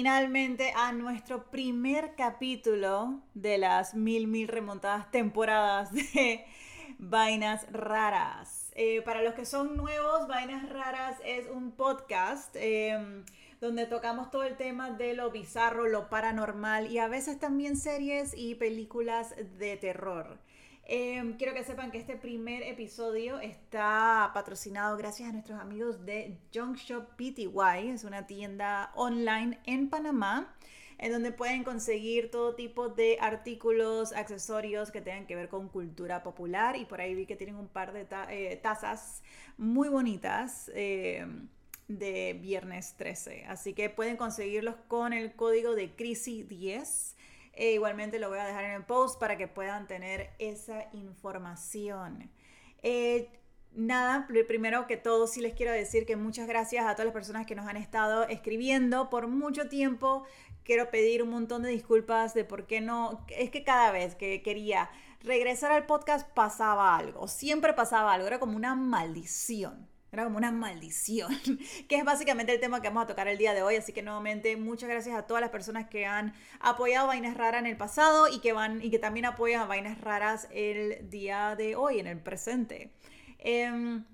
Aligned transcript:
finalmente 0.00 0.72
a 0.76 0.92
nuestro 0.92 1.50
primer 1.50 2.14
capítulo 2.14 3.20
de 3.34 3.58
las 3.58 3.94
mil 3.94 4.26
mil 4.28 4.48
remontadas 4.48 5.10
temporadas 5.10 5.92
de 5.92 6.44
Vainas 6.98 7.66
Raras. 7.70 8.72
Eh, 8.76 9.02
para 9.02 9.22
los 9.22 9.34
que 9.34 9.44
son 9.44 9.76
nuevos, 9.76 10.26
Vainas 10.26 10.68
Raras 10.68 11.16
es 11.24 11.48
un 11.50 11.72
podcast 11.72 12.54
em, 12.56 13.24
donde 13.60 13.86
tocamos 13.86 14.30
todo 14.30 14.44
el 14.44 14.56
tema 14.56 14.90
de 14.90 15.14
lo 15.14 15.30
bizarro, 15.30 15.86
lo 15.86 16.08
paranormal 16.08 16.90
y 16.90 16.98
a 16.98 17.08
veces 17.08 17.38
también 17.38 17.76
series 17.76 18.32
y 18.34 18.54
películas 18.54 19.34
de 19.58 19.76
terror. 19.76 20.38
Em, 20.84 21.36
quiero 21.36 21.54
que 21.54 21.62
sepan 21.62 21.92
que 21.92 21.98
este 21.98 22.16
primer 22.16 22.62
episodio 22.62 23.38
está 23.38 24.30
patrocinado 24.34 24.96
gracias 24.96 25.28
a 25.28 25.32
nuestros 25.32 25.60
amigos 25.60 26.04
de 26.04 26.38
Junk 26.52 26.78
Shop 26.78 27.06
PTY. 27.16 27.90
Es 27.90 28.04
una 28.04 28.26
tienda 28.26 28.90
online 28.96 29.60
en 29.66 29.88
Panamá 29.88 30.56
en 30.98 31.12
donde 31.12 31.30
pueden 31.30 31.62
conseguir 31.62 32.30
todo 32.30 32.54
tipo 32.54 32.88
de 32.88 33.18
artículos, 33.20 34.12
accesorios 34.12 34.90
que 34.90 35.00
tengan 35.00 35.26
que 35.26 35.36
ver 35.36 35.48
con 35.48 35.68
cultura 35.68 36.22
popular. 36.22 36.76
Y 36.76 36.86
por 36.86 37.00
ahí 37.00 37.14
vi 37.14 37.26
que 37.26 37.36
tienen 37.36 37.56
un 37.56 37.68
par 37.68 37.92
de 37.92 38.06
eh, 38.28 38.56
tazas 38.62 39.22
muy 39.56 39.88
bonitas. 39.88 40.70
em, 40.74 41.48
de 41.98 42.38
viernes 42.40 42.94
13. 42.96 43.44
Así 43.48 43.74
que 43.74 43.90
pueden 43.90 44.16
conseguirlos 44.16 44.76
con 44.88 45.12
el 45.12 45.34
código 45.34 45.74
de 45.74 45.94
CRISI10. 45.96 47.16
E 47.52 47.72
igualmente 47.72 48.18
lo 48.18 48.28
voy 48.28 48.38
a 48.38 48.44
dejar 48.46 48.64
en 48.64 48.70
el 48.72 48.84
post 48.84 49.18
para 49.18 49.36
que 49.36 49.48
puedan 49.48 49.86
tener 49.88 50.30
esa 50.38 50.88
información. 50.92 52.30
Eh, 52.82 53.28
nada, 53.72 54.26
pri- 54.28 54.44
primero 54.44 54.86
que 54.86 54.96
todo 54.96 55.26
sí 55.26 55.40
les 55.40 55.54
quiero 55.54 55.72
decir 55.72 56.06
que 56.06 56.16
muchas 56.16 56.46
gracias 56.46 56.86
a 56.86 56.92
todas 56.94 57.06
las 57.06 57.12
personas 57.12 57.46
que 57.46 57.54
nos 57.56 57.66
han 57.66 57.76
estado 57.76 58.26
escribiendo 58.28 59.10
por 59.10 59.26
mucho 59.26 59.68
tiempo. 59.68 60.24
Quiero 60.64 60.90
pedir 60.90 61.22
un 61.24 61.30
montón 61.30 61.62
de 61.62 61.70
disculpas 61.70 62.34
de 62.34 62.44
por 62.44 62.66
qué 62.66 62.80
no. 62.80 63.26
Es 63.36 63.50
que 63.50 63.64
cada 63.64 63.90
vez 63.90 64.14
que 64.14 64.42
quería 64.42 64.88
regresar 65.22 65.72
al 65.72 65.86
podcast 65.86 66.28
pasaba 66.32 66.96
algo. 66.96 67.26
Siempre 67.26 67.72
pasaba 67.74 68.14
algo. 68.14 68.28
Era 68.28 68.38
como 68.38 68.56
una 68.56 68.76
maldición. 68.76 69.89
Era 70.12 70.24
como 70.24 70.38
una 70.38 70.50
maldición, 70.50 71.38
que 71.88 71.96
es 71.96 72.04
básicamente 72.04 72.52
el 72.52 72.60
tema 72.60 72.82
que 72.82 72.88
vamos 72.88 73.04
a 73.04 73.06
tocar 73.06 73.28
el 73.28 73.38
día 73.38 73.54
de 73.54 73.62
hoy. 73.62 73.76
Así 73.76 73.92
que 73.92 74.02
nuevamente 74.02 74.56
muchas 74.56 74.88
gracias 74.88 75.16
a 75.16 75.26
todas 75.26 75.40
las 75.40 75.50
personas 75.50 75.88
que 75.88 76.06
han 76.06 76.34
apoyado 76.58 77.06
Vainas 77.06 77.36
Raras 77.36 77.60
en 77.60 77.66
el 77.66 77.76
pasado 77.76 78.28
y 78.28 78.40
que 78.40 78.52
van 78.52 78.82
y 78.82 78.90
que 78.90 78.98
también 78.98 79.26
apoyan 79.26 79.62
a 79.62 79.66
Vainas 79.66 80.00
Raras 80.00 80.48
el 80.50 81.08
día 81.10 81.54
de 81.56 81.76
hoy, 81.76 82.00
en 82.00 82.08
el 82.08 82.18
presente. 82.18 82.92
Em, 83.38 84.04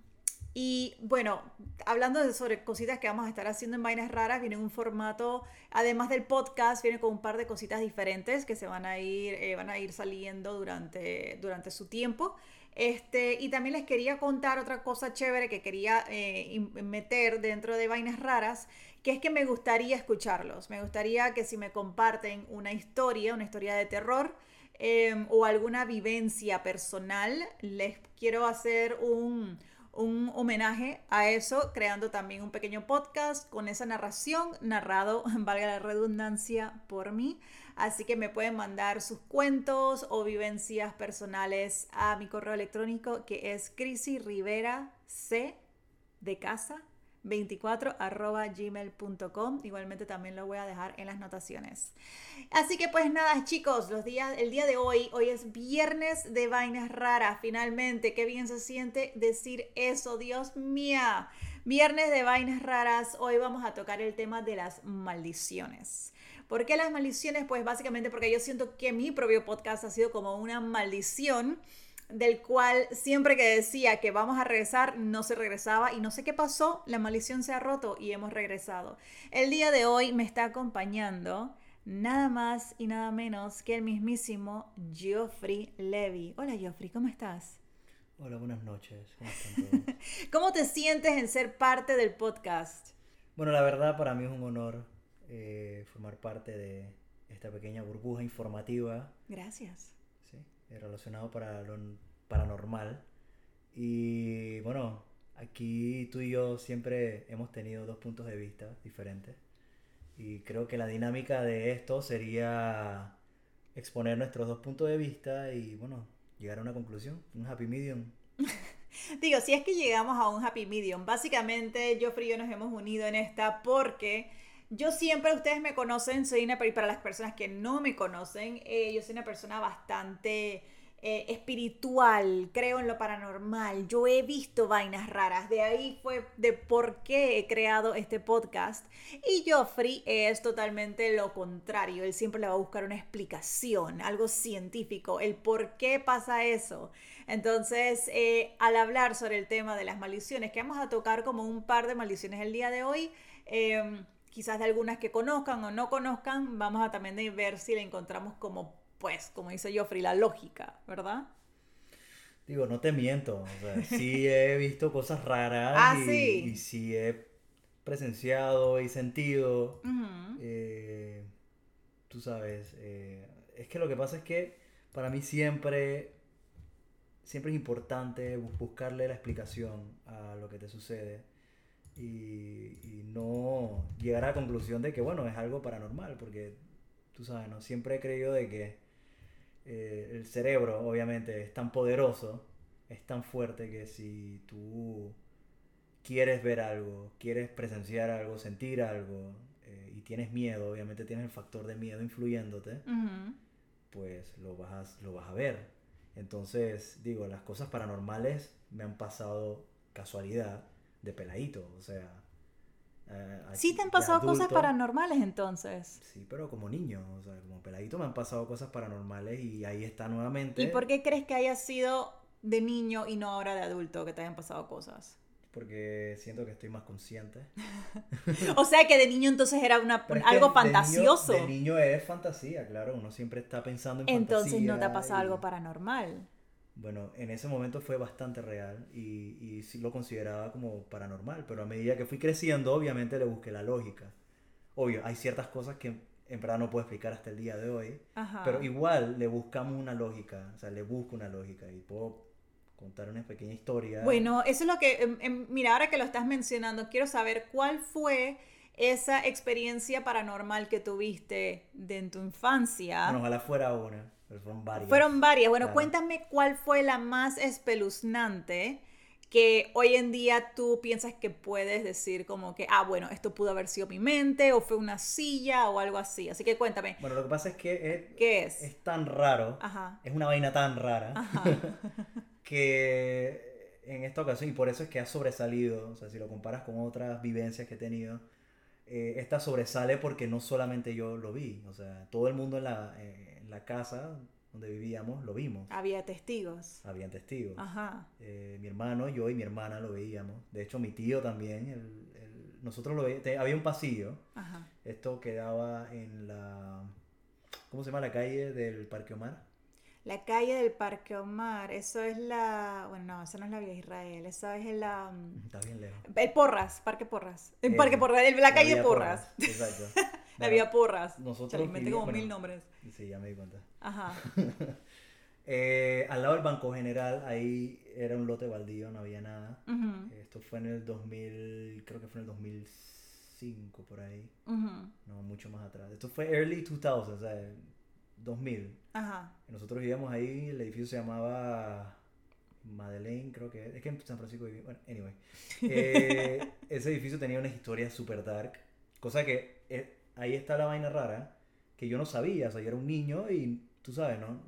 y 0.59 0.95
bueno, 1.01 1.43
hablando 1.85 2.23
de 2.23 2.33
sobre 2.33 2.65
cositas 2.65 2.99
que 2.99 3.09
vamos 3.09 3.27
a 3.27 3.29
estar 3.29 3.47
haciendo 3.47 3.77
en 3.77 3.83
Vainas 3.83 4.11
Raras, 4.11 4.41
viene 4.41 4.57
un 4.57 4.71
formato, 4.71 5.45
además 5.71 6.09
del 6.09 6.25
podcast, 6.25 6.83
viene 6.83 6.99
con 6.99 7.13
un 7.13 7.21
par 7.21 7.37
de 7.37 7.47
cositas 7.47 7.81
diferentes 7.81 8.47
que 8.47 8.57
se 8.57 8.67
van 8.67 8.87
a 8.87 8.99
ir, 8.99 9.35
eh, 9.35 9.55
van 9.55 9.69
a 9.69 9.79
ir 9.79 9.93
saliendo 9.93 10.55
durante, 10.55 11.39
durante 11.43 11.71
su 11.71 11.89
tiempo. 11.89 12.37
Este, 12.77 13.39
y 13.41 13.49
también 13.49 13.73
les 13.73 13.87
quería 13.87 14.19
contar 14.19 14.59
otra 14.59 14.83
cosa 14.83 15.15
chévere 15.15 15.49
que 15.49 15.63
quería 15.63 16.05
eh, 16.11 16.61
meter 16.83 17.41
dentro 17.41 17.75
de 17.75 17.89
Vainas 17.89 18.21
Raras, 18.21 18.69
que 19.03 19.13
es 19.13 19.19
que 19.19 19.31
me 19.31 19.47
gustaría 19.47 19.97
escucharlos. 19.97 20.69
Me 20.69 20.83
gustaría 20.83 21.33
que 21.33 21.45
si 21.45 21.57
me 21.57 21.73
comparten 21.73 22.47
una 22.51 22.73
historia, 22.73 23.33
una 23.33 23.45
historia 23.45 23.75
de 23.75 23.87
terror, 23.87 24.37
eh, 24.79 25.25
o 25.31 25.47
alguna 25.47 25.87
vivencia 25.87 26.63
personal, 26.63 27.49
les 27.63 27.99
quiero 28.19 28.47
hacer 28.47 28.99
un, 29.01 29.59
un 29.97 30.31
homenaje 30.35 31.01
a 31.09 31.29
eso, 31.31 31.73
creando 31.73 32.11
también 32.11 32.43
un 32.43 32.51
pequeño 32.51 32.87
podcast 32.87 33.49
con 33.51 33.69
esa 33.69 33.87
narración, 33.87 34.51
narrado, 34.61 35.25
valga 35.39 35.67
la 35.67 35.79
redundancia, 35.79 36.83
por 36.87 37.13
mí. 37.13 37.41
Así 37.75 38.05
que 38.05 38.17
me 38.17 38.29
pueden 38.29 38.57
mandar 38.57 39.03
sus 39.03 39.19
cuentos 39.19 40.07
o 40.09 40.25
vivencias 40.25 40.95
personales 40.95 41.89
a 41.93 42.17
mi 42.17 42.27
correo 42.27 42.55
electrónico 42.55 43.25
que 43.27 43.53
es 43.53 43.71
crisirivera 43.71 44.95
c 45.07 45.55
de 46.21 46.39
casa 46.39 46.83
24 47.29 47.97
arroba 47.99 48.47
gmail.com 48.49 49.61
igualmente 49.65 50.07
también 50.07 50.37
lo 50.37 50.47
voy 50.47 50.59
a 50.59 50.67
dejar 50.67 50.95
en 50.97 51.07
las 51.07 51.19
notaciones. 51.19 51.93
Así 52.51 52.77
que 52.77 52.89
pues 52.89 53.11
nada 53.13 53.45
chicos 53.45 53.91
los 53.91 54.05
días 54.05 54.37
el 54.39 54.51
día 54.51 54.67
de 54.67 54.77
hoy 54.77 55.09
hoy 55.13 55.29
es 55.29 55.53
viernes 55.53 56.33
de 56.33 56.49
vainas 56.49 56.91
raras. 56.91 57.39
Finalmente 57.41 58.15
qué 58.15 58.25
bien 58.25 58.49
se 58.49 58.61
siente 58.61 59.13
decir 59.15 59.71
eso 59.75 60.19
dios 60.19 60.57
mía 60.57 61.29
viernes 61.65 62.11
de 62.13 62.23
vainas 62.23 62.63
raras 62.63 63.17
hoy 63.19 63.39
vamos 63.39 63.65
a 63.65 63.75
tocar 63.75 64.01
el 64.01 64.15
tema 64.15 64.41
de 64.41 64.55
las 64.55 64.85
maldiciones. 64.85 66.13
¿Por 66.49 66.65
qué 66.65 66.77
las 66.77 66.93
maldiciones? 66.93 67.45
Pues 67.45 67.65
básicamente 67.65 68.09
porque 68.09 68.31
yo 68.31 68.39
siento 68.39 68.77
que 68.77 68.93
mi 68.93 69.11
propio 69.11 69.45
podcast 69.45 69.83
ha 69.83 69.91
sido 69.91 70.13
como 70.13 70.37
una 70.37 70.61
maldición 70.61 71.59
del 72.09 72.41
cual 72.41 72.87
siempre 72.93 73.37
que 73.37 73.57
decía 73.57 73.99
que 74.01 74.11
vamos 74.11 74.39
a 74.39 74.45
regresar, 74.45 74.97
no 74.99 75.23
se 75.23 75.35
regresaba 75.35 75.93
y 75.93 76.01
no 76.01 76.11
sé 76.11 76.25
qué 76.25 76.33
pasó, 76.33 76.83
la 76.87 76.99
maldición 76.99 77.43
se 77.43 77.53
ha 77.53 77.61
roto 77.61 77.97
y 77.99 78.13
hemos 78.13 78.33
regresado. 78.33 78.97
El 79.31 79.51
día 79.51 79.71
de 79.71 79.87
hoy 79.87 80.13
me 80.13 80.23
está 80.23 80.45
acompañando 80.45 81.55
nada 81.85 82.29
más 82.29 82.75
y 82.79 82.87
nada 82.87 83.11
menos 83.13 83.63
que 83.63 83.77
el 83.77 83.83
mismísimo 83.83 84.73
Geoffrey 84.95 85.73
Levy. 85.79 86.35
Hola 86.37 86.57
Geoffrey, 86.57 86.91
¿cómo 86.91 87.09
estás? 87.09 87.59
Hola, 88.19 88.37
buenas 88.39 88.63
noches. 88.63 89.15
¿Cómo 89.19 89.31
están 89.31 89.55
todos? 89.85 89.97
¿Cómo 90.33 90.53
te 90.53 90.65
sientes 90.65 91.13
en 91.13 91.29
ser 91.29 91.57
parte 91.59 91.97
del 91.97 92.15
podcast? 92.15 92.95
bueno, 93.37 93.53
la 93.53 93.61
verdad 93.63 93.97
para 93.99 94.15
mí 94.15 94.25
es 94.25 94.31
un 94.31 94.43
honor 94.45 94.87
eh, 95.29 95.85
formar 95.93 96.17
parte 96.17 96.57
de 96.57 96.95
esta 97.29 97.51
pequeña 97.51 97.83
burbuja 97.83 98.23
informativa, 98.23 99.13
Gracias. 99.29 99.96
Eh, 100.71 100.79
relacionado 100.81 101.31
para 101.31 101.63
lo 101.63 101.77
paranormal. 102.29 103.01
Y 103.75 104.61
bueno, 104.61 105.03
aquí 105.37 106.09
tú 106.11 106.21
y 106.21 106.31
yo 106.31 106.59
siempre 106.59 107.27
hemos 107.29 107.53
tenido 107.53 107.87
dos 107.87 107.99
puntos 107.99 108.27
de 108.27 108.37
vista 108.37 108.69
diferentes. 108.83 109.37
Y 110.19 110.41
creo 110.41 110.67
que 110.67 110.79
la 110.79 110.87
dinámica 110.87 111.43
de 111.43 111.73
esto 111.73 112.03
sería 112.03 113.17
exponer 113.75 114.17
nuestros 114.19 114.49
dos 114.49 114.59
puntos 114.59 114.89
de 114.89 114.97
vista 114.97 115.53
y 115.53 115.77
bueno, 115.77 116.07
llegar 116.41 116.59
a 116.59 116.63
una 116.63 116.73
conclusión, 116.73 117.23
un 117.35 117.47
happy 117.47 117.67
medium. 117.67 118.05
Digo, 119.21 119.41
si 119.41 119.53
es 119.53 119.63
que 119.63 119.75
llegamos 119.75 120.17
a 120.19 120.29
un 120.31 120.45
happy 120.45 120.67
medium, 120.67 121.05
básicamente 121.05 121.97
Geoffrey 121.99 122.29
y 122.29 122.31
yo 122.31 122.39
nos 122.39 122.51
hemos 122.51 122.73
unido 122.73 123.07
en 123.07 123.15
esta 123.15 123.63
porque 123.63 124.31
yo 124.71 124.91
siempre, 124.91 125.35
ustedes 125.35 125.61
me 125.61 125.75
conocen, 125.75 126.27
soy 126.27 126.45
una, 126.45 126.59
para 126.59 126.87
las 126.87 126.99
personas 126.99 127.35
que 127.35 127.49
no 127.49 127.81
me 127.81 127.95
conocen, 127.97 128.61
eh, 128.65 128.93
yo 128.95 129.03
soy 129.03 129.13
una 129.13 129.25
persona 129.25 129.61
bastante 129.61 130.65
eh, 131.03 131.27
espiritual, 131.29 132.51
creo 132.53 132.81
en 132.81 132.89
lo 132.89 132.99
paranormal, 132.99 133.87
yo 133.87 134.07
he 134.09 134.23
visto 134.23 134.67
vainas 134.67 135.09
raras, 135.09 135.49
de 135.49 135.63
ahí 135.63 136.01
fue 136.03 136.27
de 136.37 136.53
por 136.53 137.03
qué 137.05 137.39
he 137.39 137.47
creado 137.47 137.95
este 137.95 138.19
podcast. 138.19 138.85
Y 139.25 139.43
Geoffrey 139.45 140.03
es 140.05 140.43
totalmente 140.43 141.15
lo 141.15 141.33
contrario, 141.33 142.03
él 142.03 142.13
siempre 142.13 142.41
le 142.41 142.49
va 142.49 142.55
a 142.55 142.57
buscar 142.57 142.83
una 142.83 142.97
explicación, 142.97 144.01
algo 144.01 144.27
científico, 144.27 145.21
el 145.21 145.37
por 145.37 145.77
qué 145.77 146.01
pasa 146.01 146.45
eso. 146.45 146.91
Entonces, 147.29 148.09
eh, 148.13 148.57
al 148.59 148.75
hablar 148.77 149.15
sobre 149.15 149.39
el 149.39 149.47
tema 149.47 149.77
de 149.77 149.85
las 149.85 149.99
maldiciones, 149.99 150.51
que 150.51 150.63
vamos 150.63 150.79
a 150.79 150.89
tocar 150.89 151.23
como 151.25 151.45
un 151.45 151.63
par 151.63 151.87
de 151.87 151.95
maldiciones 151.95 152.41
el 152.41 152.53
día 152.53 152.71
de 152.71 152.83
hoy, 152.83 153.13
eh, 153.47 154.05
quizás 154.37 154.59
de 154.61 154.67
algunas 154.67 154.99
que 155.03 155.11
conozcan 155.19 155.65
o 155.65 155.71
no 155.79 155.85
conozcan, 155.91 156.59
vamos 156.63 156.81
a 156.87 156.91
también 156.95 157.17
de 157.17 157.31
ver 157.31 157.59
si 157.59 157.75
le 157.75 157.83
encontramos 157.83 158.35
como, 158.45 158.61
pues, 158.99 159.31
como 159.35 159.51
dice 159.51 159.77
Joffrey, 159.77 160.03
la 160.03 160.15
lógica, 160.15 160.67
¿verdad? 160.87 161.21
Digo, 162.47 162.67
no 162.67 162.81
te 162.81 162.93
miento, 162.93 163.51
o 163.57 163.59
sea, 163.61 163.83
sí 163.85 164.29
he 164.29 164.57
visto 164.57 164.93
cosas 164.93 165.25
raras 165.25 165.83
Ah, 165.83 165.93
y, 165.93 166.05
sí. 166.05 166.53
y 166.53 166.57
sí 166.57 166.97
he 166.97 167.27
presenciado 167.85 168.81
y 168.81 168.89
sentido, 168.89 169.83
eh, 170.37 171.25
tú 172.09 172.21
sabes, 172.21 172.75
eh, 172.79 173.27
es 173.57 173.69
que 173.69 173.79
lo 173.81 173.89
que 173.89 173.97
pasa 173.97 174.19
es 174.19 174.25
que 174.25 174.59
para 174.93 175.11
mí 175.11 175.23
siempre, 175.23 176.13
siempre 177.25 177.51
es 177.53 177.57
importante 177.57 178.37
bus- 178.37 178.57
buscarle 178.59 179.09
la 179.09 179.15
explicación 179.15 179.99
a 180.07 180.35
lo 180.37 180.49
que 180.49 180.59
te 180.59 180.69
sucede 180.69 181.25
y, 181.97 182.79
y 182.83 183.03
no 183.13 183.85
llegar 183.99 184.25
a 184.25 184.29
la 184.29 184.35
conclusión 184.35 184.83
de 184.83 184.93
que, 184.93 185.01
bueno, 185.01 185.27
es 185.27 185.37
algo 185.37 185.63
paranormal, 185.63 186.17
porque 186.19 186.57
tú 187.17 187.25
sabes, 187.25 187.49
¿no? 187.49 187.61
Siempre 187.61 187.97
he 187.97 188.01
creído 188.01 188.33
de 188.33 188.49
que 188.49 188.77
eh, 189.65 190.11
el 190.13 190.27
cerebro, 190.27 190.87
obviamente, 190.87 191.43
es 191.43 191.53
tan 191.53 191.73
poderoso, 191.73 192.45
es 192.89 193.05
tan 193.07 193.25
fuerte 193.25 193.71
que 193.71 193.87
si 193.87 194.43
tú 194.47 195.13
quieres 196.05 196.43
ver 196.43 196.61
algo, 196.61 197.11
quieres 197.19 197.49
presenciar 197.49 198.11
algo, 198.11 198.39
sentir 198.39 198.83
algo, 198.83 199.33
eh, 199.67 199.93
y 199.97 200.03
tienes 200.03 200.31
miedo, 200.33 200.71
obviamente 200.71 201.05
tienes 201.05 201.25
el 201.25 201.31
factor 201.31 201.67
de 201.67 201.75
miedo 201.75 202.01
influyéndote, 202.01 202.83
pues 203.91 204.37
lo 204.39 204.57
vas, 204.57 204.99
a, 204.99 205.03
lo 205.03 205.13
vas 205.15 205.29
a 205.29 205.33
ver. 205.33 205.67
Entonces, 206.15 207.01
digo, 207.03 207.27
las 207.27 207.43
cosas 207.43 207.69
paranormales 207.69 208.55
me 208.71 208.85
han 208.85 208.97
pasado 208.97 209.65
casualidad 209.93 210.65
de 211.07 211.13
peladito, 211.15 211.71
o 211.79 211.81
sea... 211.81 212.13
Sí 213.55 213.77
te 213.77 213.83
han 213.83 213.91
pasado 213.91 214.21
cosas 214.21 214.49
paranormales 214.49 215.23
entonces. 215.23 216.01
Sí, 216.13 216.27
pero 216.29 216.51
como 216.51 216.69
niño, 216.69 217.07
o 217.19 217.23
sea, 217.23 217.35
como 217.41 217.63
peladito 217.63 217.99
me 218.01 218.05
han 218.05 218.13
pasado 218.15 218.49
cosas 218.49 218.71
paranormales 218.71 219.39
y 219.41 219.65
ahí 219.65 219.85
está 219.85 220.09
nuevamente. 220.09 220.61
¿Y 220.61 220.67
por 220.67 220.89
qué 220.89 221.03
crees 221.05 221.25
que 221.25 221.35
haya 221.35 221.55
sido 221.55 222.13
de 222.43 222.61
niño 222.61 223.07
y 223.07 223.17
no 223.17 223.31
ahora 223.31 223.55
de 223.55 223.63
adulto 223.63 224.05
que 224.05 224.13
te 224.13 224.23
hayan 224.23 224.35
pasado 224.35 224.67
cosas? 224.67 225.17
Porque 225.53 226.17
siento 226.19 226.45
que 226.45 226.51
estoy 226.51 226.69
más 226.69 226.83
consciente. 226.83 227.47
O 228.57 228.65
sea 228.65 228.87
que 228.89 228.99
de 228.99 229.07
niño 229.07 229.31
entonces 229.31 229.63
era 229.63 229.79
una, 229.79 229.95
algo 229.95 230.19
de 230.29 230.33
niño- 230.41 230.53
fantasioso. 230.53 231.33
De 231.33 231.47
niño, 231.47 231.79
es 231.79 232.03
fantasía, 232.03 232.67
claro, 232.67 232.95
uno 232.97 233.13
siempre 233.13 233.41
está 233.41 233.63
pensando 233.63 234.03
en 234.03 234.09
Entonces 234.09 234.61
no 234.61 234.79
te 234.79 234.85
ha 234.85 234.89
fantasía 234.89 234.93
pasado 234.93 235.21
y- 235.21 235.23
algo 235.23 235.41
paranormal. 235.41 236.27
Bueno, 236.77 237.11
en 237.17 237.31
ese 237.31 237.49
momento 237.49 237.81
fue 237.81 237.97
bastante 237.97 238.43
real 238.43 238.87
y, 238.93 239.39
y 239.41 239.63
sí 239.63 239.81
lo 239.81 239.91
consideraba 239.91 240.53
como 240.53 240.85
paranormal, 240.85 241.47
pero 241.49 241.63
a 241.63 241.67
medida 241.67 241.97
que 241.97 242.05
fui 242.05 242.19
creciendo, 242.19 242.75
obviamente 242.75 243.19
le 243.19 243.25
busqué 243.25 243.51
la 243.51 243.63
lógica. 243.63 244.13
Obvio, 244.75 245.01
hay 245.05 245.17
ciertas 245.17 245.49
cosas 245.49 245.77
que 245.77 245.97
en 246.29 246.41
verdad 246.41 246.59
no 246.59 246.71
puedo 246.71 246.83
explicar 246.83 247.13
hasta 247.13 247.31
el 247.31 247.39
día 247.39 247.57
de 247.57 247.71
hoy, 247.71 248.01
Ajá. 248.15 248.43
pero 248.45 248.63
igual 248.63 249.19
le 249.19 249.27
buscamos 249.27 249.79
una 249.81 249.95
lógica, 249.95 250.53
o 250.55 250.59
sea, 250.59 250.71
le 250.71 250.83
busco 250.83 251.15
una 251.15 251.29
lógica 251.29 251.71
y 251.71 251.79
puedo 251.81 252.27
contar 252.77 253.09
una 253.09 253.23
pequeña 253.27 253.55
historia. 253.55 254.03
Bueno, 254.05 254.43
eso 254.45 254.65
es 254.65 254.67
lo 254.69 254.79
que, 254.79 255.03
em, 255.03 255.17
em, 255.21 255.47
mira, 255.49 255.73
ahora 255.73 255.89
que 255.89 255.97
lo 255.97 256.05
estás 256.05 256.27
mencionando, 256.27 256.89
quiero 256.91 257.07
saber 257.07 257.47
cuál 257.53 257.79
fue 257.79 258.37
esa 258.75 259.27
experiencia 259.27 260.05
paranormal 260.05 260.69
que 260.69 260.81
tuviste 260.81 261.71
de 261.73 261.99
en 261.99 262.11
tu 262.11 262.19
infancia. 262.19 263.05
Bueno, 263.05 263.21
ojalá 263.21 263.41
fuera 263.41 263.73
una, 263.73 264.13
pero 264.29 264.41
fueron 264.41 264.65
varias. 264.65 264.89
Fueron 264.89 265.21
varias. 265.21 265.49
Bueno, 265.51 265.67
Claro. 265.67 265.75
cuéntame 265.75 266.27
cuál 266.31 266.57
fue 266.57 266.83
la 266.83 266.99
más 266.99 267.39
espeluznante 267.39 268.81
que 269.31 269.71
hoy 269.75 269.97
en 269.97 270.13
día 270.13 270.53
tú 270.55 270.79
piensas 270.81 271.15
que 271.15 271.31
puedes 271.31 271.83
decir 271.83 272.27
como 272.27 272.55
que, 272.55 272.67
ah, 272.71 272.85
bueno, 272.85 273.09
esto 273.11 273.35
pudo 273.35 273.51
haber 273.51 273.67
sido 273.67 273.89
mi 273.89 273.99
mente 273.99 274.53
o 274.53 274.61
fue 274.61 274.77
una 274.77 274.99
silla 274.99 275.69
o 275.69 275.81
algo 275.81 275.99
así. 275.99 276.29
Así 276.29 276.45
que 276.45 276.57
cuéntame, 276.57 276.97
Bueno, 277.01 277.17
lo 277.17 277.25
que 277.25 277.29
pasa 277.29 277.49
es 277.49 277.57
que 277.57 277.95
es, 277.95 278.15
¿qué 278.17 278.45
es? 278.45 278.63
es 278.63 278.83
tan 278.85 279.05
raro, 279.07 279.59
Ajá. 279.61 280.01
es 280.05 280.15
una 280.15 280.27
vaina 280.27 280.53
tan 280.53 280.77
rara, 280.77 281.13
Ajá. 281.17 281.43
que 282.45 283.81
en 283.85 284.05
esta 284.05 284.23
ocasión, 284.23 284.51
y 284.51 284.53
por 284.53 284.69
eso 284.69 284.83
es 284.85 284.89
que 284.89 285.01
ha 285.01 285.07
sobresalido, 285.07 285.91
o 285.91 285.97
sea, 285.97 286.09
si 286.09 286.19
lo 286.19 286.29
comparas 286.29 286.63
con 286.63 286.79
otras 286.81 287.21
vivencias 287.23 287.67
que 287.69 287.75
he 287.75 287.79
tenido, 287.79 288.21
eh, 288.87 289.15
esta 289.17 289.41
sobresale 289.41 289.97
porque 289.97 290.29
no 290.29 290.41
solamente 290.41 290.95
yo 290.95 291.17
lo 291.17 291.33
vi, 291.33 291.63
o 291.69 291.73
sea, 291.75 292.09
todo 292.11 292.29
el 292.29 292.35
mundo 292.35 292.59
en 292.59 292.65
la, 292.65 292.95
eh, 292.99 293.36
en 293.47 293.51
la 293.51 293.65
casa 293.65 294.19
donde 294.53 294.71
vivíamos 294.71 295.25
lo 295.25 295.33
vimos, 295.35 295.67
Había 295.71 296.05
testigos. 296.05 296.85
habían 296.85 297.11
testigos. 297.11 297.55
Ajá. 297.59 298.09
Eh, 298.21 298.59
mi 298.61 298.67
hermano, 298.67 299.09
yo 299.09 299.29
y 299.31 299.35
mi 299.35 299.43
hermana 299.43 299.81
lo 299.81 299.93
veíamos, 299.93 300.37
de 300.53 300.63
hecho 300.63 300.79
mi 300.79 300.91
tío 300.93 301.21
también, 301.23 301.69
el- 301.69 302.17
el- 302.23 302.59
nosotros 302.63 302.97
lo 302.97 303.03
veíamos, 303.05 303.27
había 303.39 303.55
un 303.55 303.63
pasillo, 303.63 304.19
Ajá. 304.35 304.67
esto 304.85 305.21
quedaba 305.21 305.93
en 305.93 306.27
la, 306.27 306.83
¿cómo 307.71 307.85
se 307.85 307.91
llama 307.91 308.01
la 308.01 308.13
calle 308.13 308.53
del 308.53 308.87
Parque 308.87 309.15
Omar? 309.15 309.45
La 310.05 310.25
calle 310.25 310.55
del 310.55 310.71
Parque 310.73 311.17
Omar, 311.17 311.73
eso 311.73 312.01
es 312.03 312.17
la. 312.17 312.87
Bueno, 312.89 313.17
no, 313.17 313.23
eso 313.25 313.39
no 313.39 313.45
es 313.45 313.51
la 313.51 313.59
Vía 313.59 313.75
Israel, 313.75 314.25
eso 314.25 314.49
es 314.53 314.65
la. 314.77 315.11
Está 315.45 315.59
bien 315.67 315.81
lejos. 315.81 315.99
El 316.15 316.33
Porras, 316.33 316.81
Parque 316.85 317.05
Porras. 317.05 317.53
El 317.61 317.73
Eso. 317.73 317.77
Parque 317.77 317.99
Porras, 317.99 318.23
la 318.39 318.55
calle 318.55 318.75
vía 318.75 318.83
Porras. 318.85 319.33
Exacto. 319.39 319.83
Vía 320.51 320.71
Porras. 320.71 321.19
nosotros 321.19 321.63
inventé 321.63 321.91
como 321.91 322.11
mil 322.13 322.29
nombres. 322.29 322.63
Sí, 322.97 323.09
ya 323.09 323.19
me 323.19 323.29
di 323.29 323.35
cuenta. 323.35 323.59
Ajá. 323.81 324.13
Eh, 325.49 326.09
al 326.11 326.23
lado 326.23 326.35
del 326.35 326.43
Banco 326.43 326.75
General, 326.75 327.23
ahí 327.25 327.81
era 327.95 328.17
un 328.17 328.27
lote 328.27 328.49
baldío, 328.49 328.91
no 328.91 328.99
había 328.99 329.21
nada. 329.21 329.63
Esto 330.21 330.41
fue 330.41 330.59
en 330.59 330.67
el 330.67 330.85
2000, 330.85 331.85
creo 331.87 332.01
que 332.01 332.09
fue 332.09 332.21
en 332.21 332.27
el 332.27 332.35
2005, 332.35 333.83
por 333.85 334.01
ahí. 334.01 334.29
No, 334.45 335.23
mucho 335.23 335.49
más 335.49 335.65
atrás. 335.65 335.93
Esto 335.93 336.09
fue 336.09 336.29
early 336.37 336.63
2000, 336.63 337.15
o 337.15 337.19
sea, 337.21 337.55
2000. 338.17 338.77
Ajá. 338.95 339.33
Nosotros 339.49 339.79
vivíamos 339.79 340.11
ahí, 340.13 340.49
el 340.49 340.61
edificio 340.61 340.87
se 340.87 340.97
llamaba 340.97 341.97
Madeleine, 342.65 343.31
creo 343.33 343.51
que 343.51 343.69
es 343.69 343.83
que 343.83 343.89
en 343.89 344.01
San 344.03 344.19
Francisco 344.19 344.47
viví. 344.47 344.61
Bueno, 344.63 344.81
anyway. 344.89 345.15
Eh, 345.63 346.53
ese 346.69 346.91
edificio 346.91 347.19
tenía 347.19 347.39
una 347.39 347.49
historia 347.49 347.89
super 347.89 348.25
dark, 348.25 348.53
cosa 349.01 349.25
que 349.25 349.63
eh, 349.69 349.96
ahí 350.17 350.35
está 350.35 350.59
la 350.59 350.67
vaina 350.67 350.91
rara, 350.91 351.37
que 351.77 351.89
yo 351.89 351.97
no 351.99 352.05
sabía, 352.07 352.49
o 352.49 352.51
sea, 352.51 352.61
yo 352.61 352.69
era 352.69 352.77
un 352.77 352.87
niño 352.87 353.31
y 353.31 353.61
tú 353.83 353.93
sabes, 353.93 354.19
¿no? 354.19 354.41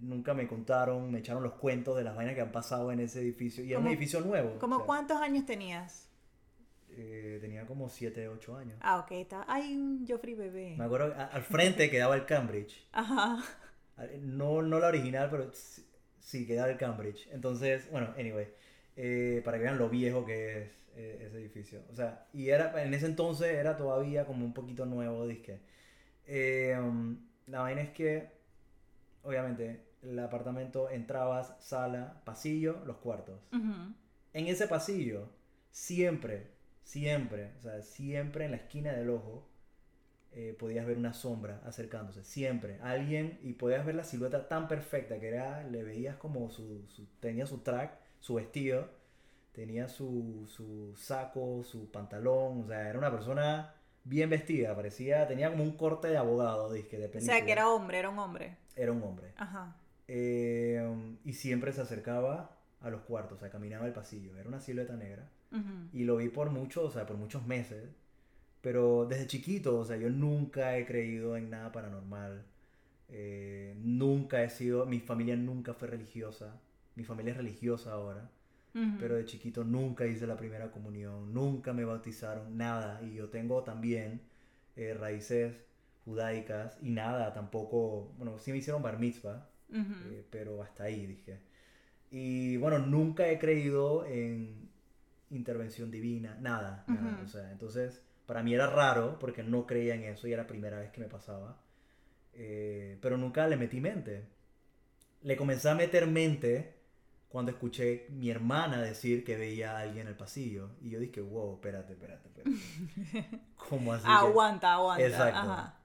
Nunca 0.00 0.34
me 0.34 0.46
contaron, 0.48 1.10
me 1.10 1.20
echaron 1.20 1.42
los 1.42 1.54
cuentos 1.54 1.96
de 1.96 2.04
las 2.04 2.14
vainas 2.16 2.34
que 2.34 2.40
han 2.42 2.52
pasado 2.52 2.90
en 2.92 3.00
ese 3.00 3.20
edificio. 3.20 3.64
Y 3.64 3.70
era 3.70 3.78
un 3.78 3.84
¿Cómo- 3.84 3.94
edificio 3.94 4.20
nuevo. 4.20 4.58
¿Cómo 4.58 4.76
o 4.76 4.78
sea, 4.80 4.86
cuántos 4.86 5.16
años 5.20 5.46
tenías? 5.46 6.08
eh, 6.96 7.38
tenía 7.40 7.66
como 7.66 7.88
7, 7.88 8.28
8 8.28 8.56
años. 8.56 8.76
Ah, 8.80 8.98
ok, 9.00 9.12
está. 9.12 9.44
Ay, 9.48 9.76
un 9.76 10.06
Joffrey 10.06 10.34
bebé. 10.34 10.74
Me 10.78 10.84
acuerdo, 10.84 11.12
a- 11.16 11.24
al 11.26 11.42
frente 11.42 11.90
quedaba 11.90 12.14
el 12.14 12.24
Cambridge. 12.24 12.86
Ajá. 12.92 13.42
No, 14.20 14.62
no 14.62 14.78
la 14.78 14.88
original, 14.88 15.28
pero 15.30 15.50
sí, 15.52 15.84
sí, 16.20 16.46
queda 16.46 16.68
el 16.70 16.76
Cambridge. 16.76 17.28
Entonces, 17.32 17.90
bueno, 17.90 18.14
anyway, 18.18 18.46
eh, 18.96 19.40
para 19.44 19.56
que 19.56 19.64
vean 19.64 19.78
lo 19.78 19.88
viejo 19.88 20.24
que 20.24 20.62
es 20.62 20.70
eh, 20.96 21.24
ese 21.26 21.38
edificio. 21.38 21.82
O 21.92 21.96
sea, 21.96 22.26
y 22.32 22.48
era, 22.50 22.82
en 22.82 22.92
ese 22.94 23.06
entonces 23.06 23.48
era 23.54 23.76
todavía 23.76 24.26
como 24.26 24.44
un 24.44 24.52
poquito 24.54 24.86
nuevo, 24.86 25.26
disque. 25.26 25.60
Eh, 26.26 26.76
um, 26.80 27.18
la 27.46 27.60
vaina 27.60 27.82
es 27.82 27.90
que, 27.90 28.28
obviamente, 29.22 29.84
el 30.02 30.18
apartamento 30.18 30.90
entrabas, 30.90 31.54
sala, 31.60 32.22
pasillo, 32.24 32.82
los 32.86 32.96
cuartos. 32.98 33.40
En 34.32 34.46
ese 34.48 34.66
pasillo, 34.68 35.28
siempre, 35.70 36.48
siempre, 36.82 37.52
o 37.58 37.60
sea, 37.62 37.82
siempre 37.82 38.44
en 38.44 38.50
la 38.52 38.56
esquina 38.58 38.92
del 38.92 39.10
ojo, 39.10 39.48
eh, 40.32 40.56
podías 40.58 40.84
ver 40.84 40.98
una 40.98 41.12
sombra 41.14 41.60
acercándose, 41.64 42.24
siempre. 42.24 42.78
Alguien, 42.82 43.38
y 43.42 43.52
podías 43.52 43.86
ver 43.86 43.94
la 43.94 44.02
silueta 44.04 44.48
tan 44.48 44.66
perfecta 44.66 45.20
que 45.20 45.28
era, 45.28 45.62
le 45.64 45.84
veías 45.84 46.16
como 46.16 46.50
su, 46.50 46.84
su- 46.88 47.06
tenía 47.20 47.46
su 47.46 47.58
track, 47.58 47.96
su 48.18 48.34
vestido, 48.34 48.88
tenía 49.54 49.88
su, 49.88 50.46
su 50.48 50.94
saco, 50.96 51.62
su 51.62 51.90
pantalón, 51.90 52.62
o 52.64 52.66
sea, 52.66 52.88
era 52.88 52.98
una 52.98 53.10
persona 53.10 53.72
bien 54.02 54.28
vestida, 54.28 54.74
parecía, 54.74 55.26
tenía 55.26 55.50
como 55.50 55.62
un 55.62 55.76
corte 55.76 56.08
de 56.08 56.16
abogado, 56.16 56.70
de 56.70 56.80
O 57.14 57.20
sea, 57.20 57.44
que 57.44 57.52
era 57.52 57.70
hombre, 57.70 57.98
era 57.98 58.10
un 58.10 58.18
hombre. 58.18 58.56
Era 58.76 58.92
un 58.92 59.02
hombre. 59.02 59.32
Ajá. 59.36 59.76
Eh, 60.08 61.16
y 61.24 61.32
siempre 61.32 61.72
se 61.72 61.80
acercaba 61.80 62.50
a 62.80 62.90
los 62.90 63.02
cuartos, 63.02 63.38
o 63.38 63.40
sea, 63.40 63.50
caminaba 63.50 63.86
el 63.86 63.92
pasillo, 63.92 64.36
era 64.36 64.48
una 64.48 64.60
silueta 64.60 64.96
negra. 64.96 65.28
Y 65.92 66.02
lo 66.02 66.16
vi 66.16 66.30
por 66.30 66.50
muchos, 66.50 66.84
o 66.84 66.90
sea, 66.90 67.06
por 67.06 67.16
muchos 67.16 67.46
meses. 67.46 67.88
Pero 68.60 69.06
desde 69.06 69.28
chiquito, 69.28 69.78
o 69.78 69.84
sea, 69.84 69.96
yo 69.96 70.10
nunca 70.10 70.76
he 70.76 70.84
creído 70.84 71.36
en 71.36 71.48
nada 71.48 71.70
paranormal. 71.70 72.44
Eh, 73.08 73.76
nunca 73.78 74.42
he 74.42 74.50
sido, 74.50 74.84
mi 74.84 74.98
familia 74.98 75.36
nunca 75.36 75.72
fue 75.72 75.86
religiosa. 75.86 76.60
Mi 76.96 77.04
familia 77.04 77.30
es 77.30 77.36
religiosa 77.36 77.92
ahora. 77.92 78.28
Ujú. 78.74 78.96
Pero 78.98 79.16
de 79.16 79.24
chiquito 79.24 79.64
nunca 79.64 80.06
hice 80.06 80.26
la 80.26 80.36
primera 80.36 80.70
comunión, 80.70 81.32
nunca 81.32 81.72
me 81.72 81.84
bautizaron, 81.84 82.56
nada. 82.56 83.00
Y 83.02 83.14
yo 83.14 83.28
tengo 83.28 83.62
también 83.62 84.20
eh, 84.76 84.94
raíces 84.94 85.54
judaicas 86.04 86.76
y 86.82 86.90
nada, 86.90 87.32
tampoco, 87.32 88.12
bueno, 88.18 88.38
sí 88.38 88.52
me 88.52 88.58
hicieron 88.58 88.82
bar 88.82 88.98
mitzvah, 88.98 89.48
Ujú. 89.70 89.80
eh, 90.06 90.24
pero 90.30 90.62
hasta 90.62 90.84
ahí 90.84 91.06
dije. 91.06 91.38
Y 92.10 92.56
bueno, 92.58 92.78
nunca 92.78 93.28
he 93.28 93.38
creído 93.38 94.04
en 94.06 94.68
intervención 95.30 95.90
divina, 95.90 96.36
nada, 96.40 96.84
nada. 96.86 97.14
Ujú. 97.16 97.24
O 97.24 97.28
sea, 97.28 97.50
entonces 97.50 98.02
para 98.26 98.42
mí 98.42 98.54
era 98.54 98.66
raro 98.68 99.18
porque 99.18 99.42
no 99.42 99.66
creía 99.66 99.94
en 99.94 100.04
eso 100.04 100.26
y 100.26 100.32
era 100.32 100.42
la 100.42 100.48
primera 100.48 100.78
vez 100.78 100.90
que 100.90 101.00
me 101.00 101.08
pasaba. 101.08 101.60
Eh, 102.34 102.98
pero 103.00 103.16
nunca 103.16 103.46
le 103.48 103.56
metí 103.56 103.80
mente. 103.80 104.24
Le 105.22 105.36
comencé 105.36 105.68
a 105.70 105.74
meter 105.74 106.06
mente 106.06 106.73
cuando 107.34 107.50
escuché 107.50 108.06
mi 108.10 108.30
hermana 108.30 108.80
decir 108.80 109.24
que 109.24 109.36
veía 109.36 109.76
a 109.76 109.80
alguien 109.80 110.02
en 110.02 110.12
el 110.12 110.16
pasillo. 110.16 110.70
Y 110.80 110.90
yo 110.90 111.00
dije, 111.00 111.20
wow, 111.20 111.54
espérate, 111.54 111.94
espérate, 111.94 112.28
espérate. 112.28 113.40
¿Cómo 113.68 113.92
así? 113.92 114.04
que- 114.04 114.12
Aguanta, 114.12 114.74
aguanta. 114.74 115.04
Exacto. 115.04 115.40
Ajá. 115.40 115.80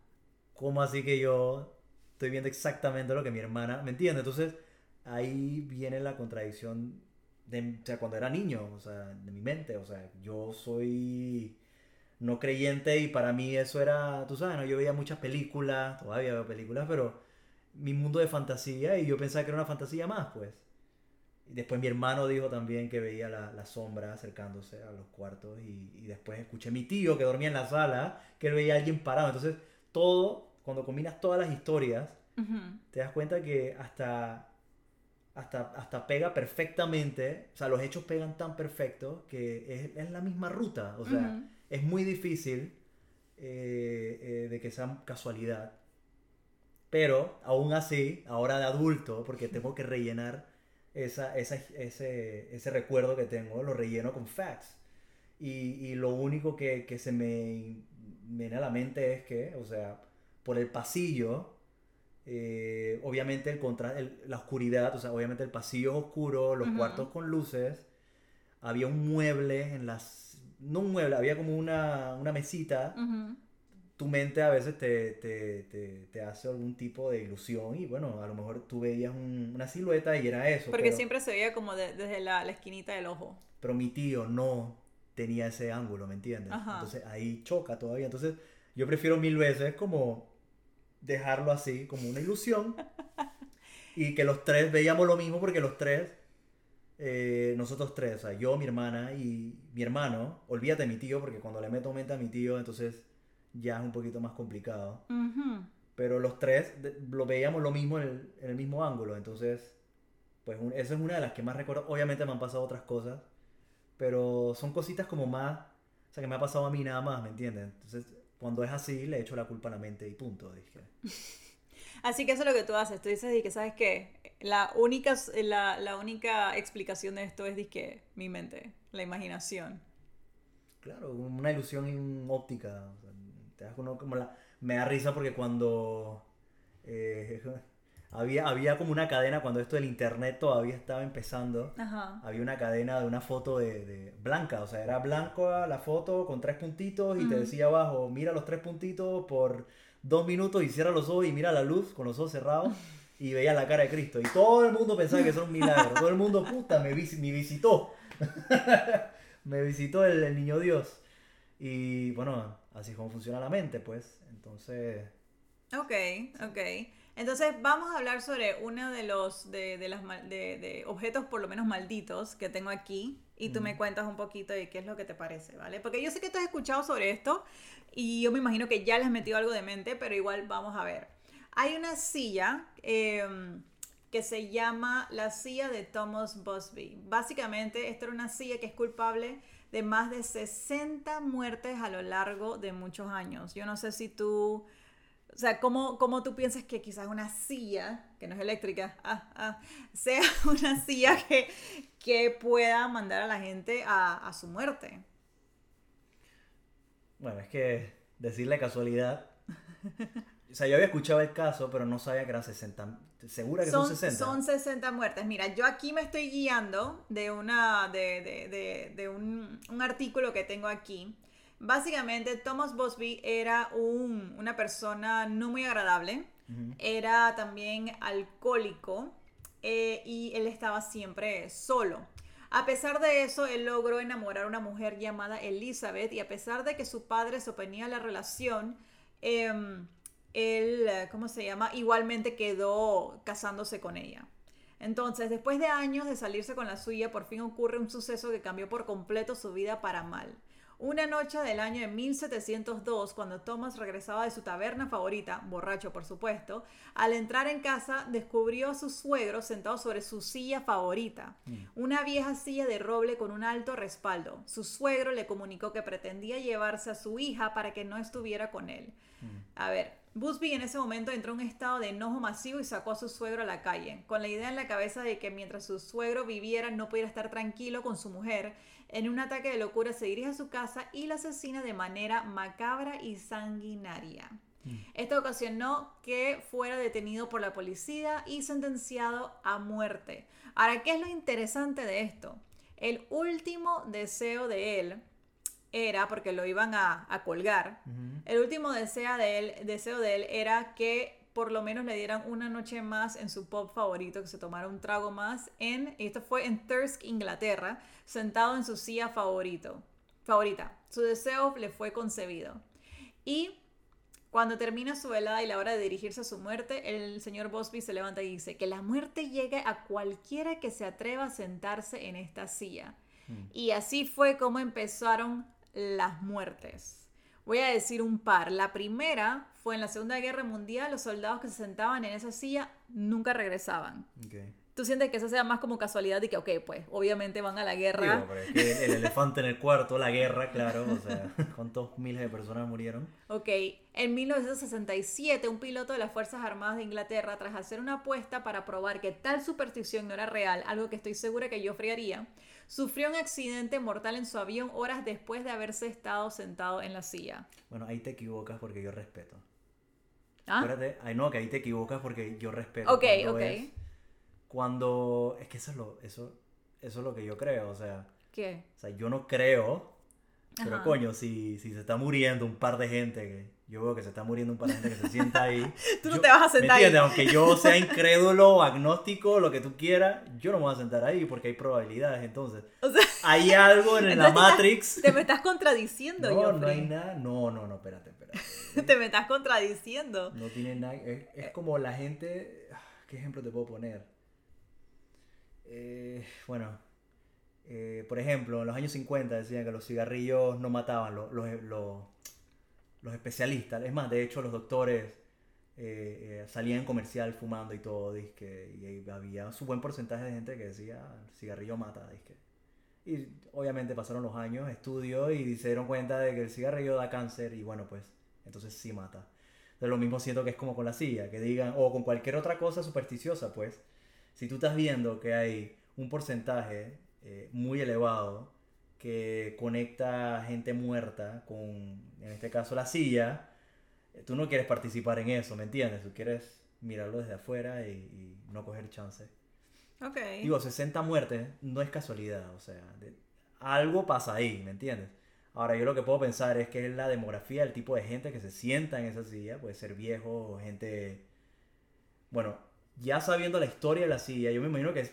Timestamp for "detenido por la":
286.77-287.53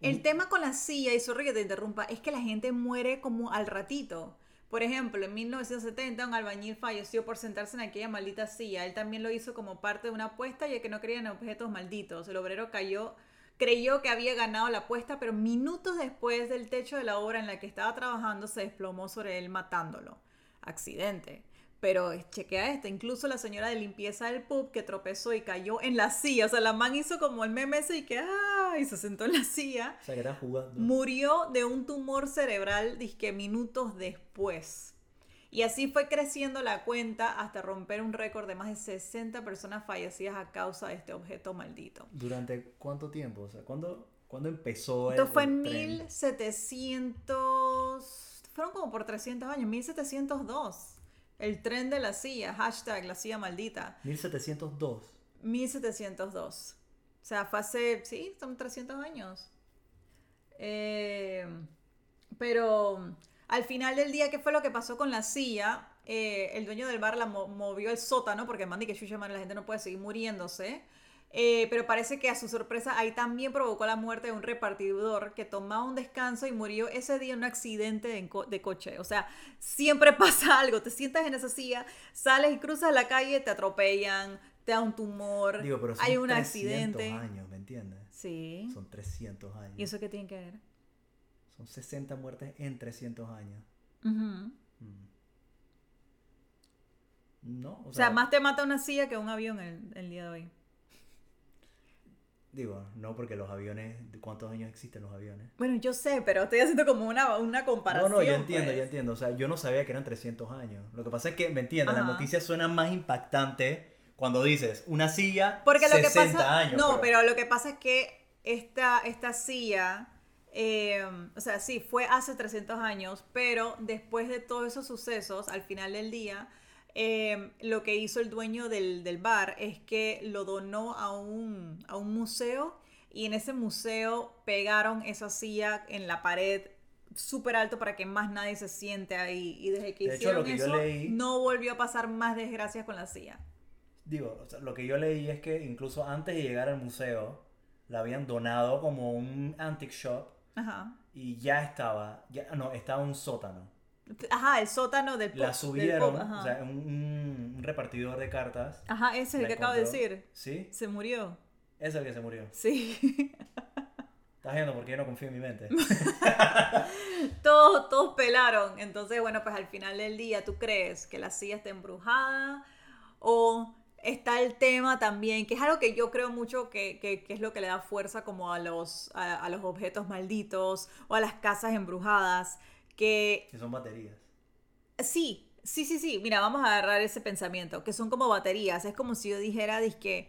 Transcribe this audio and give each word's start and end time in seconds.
El 0.00 0.22
tema 0.22 0.48
con 0.48 0.60
la 0.60 0.74
silla, 0.74 1.12
y 1.12 1.18
sorry 1.18 1.44
que 1.44 1.52
te 1.52 1.62
interrumpa, 1.62 2.04
es 2.04 2.20
que 2.20 2.30
la 2.30 2.40
gente 2.40 2.70
muere 2.70 3.20
como 3.20 3.50
al 3.50 3.66
ratito. 3.66 4.36
Por 4.70 4.82
ejemplo, 4.84 5.24
en 5.24 5.34
1970 5.34 6.26
un 6.26 6.34
albañil 6.34 6.76
falleció 6.76 7.24
por 7.24 7.36
sentarse 7.36 7.76
en 7.76 7.80
aquella 7.80 8.08
maldita 8.08 8.46
silla. 8.46 8.84
Él 8.84 8.94
también 8.94 9.22
lo 9.22 9.30
hizo 9.30 9.54
como 9.54 9.80
parte 9.80 10.08
de 10.08 10.14
una 10.14 10.26
apuesta 10.26 10.68
ya 10.68 10.80
que 10.80 10.88
no 10.88 11.00
creía 11.00 11.18
en 11.18 11.26
objetos 11.26 11.70
malditos. 11.70 12.28
El 12.28 12.36
obrero 12.36 12.70
cayó, 12.70 13.16
creyó 13.56 14.02
que 14.02 14.10
había 14.10 14.34
ganado 14.34 14.68
la 14.68 14.78
apuesta, 14.78 15.18
pero 15.18 15.32
minutos 15.32 15.96
después 15.98 16.48
del 16.48 16.68
techo 16.68 16.96
de 16.96 17.04
la 17.04 17.18
obra 17.18 17.40
en 17.40 17.46
la 17.46 17.58
que 17.58 17.66
estaba 17.66 17.94
trabajando 17.94 18.46
se 18.46 18.60
desplomó 18.60 19.08
sobre 19.08 19.38
él 19.38 19.48
matándolo. 19.48 20.18
Accidente. 20.60 21.42
Pero 21.80 22.12
chequea 22.30 22.72
esta, 22.72 22.88
incluso 22.88 23.28
la 23.28 23.38
señora 23.38 23.68
de 23.68 23.76
limpieza 23.76 24.30
del 24.30 24.42
pub 24.42 24.72
que 24.72 24.82
tropezó 24.82 25.32
y 25.32 25.42
cayó 25.42 25.80
en 25.80 25.96
la 25.96 26.10
silla. 26.10 26.46
O 26.46 26.48
sea, 26.48 26.58
la 26.60 26.72
man 26.72 26.96
hizo 26.96 27.20
como 27.20 27.44
el 27.44 27.50
meme 27.50 27.78
ese 27.78 27.98
y 27.98 28.02
que 28.04 28.18
¡ah! 28.18 28.76
y 28.78 28.84
se 28.84 28.96
sentó 28.96 29.26
en 29.26 29.34
la 29.34 29.44
silla. 29.44 29.96
O 30.02 30.04
sea, 30.04 30.16
que 30.16 30.34
jugando. 30.34 30.72
Murió 30.74 31.46
de 31.52 31.64
un 31.64 31.86
tumor 31.86 32.26
cerebral, 32.26 32.98
disque 32.98 33.32
minutos 33.32 33.96
después. 33.96 34.94
Y 35.50 35.62
así 35.62 35.88
fue 35.88 36.08
creciendo 36.08 36.60
la 36.62 36.84
cuenta 36.84 37.40
hasta 37.40 37.62
romper 37.62 38.02
un 38.02 38.12
récord 38.12 38.46
de 38.46 38.54
más 38.54 38.68
de 38.68 38.76
60 38.76 39.42
personas 39.44 39.86
fallecidas 39.86 40.36
a 40.36 40.50
causa 40.50 40.88
de 40.88 40.94
este 40.94 41.14
objeto 41.14 41.54
maldito. 41.54 42.06
¿Durante 42.12 42.74
cuánto 42.78 43.10
tiempo? 43.10 43.40
O 43.42 43.48
sea, 43.48 43.62
¿cuándo, 43.62 44.10
¿cuándo 44.26 44.50
empezó 44.50 45.10
el, 45.12 45.18
Esto 45.18 45.32
fue 45.32 45.44
en 45.44 45.64
el 45.64 45.70
tren? 45.70 45.98
1700... 45.98 48.42
Fueron 48.52 48.74
como 48.74 48.90
por 48.90 49.04
300 49.04 49.48
años, 49.48 49.70
1702. 49.70 50.97
El 51.38 51.62
tren 51.62 51.88
de 51.90 52.00
la 52.00 52.12
silla, 52.12 52.52
hashtag 52.54 53.04
la 53.04 53.14
silla 53.14 53.38
maldita. 53.38 53.98
1702. 54.04 55.02
1702. 55.42 56.74
O 57.22 57.24
sea, 57.24 57.44
fue 57.44 57.58
hace, 57.60 58.04
sí, 58.04 58.34
son 58.40 58.56
300 58.56 59.04
años. 59.04 59.48
Eh, 60.58 61.46
pero 62.38 63.14
al 63.48 63.64
final 63.64 63.96
del 63.96 64.12
día, 64.12 64.30
¿qué 64.30 64.38
fue 64.38 64.52
lo 64.52 64.62
que 64.62 64.70
pasó 64.70 64.96
con 64.96 65.10
la 65.10 65.22
silla? 65.22 65.88
Eh, 66.06 66.50
el 66.54 66.64
dueño 66.64 66.86
del 66.88 66.98
bar 66.98 67.16
la 67.16 67.26
mo- 67.26 67.48
movió 67.48 67.90
al 67.90 67.98
sótano 67.98 68.46
porque 68.46 68.66
mandi 68.66 68.86
que 68.86 68.94
chucha 68.94 69.18
madre, 69.18 69.34
la 69.34 69.40
gente 69.40 69.54
no 69.54 69.66
puede 69.66 69.78
seguir 69.78 69.98
muriéndose. 69.98 70.82
Eh, 71.30 71.66
pero 71.68 71.86
parece 71.86 72.18
que 72.18 72.30
a 72.30 72.34
su 72.34 72.48
sorpresa 72.48 72.98
ahí 72.98 73.12
también 73.12 73.52
provocó 73.52 73.84
la 73.86 73.96
muerte 73.96 74.28
de 74.28 74.32
un 74.32 74.42
repartidor 74.42 75.34
que 75.34 75.44
tomaba 75.44 75.84
un 75.84 75.94
descanso 75.94 76.46
y 76.46 76.52
murió 76.52 76.88
ese 76.88 77.18
día 77.18 77.34
en 77.34 77.40
un 77.40 77.44
accidente 77.44 78.08
de, 78.08 78.28
co- 78.28 78.46
de 78.46 78.62
coche. 78.62 78.98
O 78.98 79.04
sea, 79.04 79.28
siempre 79.58 80.12
pasa 80.14 80.58
algo. 80.60 80.80
Te 80.82 80.90
sientas 80.90 81.26
en 81.26 81.34
esa 81.34 81.48
silla, 81.50 81.84
sales 82.12 82.52
y 82.54 82.58
cruzas 82.58 82.94
la 82.94 83.08
calle, 83.08 83.40
te 83.40 83.50
atropellan, 83.50 84.40
te 84.64 84.72
da 84.72 84.80
un 84.80 84.96
tumor, 84.96 85.62
Digo, 85.62 85.78
pero 85.80 85.94
son 85.94 86.04
hay 86.04 86.16
un 86.16 86.28
300 86.28 86.46
accidente. 86.46 87.10
años, 87.12 87.48
¿me 87.50 87.56
entiendes? 87.56 87.98
Sí. 88.10 88.68
Son 88.72 88.88
300 88.88 89.54
años. 89.56 89.78
¿Y 89.78 89.82
eso 89.82 90.00
qué 90.00 90.08
tiene 90.08 90.26
que 90.26 90.36
ver? 90.36 90.54
Son 91.56 91.66
60 91.66 92.16
muertes 92.16 92.54
en 92.58 92.78
300 92.78 93.28
años. 93.30 93.62
Mm. 94.02 94.46
No, 97.42 97.72
o 97.84 97.88
O 97.88 97.92
sea, 97.92 98.06
sea, 98.06 98.10
más 98.14 98.30
te 98.30 98.40
mata 98.40 98.62
una 98.64 98.78
silla 98.78 99.08
que 99.08 99.16
un 99.16 99.28
avión 99.28 99.60
el, 99.60 99.90
el 99.94 100.10
día 100.10 100.24
de 100.24 100.28
hoy. 100.28 100.50
Digo, 102.52 102.86
no 102.96 103.14
porque 103.14 103.36
los 103.36 103.50
aviones, 103.50 103.96
¿cuántos 104.20 104.50
años 104.50 104.68
existen 104.68 105.02
los 105.02 105.12
aviones? 105.12 105.48
Bueno, 105.58 105.78
yo 105.80 105.92
sé, 105.92 106.22
pero 106.24 106.44
estoy 106.44 106.60
haciendo 106.60 106.84
como 106.86 107.06
una, 107.06 107.36
una 107.38 107.60
No, 107.60 107.66
comparación. 107.66 108.10
no, 108.10 108.22
yo 108.22 108.32
entiendo, 108.34 108.66
pues. 108.66 108.76
yo 108.78 108.82
entiendo. 108.84 109.12
O 109.12 109.16
sea, 109.16 109.36
yo 109.36 109.48
no 109.48 109.56
sabía 109.56 109.84
que 109.84 109.92
eran 109.92 110.04
300 110.04 110.50
años. 110.52 110.84
Lo 110.94 111.04
que 111.04 111.10
pasa 111.10 111.28
es 111.30 111.34
que, 111.36 111.48
¿me 111.50 111.60
entiendes? 111.60 111.94
La 111.94 112.02
Ajá. 112.02 112.12
noticia 112.12 112.40
suena 112.40 112.68
más 112.68 112.90
impactante 112.92 113.96
cuando 114.16 114.42
dices 114.42 114.82
una 114.86 115.08
silla, 115.08 115.62
Porque 115.64 115.88
lo 115.88 115.94
60 115.96 116.08
que 116.08 116.32
pasa. 116.34 116.58
años. 116.58 116.76
no, 116.76 117.00
pero... 117.00 117.22
lo 117.22 117.36
que 117.36 117.46
pasa 117.46 117.68
es 117.70 117.78
que 117.78 118.26
esta, 118.44 118.98
esta 119.04 119.32
silla. 119.32 120.08
eh, 120.52 121.06
o 121.36 121.40
sea, 121.40 121.60
sí, 121.60 121.78
fue 121.78 122.06
hace 122.06 122.34
300 122.34 122.78
años, 122.80 123.24
pero 123.32 123.76
después 123.80 124.28
de 124.28 124.40
todos 124.40 124.66
esos 124.66 124.86
sucesos, 124.86 125.48
al 125.48 125.62
final 125.62 125.92
del 125.92 126.10
día, 126.10 126.48
eh, 127.00 127.52
lo 127.60 127.82
que 127.84 127.96
hizo 127.96 128.20
el 128.20 128.28
dueño 128.30 128.68
del, 128.68 129.04
del 129.04 129.18
bar 129.18 129.54
es 129.58 129.78
que 129.80 130.20
lo 130.24 130.44
donó 130.44 130.94
a 130.94 131.18
un, 131.18 131.84
a 131.88 131.96
un 131.96 132.12
museo 132.14 132.76
y 133.10 133.24
en 133.26 133.34
ese 133.34 133.52
museo 133.52 134.34
pegaron 134.44 135.02
esa 135.04 135.30
silla 135.30 135.84
en 135.88 136.06
la 136.06 136.22
pared 136.22 136.62
súper 137.14 137.56
alto 137.56 137.78
para 137.78 137.96
que 137.96 138.06
más 138.06 138.30
nadie 138.30 138.56
se 138.56 138.68
siente 138.68 139.16
ahí. 139.16 139.56
Y 139.60 139.70
desde 139.70 139.94
que 139.94 140.08
De 140.08 140.16
hecho, 140.16 140.42
hicieron 140.42 140.46
yo 140.46 140.54
eso, 140.54 140.76
leí- 140.76 141.08
no 141.08 141.40
volvió 141.40 141.72
a 141.72 141.76
pasar 141.76 142.08
más 142.08 142.36
desgracias 142.36 142.84
con 142.84 142.96
la 142.96 143.06
silla. 143.06 143.38
Digo, 144.04 144.38
o 144.44 144.48
sea, 144.48 144.58
lo 144.60 144.74
que 144.74 144.86
yo 144.86 144.96
leí 144.96 145.28
es 145.30 145.40
que 145.40 145.62
incluso 145.64 146.04
antes 146.04 146.34
de 146.34 146.42
llegar 146.42 146.68
al 146.68 146.78
museo, 146.78 147.42
la 147.88 148.00
habían 148.00 148.26
donado 148.26 148.80
como 148.80 149.12
un 149.12 149.54
antique 149.58 149.92
shop 149.94 150.28
Ajá. 150.56 150.94
y 151.12 151.36
ya 151.38 151.62
estaba, 151.62 152.24
ya, 152.30 152.44
no, 152.54 152.72
estaba 152.72 153.02
un 153.02 153.14
sótano. 153.14 153.68
Ajá, 154.30 154.60
el 154.60 154.68
sótano 154.68 155.16
del 155.16 155.30
pub. 155.32 155.38
La 155.40 155.54
subieron, 155.54 156.14
o 156.32 156.42
sea, 156.42 156.58
un, 156.62 156.68
un- 157.56 157.62
repartidor 157.62 158.18
de 158.18 158.28
cartas. 158.30 158.82
Ajá, 158.88 159.10
ese 159.16 159.22
es 159.22 159.34
el 159.42 159.46
que 159.46 159.52
acabo 159.54 159.72
de 159.74 159.80
decir. 159.80 160.26
¿Sí? 160.32 160.68
Se 160.70 160.88
murió. 160.88 161.36
Es 161.78 161.94
el 161.94 162.04
que 162.04 162.12
se 162.12 162.20
murió. 162.20 162.46
Sí. 162.52 162.98
Estás 164.36 164.54
viendo 164.54 164.72
porque 164.74 164.92
yo 164.92 164.96
no 164.96 165.04
confío 165.04 165.28
en 165.28 165.34
mi 165.34 165.40
mente. 165.40 165.68
todos, 167.42 167.88
todos 167.88 168.14
pelaron. 168.14 168.78
Entonces, 168.78 169.20
bueno, 169.20 169.42
pues 169.42 169.54
al 169.54 169.66
final 169.66 169.98
del 169.98 170.16
día, 170.16 170.44
¿tú 170.44 170.56
crees 170.56 171.06
que 171.06 171.18
la 171.18 171.30
silla 171.30 171.56
está 171.56 171.68
embrujada? 171.70 172.64
O 173.18 173.74
está 174.02 174.40
el 174.40 174.54
tema 174.54 174.98
también, 174.98 175.44
que 175.46 175.54
es 175.54 175.60
algo 175.60 175.78
que 175.78 175.94
yo 175.94 176.10
creo 176.10 176.30
mucho 176.30 176.70
que, 176.70 176.98
que- 177.00 177.24
que 177.24 177.34
es 177.34 177.40
lo 177.40 177.52
que 177.52 177.60
le 177.60 177.66
da 177.66 177.80
fuerza 177.80 178.22
como 178.24 178.52
a 178.52 178.58
los, 178.58 179.10
a, 179.14 179.34
a 179.34 179.48
los 179.50 179.64
objetos 179.64 180.08
malditos 180.08 180.88
o 181.08 181.14
a 181.16 181.20
las 181.20 181.34
casas 181.34 181.74
embrujadas, 181.74 182.58
que 182.98 183.48
que 183.50 183.58
son 183.58 183.70
baterías. 183.70 184.14
Sí, 184.98 185.48
sí, 185.62 185.84
sí, 185.84 185.98
sí. 185.98 186.18
Mira, 186.22 186.40
vamos 186.40 186.60
a 186.62 186.66
agarrar 186.66 187.00
ese 187.00 187.20
pensamiento, 187.20 187.84
que 187.84 187.92
son 187.92 188.10
como 188.10 188.28
baterías. 188.28 188.84
Es 188.84 188.94
como 188.94 189.14
si 189.14 189.30
yo 189.30 189.38
dijera, 189.38 189.80
dizque, 189.80 190.28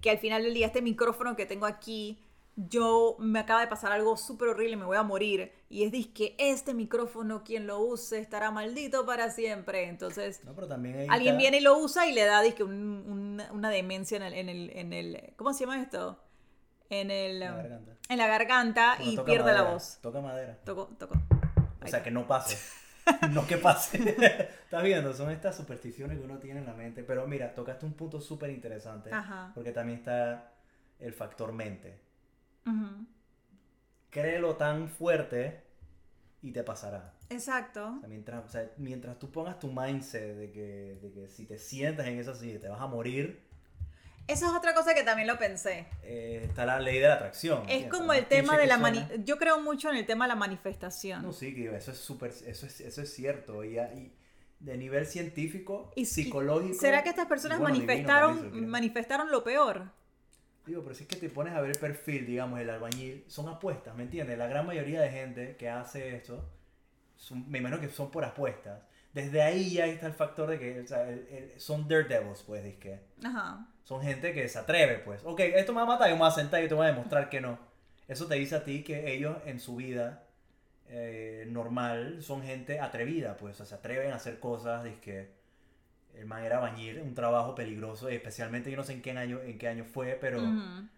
que 0.00 0.10
al 0.10 0.18
final 0.18 0.44
del 0.44 0.54
día 0.54 0.66
este 0.68 0.80
micrófono 0.80 1.34
que 1.36 1.44
tengo 1.44 1.66
aquí, 1.66 2.22
yo 2.54 3.16
me 3.18 3.40
acaba 3.40 3.60
de 3.60 3.66
pasar 3.66 3.90
algo 3.92 4.16
súper 4.16 4.48
horrible, 4.48 4.76
me 4.76 4.84
voy 4.84 4.96
a 4.96 5.02
morir. 5.02 5.52
Y 5.68 5.82
es 5.82 6.06
que 6.06 6.36
este 6.38 6.72
micrófono, 6.72 7.42
quien 7.42 7.66
lo 7.66 7.80
use, 7.80 8.20
estará 8.20 8.50
maldito 8.52 9.04
para 9.04 9.30
siempre. 9.30 9.88
Entonces, 9.88 10.44
No, 10.44 10.54
pero 10.54 10.68
también 10.68 11.00
ahí 11.00 11.06
alguien 11.10 11.36
viene 11.36 11.58
y 11.58 11.60
lo 11.60 11.76
usa 11.76 12.06
y 12.06 12.12
le 12.12 12.24
da 12.24 12.40
dizque, 12.40 12.62
un- 12.62 13.04
una, 13.08 13.52
una 13.52 13.70
demencia 13.70 14.16
en 14.16 14.22
el, 14.22 14.32
en, 14.34 14.48
el, 14.48 14.70
en 14.70 14.92
el... 14.92 15.34
¿Cómo 15.36 15.52
se 15.52 15.60
llama 15.66 15.82
esto? 15.82 16.18
En 16.88 17.10
el... 17.10 17.40
La 17.40 17.56
garganta. 17.56 17.92
En 18.08 18.18
la 18.18 18.26
garganta 18.28 18.98
y 19.04 19.18
pierde 19.18 19.52
la 19.52 19.62
voz. 19.72 19.98
Toca 20.00 20.20
madera. 20.20 20.56
Toco, 20.64 20.86
toco. 20.96 21.14
O 21.86 21.90
sea, 21.90 22.02
que 22.02 22.10
no 22.10 22.26
pase. 22.26 22.58
no 23.32 23.46
que 23.46 23.56
pase. 23.56 23.98
Estás 24.64 24.82
viendo, 24.82 25.14
son 25.14 25.30
estas 25.30 25.56
supersticiones 25.56 26.18
que 26.18 26.24
uno 26.24 26.38
tiene 26.38 26.60
en 26.60 26.66
la 26.66 26.74
mente. 26.74 27.02
Pero 27.02 27.26
mira, 27.26 27.54
tocaste 27.54 27.86
un 27.86 27.94
punto 27.94 28.20
súper 28.20 28.50
interesante. 28.50 29.10
Porque 29.54 29.72
también 29.72 29.98
está 29.98 30.52
el 30.98 31.12
factor 31.12 31.52
mente. 31.52 31.98
Ujú. 32.66 33.06
Créelo 34.10 34.56
tan 34.56 34.88
fuerte 34.88 35.62
y 36.42 36.52
te 36.52 36.62
pasará. 36.62 37.12
Exacto. 37.28 37.94
O 37.96 38.00
sea, 38.00 38.08
mientras, 38.08 38.44
o 38.44 38.48
sea, 38.48 38.70
mientras 38.76 39.18
tú 39.18 39.30
pongas 39.30 39.58
tu 39.58 39.70
mindset 39.70 40.36
de 40.36 40.50
que, 40.52 40.98
de 41.02 41.12
que 41.12 41.28
si 41.28 41.44
te 41.44 41.58
sientas 41.58 42.06
en 42.06 42.18
esa 42.18 42.34
silla 42.34 42.60
te 42.60 42.68
vas 42.68 42.80
a 42.80 42.86
morir, 42.86 43.45
Eso 44.28 44.46
es 44.46 44.52
otra 44.52 44.74
cosa 44.74 44.94
que 44.94 45.02
también 45.04 45.28
lo 45.28 45.38
pensé. 45.38 45.86
eh, 46.02 46.42
está 46.48 46.66
la 46.66 46.80
ley 46.80 46.98
de 46.98 47.08
la 47.08 47.14
atracción. 47.14 47.62
Es 47.68 47.86
como 47.86 48.12
el 48.12 48.26
tema 48.26 48.58
de 48.58 48.66
la 48.66 48.76
mani 48.76 49.04
yo 49.24 49.38
creo 49.38 49.60
mucho 49.60 49.90
en 49.90 49.96
el 49.96 50.06
tema 50.06 50.24
de 50.24 50.28
la 50.30 50.34
manifestación. 50.34 51.22
No, 51.22 51.32
sí, 51.32 51.54
que 51.54 51.74
eso 51.74 51.92
es 51.92 51.98
súper, 51.98 52.30
eso 52.30 52.66
es, 52.66 52.80
eso 52.80 53.02
es 53.02 53.12
cierto. 53.12 53.64
Y, 53.64 53.78
y 53.78 54.12
de 54.58 54.76
nivel 54.76 55.06
científico, 55.06 55.92
Y 55.94 56.06
psicológico. 56.06 56.74
¿Será 56.80 57.02
que 57.02 57.10
estas 57.10 57.26
personas 57.26 57.58
bueno, 57.60 57.74
manifestaron 57.74 58.40
también, 58.40 58.68
manifestaron 58.68 59.30
lo 59.30 59.44
peor? 59.44 59.90
Digo, 60.66 60.82
pero 60.82 60.94
si 60.96 61.04
es 61.04 61.08
que 61.08 61.16
te 61.16 61.28
pones 61.30 61.54
a 61.54 61.60
ver 61.60 61.70
el 61.70 61.78
perfil, 61.78 62.26
digamos, 62.26 62.58
el 62.58 62.68
albañil, 62.70 63.24
son 63.28 63.48
apuestas, 63.48 63.94
¿me 63.96 64.02
entiendes? 64.02 64.36
La 64.36 64.48
gran 64.48 64.66
mayoría 64.66 65.00
de 65.00 65.10
gente 65.10 65.56
que 65.56 65.68
hace 65.68 66.16
esto, 66.16 66.44
son- 67.16 67.50
me 67.50 67.58
imagino 67.58 67.80
que 67.80 67.88
son 67.88 68.10
por 68.10 68.24
apuestas. 68.24 68.82
Desde 69.16 69.40
ahí 69.40 69.70
ya 69.72 69.86
está 69.86 70.06
el 70.08 70.12
factor 70.12 70.46
de 70.50 70.58
que 70.58 70.80
o 70.80 70.86
sea, 70.86 71.08
el- 71.08 71.26
el- 71.30 71.58
son 71.58 71.88
daredevils, 71.88 72.42
pues, 72.42 72.76
que 72.76 73.00
Ajá. 73.24 73.66
Son 73.82 74.02
gente 74.02 74.34
que 74.34 74.46
se 74.46 74.58
atreve, 74.58 74.98
pues. 74.98 75.22
Ok, 75.24 75.40
esto 75.40 75.72
me 75.72 75.78
va 75.78 75.84
a 75.84 75.86
matar, 75.86 76.08
yo 76.10 76.16
me 76.16 76.20
voy 76.20 76.28
a 76.28 76.32
sentar 76.32 76.62
y 76.62 76.68
te 76.68 76.74
voy 76.74 76.84
a 76.84 76.90
demostrar 76.90 77.30
que 77.30 77.40
no. 77.40 77.58
Eso 78.08 78.26
te 78.26 78.34
dice 78.34 78.56
a 78.56 78.62
ti 78.64 78.82
que 78.84 79.14
ellos 79.14 79.38
en 79.46 79.58
su 79.58 79.76
vida 79.76 80.22
eh, 80.88 81.46
normal 81.48 82.18
son 82.22 82.42
gente 82.42 82.78
atrevida, 82.78 83.36
pues. 83.38 83.54
O 83.54 83.56
sea, 83.56 83.66
se 83.66 83.74
atreven 83.76 84.12
a 84.12 84.16
hacer 84.16 84.38
cosas, 84.38 84.86
que 85.00 85.30
el 86.14 86.26
man 86.26 86.44
era 86.44 86.58
bañir, 86.58 87.00
un 87.00 87.14
trabajo 87.14 87.54
peligroso, 87.54 88.10
y 88.10 88.14
especialmente 88.16 88.70
yo 88.70 88.76
no 88.76 88.84
sé 88.84 88.92
en 88.92 89.02
qué 89.02 89.12
año, 89.12 89.40
en 89.40 89.56
qué 89.58 89.66
año 89.68 89.84
fue, 89.84 90.18
pero 90.20 90.38
Ujú. 90.42 90.88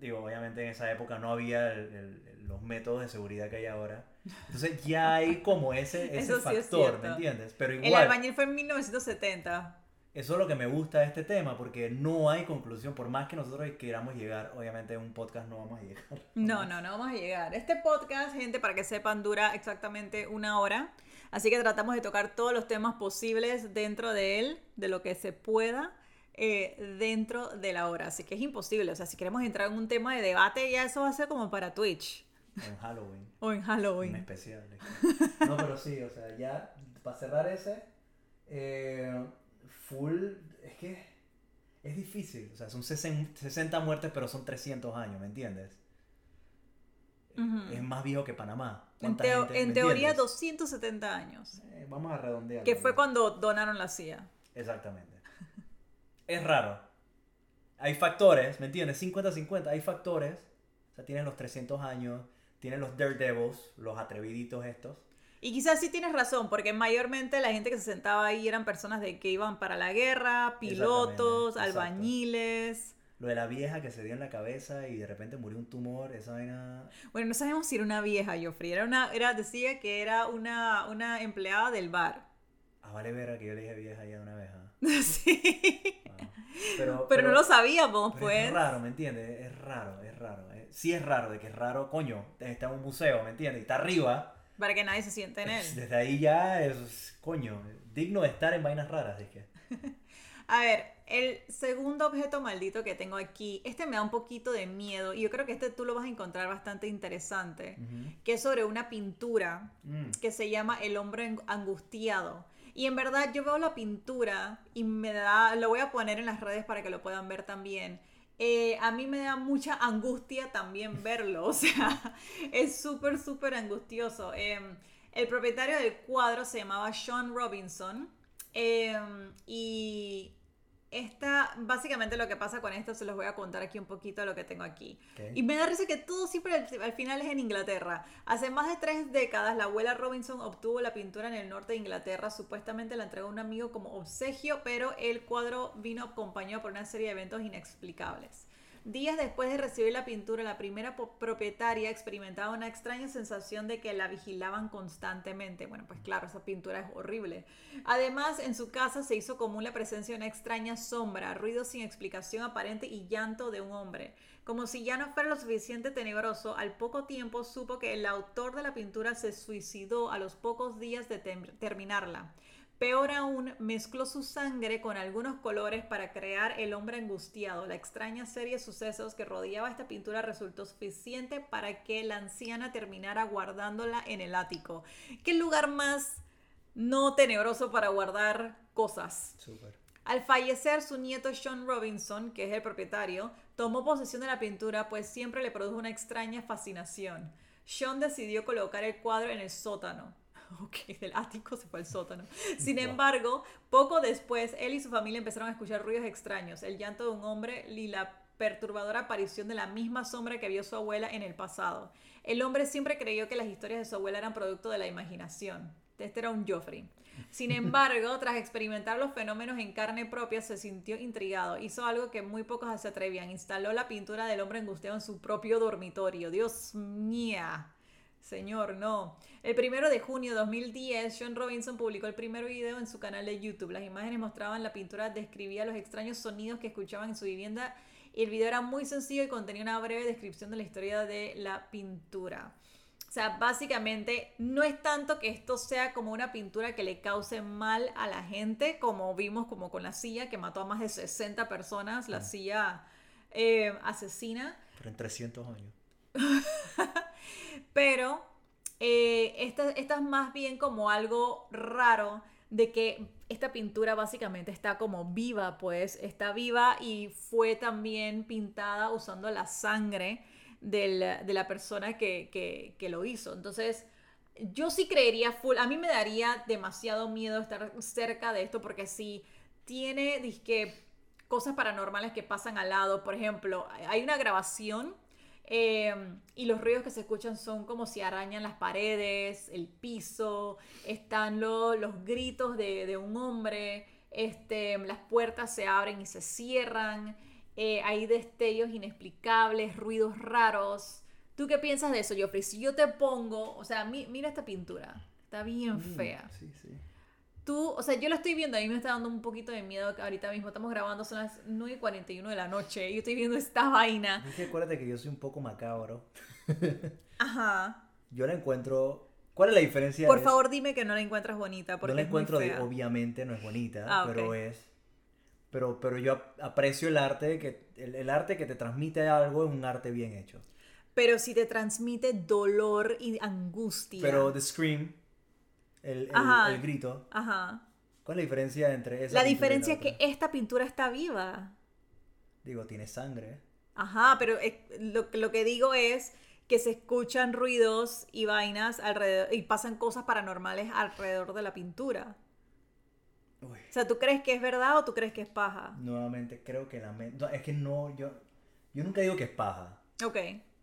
digo, 0.00 0.24
obviamente 0.24 0.62
en 0.62 0.68
esa 0.70 0.90
época 0.92 1.18
no 1.18 1.32
había 1.32 1.72
el- 1.72 2.22
los 2.46 2.62
métodos 2.62 3.02
de 3.02 3.08
seguridad 3.08 3.50
que 3.50 3.56
hay 3.56 3.66
ahora. 3.66 4.04
Entonces 4.46 4.82
ya 4.84 5.14
hay 5.16 5.42
como 5.42 5.72
ese, 5.72 6.06
ese 6.16 6.26
sí 6.26 6.32
es 6.32 6.42
factor, 6.42 6.80
cierto. 6.80 6.98
¿me 7.02 7.08
entiendes? 7.08 7.54
Pero 7.56 7.72
El 7.74 7.84
igual, 7.84 8.02
albañil 8.04 8.34
fue 8.34 8.44
en 8.44 8.54
1970. 8.54 9.80
eso 10.14 10.32
es 10.32 10.38
lo 10.38 10.46
que 10.46 10.54
me 10.54 10.66
gusta 10.66 11.00
de 11.00 11.06
este 11.06 11.22
tema, 11.24 11.56
porque 11.56 11.90
no 11.90 12.30
hay 12.30 12.44
conclusión, 12.44 12.94
por 12.94 13.08
más 13.08 13.28
que 13.28 13.36
nosotros 13.36 13.68
queramos 13.78 14.14
llegar, 14.14 14.52
obviamente 14.56 14.94
en 14.94 15.00
un 15.00 15.12
podcast 15.12 15.48
no 15.48 15.58
vamos 15.58 15.80
a 15.80 15.82
llegar. 15.82 16.04
No, 16.34 16.64
no, 16.64 16.80
no 16.80 16.92
vamos 16.92 17.08
a 17.08 17.14
llegar. 17.14 17.54
Este 17.54 17.76
podcast, 17.76 18.34
gente, 18.34 18.58
para 18.60 18.74
que 18.74 18.84
sepan, 18.84 19.22
dura 19.22 19.54
exactamente 19.54 20.26
una 20.26 20.58
hora. 20.60 20.92
Así 21.30 21.50
que 21.50 21.58
tratamos 21.60 21.94
de 21.94 22.00
tocar 22.00 22.34
todos 22.34 22.52
los 22.52 22.66
temas 22.66 22.94
posibles 22.94 23.74
dentro 23.74 24.12
de 24.14 24.38
él, 24.38 24.58
de 24.76 24.88
lo 24.88 25.02
que 25.02 25.14
se 25.14 25.32
pueda 25.32 25.92
eh, 26.34 26.96
dentro 26.98 27.48
de 27.48 27.72
la 27.74 27.88
hora. 27.88 28.06
Así 28.06 28.24
que 28.24 28.34
es 28.36 28.40
imposible. 28.40 28.90
O 28.92 28.96
sea, 28.96 29.04
si 29.06 29.16
queremos 29.16 29.42
entrar 29.42 29.68
en 29.70 29.74
un 29.76 29.88
tema 29.88 30.16
de 30.16 30.22
debate, 30.22 30.70
ya 30.70 30.84
eso 30.84 31.02
va 31.02 31.08
a 31.08 31.12
ser 31.12 31.28
como 31.28 31.50
para 31.50 31.74
Twitch 31.74 32.24
En 32.66 32.76
Halloween. 32.78 33.26
o 33.40 33.52
en 33.52 33.62
Halloween. 33.62 34.16
especial. 34.16 34.64
No, 35.46 35.56
pero 35.56 35.76
sí, 35.76 36.00
o 36.02 36.10
sea, 36.10 36.36
ya 36.36 36.74
para 37.02 37.16
cerrar 37.16 37.46
ese, 37.48 37.82
eh, 38.48 39.26
full, 39.86 40.32
es 40.62 40.74
que 40.78 41.06
es 41.82 41.96
difícil. 41.96 42.50
O 42.52 42.56
sea, 42.56 42.68
son 42.68 42.82
60 42.82 43.38
60 43.38 43.80
muertes, 43.80 44.10
pero 44.12 44.28
son 44.28 44.44
300 44.44 44.96
años, 44.96 45.20
¿me 45.20 45.26
entiendes? 45.26 45.78
Ujú. 47.36 47.72
Es 47.72 47.82
más 47.82 48.02
viejo 48.02 48.24
que 48.24 48.34
Panamá. 48.34 48.84
En, 49.00 49.14
¿Cuánta 49.14 49.24
teo- 49.24 49.44
gente- 49.44 49.60
en 49.62 49.72
teoría, 49.72 50.08
entiendes? 50.10 50.16
270 50.16 51.14
años. 51.16 51.62
Eh, 51.72 51.86
vamos 51.88 52.12
a 52.12 52.18
redondear. 52.18 52.64
Que 52.64 52.74
fue 52.74 52.94
cuando 52.94 53.30
donaron 53.30 53.78
la 53.78 53.88
CIA. 53.88 54.28
Exactamente. 54.54 55.16
Es 56.26 56.42
raro. 56.42 56.80
Hay 57.78 57.94
factores, 57.94 58.58
¿me 58.58 58.66
entiendes? 58.66 59.00
50-50, 59.00 59.68
hay 59.68 59.80
factores. 59.80 60.34
O 60.92 60.94
sea, 60.96 61.04
tienes 61.04 61.24
los 61.24 61.36
300 61.36 61.80
años, 61.80 62.22
tienes 62.60 62.80
los 62.80 62.96
Daredevils, 62.96 63.72
los 63.76 63.98
atreviditos 63.98 64.64
estos. 64.64 64.98
Y 65.40 65.52
quizás 65.52 65.78
sí 65.78 65.88
tienes 65.90 66.12
razón, 66.12 66.48
porque 66.48 66.72
mayormente 66.72 67.40
la 67.40 67.52
gente 67.52 67.70
que 67.70 67.78
se 67.78 67.92
sentaba 67.92 68.26
ahí 68.26 68.48
eran 68.48 68.64
personas 68.64 69.00
de 69.00 69.20
que 69.20 69.30
iban 69.30 69.58
para 69.58 69.76
la 69.76 69.92
guerra, 69.92 70.56
pilotos, 70.58 71.50
Exactamente, 71.54 71.60
exacto. 71.60 71.80
albañiles. 71.80 72.94
Lo 73.20 73.28
de 73.28 73.34
la 73.34 73.46
vieja 73.46 73.80
que 73.80 73.90
se 73.90 74.02
dio 74.02 74.14
en 74.14 74.20
la 74.20 74.30
cabeza 74.30 74.88
y 74.88 74.96
de 74.96 75.06
repente 75.06 75.36
murió 75.36 75.58
un 75.58 75.66
tumor, 75.66 76.14
esa 76.14 76.32
vaina. 76.32 76.88
Bueno, 77.12 77.28
no 77.28 77.34
sabemos 77.34 77.66
si 77.66 77.76
era 77.76 77.84
una 77.84 78.00
vieja, 78.00 78.34
Joffrey. 78.40 78.72
Era 78.72 78.84
una, 78.84 79.12
era, 79.12 79.34
decía 79.34 79.80
que 79.80 80.02
era 80.02 80.26
una, 80.26 80.86
una 80.88 81.22
empleada 81.22 81.70
del 81.70 81.88
bar. 81.88 82.28
Ah, 82.82 82.92
vale 82.92 83.12
vera 83.12 83.38
que 83.38 83.46
yo 83.46 83.54
le 83.54 83.62
dije 83.62 83.74
vieja 83.74 84.04
ya 84.04 84.16
de 84.16 84.22
una 84.22 84.34
vez. 84.34 84.50
¿ah? 84.54 84.72
sí. 85.02 86.00
Ah. 86.10 86.28
Pero, 86.76 87.06
Pero, 87.08 87.22
no 87.22 87.32
lo 87.32 87.44
sabíamos, 87.44 88.14
pero 88.14 88.26
pues. 88.26 88.46
Es 88.46 88.52
raro, 88.52 88.80
¿me 88.80 88.88
entiendes? 88.88 89.46
Es 89.46 89.58
raro, 89.58 90.02
es 90.02 90.18
raro. 90.18 90.48
Sí 90.70 90.92
es 90.92 91.04
raro, 91.04 91.30
de 91.30 91.38
que 91.38 91.48
es 91.48 91.54
raro, 91.54 91.90
coño, 91.90 92.24
está 92.40 92.66
en 92.66 92.72
un 92.72 92.82
museo, 92.82 93.22
¿me 93.24 93.30
entiendes? 93.30 93.60
Y 93.60 93.62
está 93.62 93.76
arriba. 93.76 94.34
Para 94.58 94.74
que 94.74 94.84
nadie 94.84 95.02
se 95.02 95.10
siente 95.10 95.42
en 95.42 95.50
él. 95.50 95.64
Desde 95.74 95.94
ahí 95.96 96.18
ya 96.18 96.62
es, 96.62 97.16
coño, 97.20 97.60
digno 97.94 98.20
de 98.22 98.28
estar 98.28 98.52
en 98.54 98.62
vainas 98.62 98.88
raras, 98.88 99.20
es 99.20 99.28
que. 99.28 99.44
A 100.50 100.60
ver, 100.60 100.84
el 101.06 101.40
segundo 101.48 102.06
objeto 102.06 102.40
maldito 102.40 102.82
que 102.82 102.94
tengo 102.94 103.16
aquí, 103.16 103.60
este 103.64 103.86
me 103.86 103.96
da 103.96 104.02
un 104.02 104.08
poquito 104.10 104.50
de 104.50 104.66
miedo 104.66 105.12
y 105.12 105.20
yo 105.20 105.30
creo 105.30 105.44
que 105.44 105.52
este 105.52 105.68
tú 105.68 105.84
lo 105.84 105.94
vas 105.94 106.06
a 106.06 106.08
encontrar 106.08 106.48
bastante 106.48 106.86
interesante, 106.86 107.76
que 108.24 108.32
es 108.32 108.42
sobre 108.42 108.64
una 108.64 108.88
pintura 108.88 109.72
Mm. 109.84 110.10
que 110.22 110.30
se 110.32 110.48
llama 110.48 110.78
El 110.80 110.96
hombre 110.96 111.36
angustiado. 111.46 112.46
Y 112.74 112.86
en 112.86 112.96
verdad 112.96 113.30
yo 113.34 113.44
veo 113.44 113.58
la 113.58 113.74
pintura 113.74 114.60
y 114.72 114.84
me 114.84 115.12
da, 115.12 115.54
lo 115.56 115.68
voy 115.68 115.80
a 115.80 115.90
poner 115.90 116.18
en 116.18 116.26
las 116.26 116.40
redes 116.40 116.64
para 116.64 116.82
que 116.82 116.88
lo 116.90 117.02
puedan 117.02 117.28
ver 117.28 117.42
también. 117.42 118.00
Eh, 118.38 118.78
a 118.80 118.92
mí 118.92 119.06
me 119.06 119.18
da 119.18 119.36
mucha 119.36 119.74
angustia 119.74 120.52
también 120.52 121.02
verlo, 121.02 121.46
o 121.48 121.52
sea, 121.52 122.14
es 122.52 122.80
súper, 122.80 123.18
súper 123.18 123.54
angustioso. 123.54 124.32
Eh, 124.34 124.60
el 125.12 125.28
propietario 125.28 125.76
del 125.78 125.96
cuadro 125.98 126.44
se 126.44 126.58
llamaba 126.58 126.92
Sean 126.92 127.34
Robinson 127.34 128.08
eh, 128.54 128.96
y 129.46 130.32
esta, 130.90 131.54
básicamente 131.58 132.16
lo 132.16 132.28
que 132.28 132.36
pasa 132.36 132.60
con 132.60 132.72
esto, 132.72 132.94
se 132.94 133.04
los 133.04 133.14
voy 133.14 133.26
a 133.26 133.34
contar 133.34 133.62
aquí 133.62 133.78
un 133.78 133.84
poquito 133.84 134.24
lo 134.24 134.34
que 134.34 134.44
tengo 134.44 134.64
aquí. 134.64 134.98
Y 135.34 135.42
me 135.42 135.56
da 135.56 135.66
risa 135.66 135.84
que 135.86 135.98
todo 135.98 136.26
siempre 136.26 136.54
al, 136.54 136.82
al 136.82 136.92
final 136.94 137.20
es 137.20 137.28
en 137.28 137.38
Inglaterra. 137.38 138.06
Hace 138.24 138.50
más 138.50 138.68
de 138.68 138.76
tres 138.76 139.12
décadas, 139.12 139.56
la 139.56 139.64
abuela 139.64 139.94
Robinson 139.94 140.40
obtuvo 140.40 140.80
la 140.80 140.94
pintura 140.94 141.28
en 141.28 141.34
el 141.34 141.48
norte 141.48 141.74
de 141.74 141.78
Inglaterra. 141.78 142.30
Supuestamente 142.30 142.96
la 142.96 143.04
entregó 143.04 143.28
a 143.28 143.30
un 143.30 143.38
amigo 143.38 143.70
como 143.70 143.90
obsequio, 143.96 144.62
pero 144.64 144.96
el 144.98 145.24
cuadro 145.26 145.72
vino 145.76 146.04
acompañado 146.04 146.62
por 146.62 146.70
una 146.70 146.86
serie 146.86 147.08
de 147.08 147.12
eventos 147.12 147.42
inexplicables. 147.42 148.47
Días 148.88 149.18
después 149.18 149.50
de 149.50 149.58
recibir 149.58 149.92
la 149.92 150.06
pintura, 150.06 150.42
la 150.42 150.56
primera 150.56 150.96
propietaria 150.96 151.90
experimentaba 151.90 152.54
una 152.54 152.68
extraña 152.68 153.06
sensación 153.06 153.68
de 153.68 153.82
que 153.82 153.92
la 153.92 154.08
vigilaban 154.08 154.70
constantemente. 154.70 155.66
Bueno, 155.66 155.84
pues 155.86 156.00
claro, 156.00 156.26
esa 156.26 156.42
pintura 156.42 156.80
es 156.80 156.86
horrible. 156.96 157.44
Además, 157.84 158.38
en 158.38 158.54
su 158.54 158.70
casa 158.70 159.02
se 159.02 159.14
hizo 159.14 159.36
común 159.36 159.62
la 159.62 159.74
presencia 159.74 160.14
de 160.14 160.16
una 160.16 160.26
extraña 160.26 160.78
sombra, 160.78 161.34
ruido 161.34 161.66
sin 161.66 161.82
explicación 161.82 162.42
aparente 162.42 162.86
y 162.86 163.06
llanto 163.08 163.50
de 163.50 163.60
un 163.60 163.72
hombre. 163.72 164.14
Como 164.44 164.66
si 164.66 164.84
ya 164.84 164.96
no 164.96 165.12
fuera 165.12 165.28
lo 165.28 165.36
suficiente 165.36 165.90
tenebroso, 165.90 166.56
al 166.56 166.74
poco 166.78 167.04
tiempo 167.04 167.44
supo 167.44 167.78
que 167.78 167.92
el 167.92 168.06
autor 168.06 168.56
de 168.56 168.62
la 168.62 168.72
pintura 168.72 169.14
se 169.14 169.34
suicidó 169.34 170.10
a 170.10 170.18
los 170.18 170.34
pocos 170.34 170.80
días 170.80 171.10
de 171.10 171.18
terminarla. 171.18 172.32
Peor 172.78 173.10
aún, 173.10 173.54
mezcló 173.58 174.06
su 174.06 174.22
sangre 174.22 174.80
con 174.80 174.96
algunos 174.96 175.40
colores 175.40 175.84
para 175.84 176.12
crear 176.12 176.60
el 176.60 176.74
hombre 176.74 176.98
angustiado. 176.98 177.66
La 177.66 177.74
extraña 177.74 178.24
serie 178.24 178.54
de 178.54 178.60
sucesos 178.60 179.16
que 179.16 179.24
rodeaba 179.24 179.68
esta 179.68 179.88
pintura 179.88 180.22
resultó 180.22 180.64
suficiente 180.64 181.40
para 181.40 181.82
que 181.82 182.04
la 182.04 182.18
anciana 182.18 182.70
terminara 182.70 183.24
guardándola 183.24 184.04
en 184.06 184.20
el 184.20 184.36
ático. 184.36 184.84
¿Qué 185.24 185.34
lugar 185.34 185.66
más 185.66 186.18
no 186.76 187.16
tenebroso 187.16 187.72
para 187.72 187.88
guardar 187.88 188.56
cosas? 188.74 189.34
Al 190.04 190.22
fallecer, 190.22 190.80
su 190.80 190.98
nieto 190.98 191.34
Sean 191.34 191.66
Robinson, 191.66 192.30
que 192.30 192.44
es 192.44 192.52
el 192.52 192.62
propietario, 192.62 193.32
tomó 193.56 193.84
posesión 193.84 194.20
de 194.20 194.28
la 194.28 194.38
pintura, 194.38 194.88
pues 194.88 195.08
siempre 195.08 195.42
le 195.42 195.50
produjo 195.50 195.76
una 195.76 195.90
extraña 195.90 196.42
fascinación. 196.42 197.32
Sean 197.64 197.98
decidió 197.98 198.44
colocar 198.44 198.84
el 198.84 198.98
cuadro 198.98 199.30
en 199.30 199.40
el 199.40 199.50
sótano. 199.50 200.14
Ok, 200.60 200.98
del 200.98 201.12
ático 201.14 201.56
se 201.56 201.66
fue 201.68 201.80
al 201.80 201.86
sótano. 201.86 202.26
Sin 202.58 202.78
embargo, 202.78 203.44
poco 203.70 204.00
después, 204.00 204.54
él 204.58 204.74
y 204.74 204.80
su 204.80 204.90
familia 204.90 205.18
empezaron 205.18 205.48
a 205.48 205.52
escuchar 205.52 205.84
ruidos 205.84 206.04
extraños, 206.04 206.62
el 206.62 206.78
llanto 206.78 207.04
de 207.04 207.10
un 207.10 207.24
hombre 207.24 207.66
y 207.70 207.88
la 207.88 208.22
perturbadora 208.36 209.00
aparición 209.00 209.48
de 209.48 209.54
la 209.54 209.66
misma 209.66 210.04
sombra 210.04 210.38
que 210.38 210.48
vio 210.48 210.62
su 210.62 210.76
abuela 210.76 211.08
en 211.08 211.22
el 211.22 211.34
pasado. 211.34 211.92
El 212.22 212.42
hombre 212.42 212.66
siempre 212.66 212.96
creyó 212.96 213.28
que 213.28 213.36
las 213.36 213.48
historias 213.48 213.80
de 213.80 213.84
su 213.84 213.96
abuela 213.96 214.18
eran 214.18 214.34
producto 214.34 214.70
de 214.70 214.78
la 214.78 214.86
imaginación. 214.86 215.72
Este 215.98 216.20
era 216.20 216.30
un 216.30 216.46
Joffrey. 216.46 216.88
Sin 217.30 217.50
embargo, 217.52 218.16
tras 218.18 218.36
experimentar 218.36 218.98
los 218.98 219.12
fenómenos 219.12 219.58
en 219.58 219.72
carne 219.72 220.06
propia, 220.06 220.40
se 220.40 220.56
sintió 220.56 220.96
intrigado. 220.96 221.58
Hizo 221.58 221.84
algo 221.84 222.10
que 222.10 222.22
muy 222.22 222.44
pocos 222.44 222.80
se 222.80 222.88
atrevían. 222.88 223.30
Instaló 223.30 223.72
la 223.72 223.88
pintura 223.88 224.26
del 224.26 224.40
hombre 224.40 224.60
angustiado 224.60 224.96
en 224.96 225.02
su 225.02 225.20
propio 225.20 225.58
dormitorio. 225.58 226.30
Dios 226.30 226.74
mío. 226.74 227.42
Señor, 228.28 228.74
no. 228.74 229.16
El 229.42 229.54
primero 229.54 229.88
de 229.88 230.00
junio 230.00 230.32
de 230.32 230.38
2010, 230.40 231.16
Sean 231.16 231.34
Robinson 231.34 231.78
publicó 231.78 232.06
el 232.06 232.14
primer 232.14 232.44
video 232.44 232.78
en 232.78 232.86
su 232.86 232.98
canal 232.98 233.24
de 233.24 233.40
YouTube. 233.40 233.70
Las 233.70 233.82
imágenes 233.82 234.18
mostraban 234.18 234.62
la 234.62 234.74
pintura, 234.74 235.08
describía 235.08 235.64
los 235.64 235.76
extraños 235.76 236.18
sonidos 236.18 236.60
que 236.60 236.66
escuchaban 236.66 237.08
en 237.08 237.16
su 237.16 237.24
vivienda 237.24 237.74
y 238.12 238.24
el 238.24 238.30
video 238.30 238.48
era 238.48 238.60
muy 238.60 238.84
sencillo 238.84 239.22
y 239.22 239.28
contenía 239.28 239.62
una 239.62 239.78
breve 239.78 240.04
descripción 240.04 240.50
de 240.50 240.58
la 240.58 240.62
historia 240.62 241.06
de 241.06 241.36
la 241.36 241.70
pintura. 241.70 242.52
O 243.08 243.10
sea, 243.10 243.38
básicamente 243.38 244.34
no 244.36 244.62
es 244.62 244.82
tanto 244.82 245.18
que 245.18 245.30
esto 245.30 245.56
sea 245.56 245.94
como 245.94 246.12
una 246.12 246.30
pintura 246.30 246.74
que 246.74 246.82
le 246.82 247.00
cause 247.00 247.40
mal 247.40 247.90
a 247.96 248.08
la 248.08 248.22
gente, 248.24 248.78
como 248.78 249.14
vimos 249.14 249.46
como 249.46 249.70
con 249.70 249.82
la 249.82 249.94
silla 249.94 250.28
que 250.28 250.36
mató 250.36 250.60
a 250.60 250.66
más 250.66 250.80
de 250.80 250.90
60 250.90 251.48
personas, 251.48 252.10
la 252.10 252.20
silla 252.20 252.84
eh, 253.30 253.72
asesina. 253.84 254.54
Pero 254.76 254.90
en 254.90 254.96
300 254.96 255.46
años. 255.46 255.72
Pero 257.72 258.22
eh, 258.80 259.34
esta, 259.38 259.70
esta 259.72 259.94
es 259.96 260.02
más 260.02 260.32
bien 260.32 260.58
como 260.58 260.90
algo 260.90 261.48
raro 261.50 262.22
de 262.50 262.72
que 262.72 263.06
esta 263.28 263.52
pintura 263.52 263.94
básicamente 263.94 264.50
está 264.50 264.78
como 264.78 265.04
viva, 265.12 265.58
pues 265.58 265.98
está 266.02 266.32
viva 266.32 266.76
y 266.80 267.08
fue 267.10 267.56
también 267.56 268.24
pintada 268.24 268.90
usando 268.90 269.30
la 269.30 269.46
sangre 269.46 270.24
del- 270.60 271.26
de 271.26 271.32
la 271.34 271.46
persona 271.46 271.98
que, 271.98 272.30
que- 272.32 272.74
que 272.78 272.88
lo 272.88 273.04
hizo. 273.04 273.34
Entonces, 273.34 273.84
yo 274.40 274.70
sí 274.70 274.86
creería 274.88 275.32
full, 275.32 275.58
a 275.58 275.66
mí 275.66 275.76
me 275.76 275.88
daría 275.88 276.44
demasiado 276.46 277.08
miedo 277.08 277.40
estar 277.40 277.72
cerca 277.80 278.32
de 278.32 278.42
esto 278.42 278.60
porque 278.60 278.86
si 278.86 279.24
tiene, 279.64 280.20
dizque, 280.20 280.84
cosas 281.26 281.54
paranormales 281.54 282.12
que 282.12 282.22
pasan 282.22 282.56
al 282.56 282.70
lado, 282.70 283.04
por 283.04 283.14
ejemplo, 283.14 283.66
hay 283.88 284.02
una 284.02 284.16
grabación 284.16 284.94
eh, 285.50 285.94
y 286.34 286.44
los 286.44 286.60
ruidos 286.60 286.82
que 286.82 286.90
se 286.90 287.00
escuchan 287.00 287.36
son 287.36 287.64
como 287.64 287.86
si 287.86 288.00
arañan 288.02 288.42
las 288.42 288.54
paredes, 288.54 289.48
el 289.48 289.66
piso, 289.66 290.58
están 290.86 291.40
lo- 291.40 291.74
los 291.74 292.04
gritos 292.04 292.56
de, 292.58 292.86
de 292.86 292.96
un 292.98 293.16
hombre, 293.16 293.86
este, 294.10 294.76
las 294.78 294.98
puertas 294.98 295.54
se 295.54 295.66
abren 295.66 296.00
y 296.02 296.06
se 296.06 296.20
cierran, 296.20 297.16
eh, 297.56 297.80
hay 297.82 298.06
destellos 298.06 298.70
inexplicables, 298.70 299.74
ruidos 299.76 300.18
raros. 300.18 301.02
¿Tú 301.34 301.46
qué 301.46 301.58
piensas 301.58 301.92
de 301.92 302.00
eso, 302.00 302.14
Joffrey? 302.18 302.42
Si 302.42 302.60
yo 302.60 302.74
te 302.74 302.86
pongo, 302.86 303.56
o 303.56 303.64
sea, 303.64 303.84
mi- 303.84 304.06
mira 304.06 304.28
esta 304.28 304.44
pintura, 304.44 305.02
está 305.24 305.42
bien 305.42 305.78
Mm, 305.78 305.96
fea. 305.96 306.30
Sí, 306.38 306.50
sí. 306.62 306.68
Tú, 307.48 307.70
o 307.70 307.82
sea, 307.82 307.94
yo 307.98 308.10
la 308.10 308.16
estoy 308.16 308.34
viendo, 308.34 308.58
a 308.58 308.60
mí 308.60 308.68
me 308.68 308.76
está 308.76 308.90
dando 308.90 309.08
un 309.08 309.22
poquito 309.22 309.52
de 309.52 309.62
miedo 309.62 309.94
que 309.94 310.02
ahorita 310.02 310.30
mismo 310.32 310.48
estamos 310.48 310.70
grabando, 310.70 311.02
son 311.02 311.16
las 311.20 311.40
9 311.46 311.76
y 311.76 311.78
41 311.78 312.28
de 312.28 312.36
la 312.36 312.46
noche 312.46 312.90
y 312.90 312.92
yo 312.92 312.98
estoy 312.98 313.14
viendo 313.14 313.38
esta 313.38 313.70
vaina. 313.70 314.22
Es 314.28 314.34
que 314.34 314.42
acuérdate 314.44 314.78
que 314.78 314.86
yo 314.86 314.98
soy 314.98 315.08
un 315.08 315.16
poco 315.16 315.40
macabro. 315.40 316.04
Ajá. 317.18 317.88
Yo 318.10 318.26
la 318.26 318.34
encuentro. 318.34 319.08
¿Cuál 319.32 319.48
es 319.50 319.54
la 319.54 319.60
diferencia? 319.62 320.06
Por 320.08 320.20
favor, 320.22 320.50
dime 320.50 320.74
que 320.74 320.84
no 320.84 320.94
la 320.94 321.00
encuentras 321.00 321.38
bonita 321.38 321.78
porque 321.78 321.92
no 321.92 321.96
la 321.96 322.02
es 322.02 322.08
muy 322.08 322.10
encuentro, 322.20 322.38
de- 322.38 322.50
fea. 322.50 322.62
obviamente 322.62 323.24
no 323.24 323.32
es 323.34 323.42
bonita, 323.42 323.86
Ah, 323.88 324.02
ok. 324.04 324.08
pero 324.08 324.34
es. 324.34 324.66
Pero, 325.50 325.80
pero 325.80 325.96
yo 325.96 326.12
ap- 326.12 326.40
aprecio 326.42 326.88
el 326.88 326.98
arte, 326.98 327.38
que 327.38 327.68
el, 327.76 327.94
el 327.94 328.10
arte 328.10 328.36
que 328.36 328.44
te 328.44 328.56
transmite 328.56 329.08
algo 329.08 329.44
es 329.46 329.50
un 329.50 329.64
arte 329.64 329.90
bien 329.90 330.12
hecho. 330.12 330.38
Pero 330.92 331.18
si 331.18 331.32
te 331.32 331.46
transmite 331.46 332.12
dolor 332.12 332.96
y 333.00 333.16
angustia. 333.22 334.00
Pero 334.02 334.32
The 334.32 334.40
Scream, 334.42 334.92
el, 335.82 336.02
el- 336.04 336.10
Ajá. 336.14 336.50
el 336.54 336.60
grito, 336.62 337.06
Ajá. 337.10 337.62
¿cuál 338.04 338.18
es 338.18 338.24
la 338.24 338.26
diferencia 338.26 338.72
entre 338.74 339.04
esa 339.04 339.14
La 339.14 339.24
diferencia 339.24 339.74
es 339.74 339.80
que 339.80 339.96
esta 340.00 340.30
pintura 340.30 340.64
está 340.64 340.90
viva. 340.90 341.52
Digo, 342.44 342.66
tiene 342.66 342.86
sangre. 342.86 343.40
Ajá, 343.74 344.16
pero 344.18 344.38
eh, 344.40 344.66
lo, 344.80 345.08
lo 345.12 345.30
que 345.30 345.44
digo 345.44 345.74
es 345.74 346.12
que 346.48 346.58
se 346.58 346.70
escuchan 346.72 347.32
ruidos 347.32 348.06
y 348.10 348.24
vainas 348.24 348.80
alrededor 348.80 349.32
y 349.32 349.42
pasan 349.42 349.76
cosas 349.76 350.04
paranormales 350.04 350.70
alrededor 350.74 351.32
de 351.34 351.42
la 351.42 351.52
pintura. 351.54 352.16
Uy, 353.40 353.58
O 353.70 353.72
sea, 353.72 353.86
¿tú 353.86 353.98
crees 353.98 354.22
que 354.22 354.34
es 354.34 354.42
verdad 354.42 354.76
o 354.78 354.84
tú 354.84 354.94
crees 354.94 355.12
que 355.12 355.20
es 355.22 355.28
paja? 355.28 355.76
nuevamente, 355.78 356.42
creo 356.42 356.68
que 356.68 356.80
la... 356.80 356.92
me- 356.92 357.10
no, 357.12 357.28
es 357.28 357.42
que 357.42 357.52
no, 357.52 357.94
yo, 357.96 358.10
yo 358.74 358.84
nunca 358.84 359.00
digo 359.00 359.16
que 359.16 359.24
es 359.24 359.30
paja. 359.30 359.80
Ok. 360.04 360.16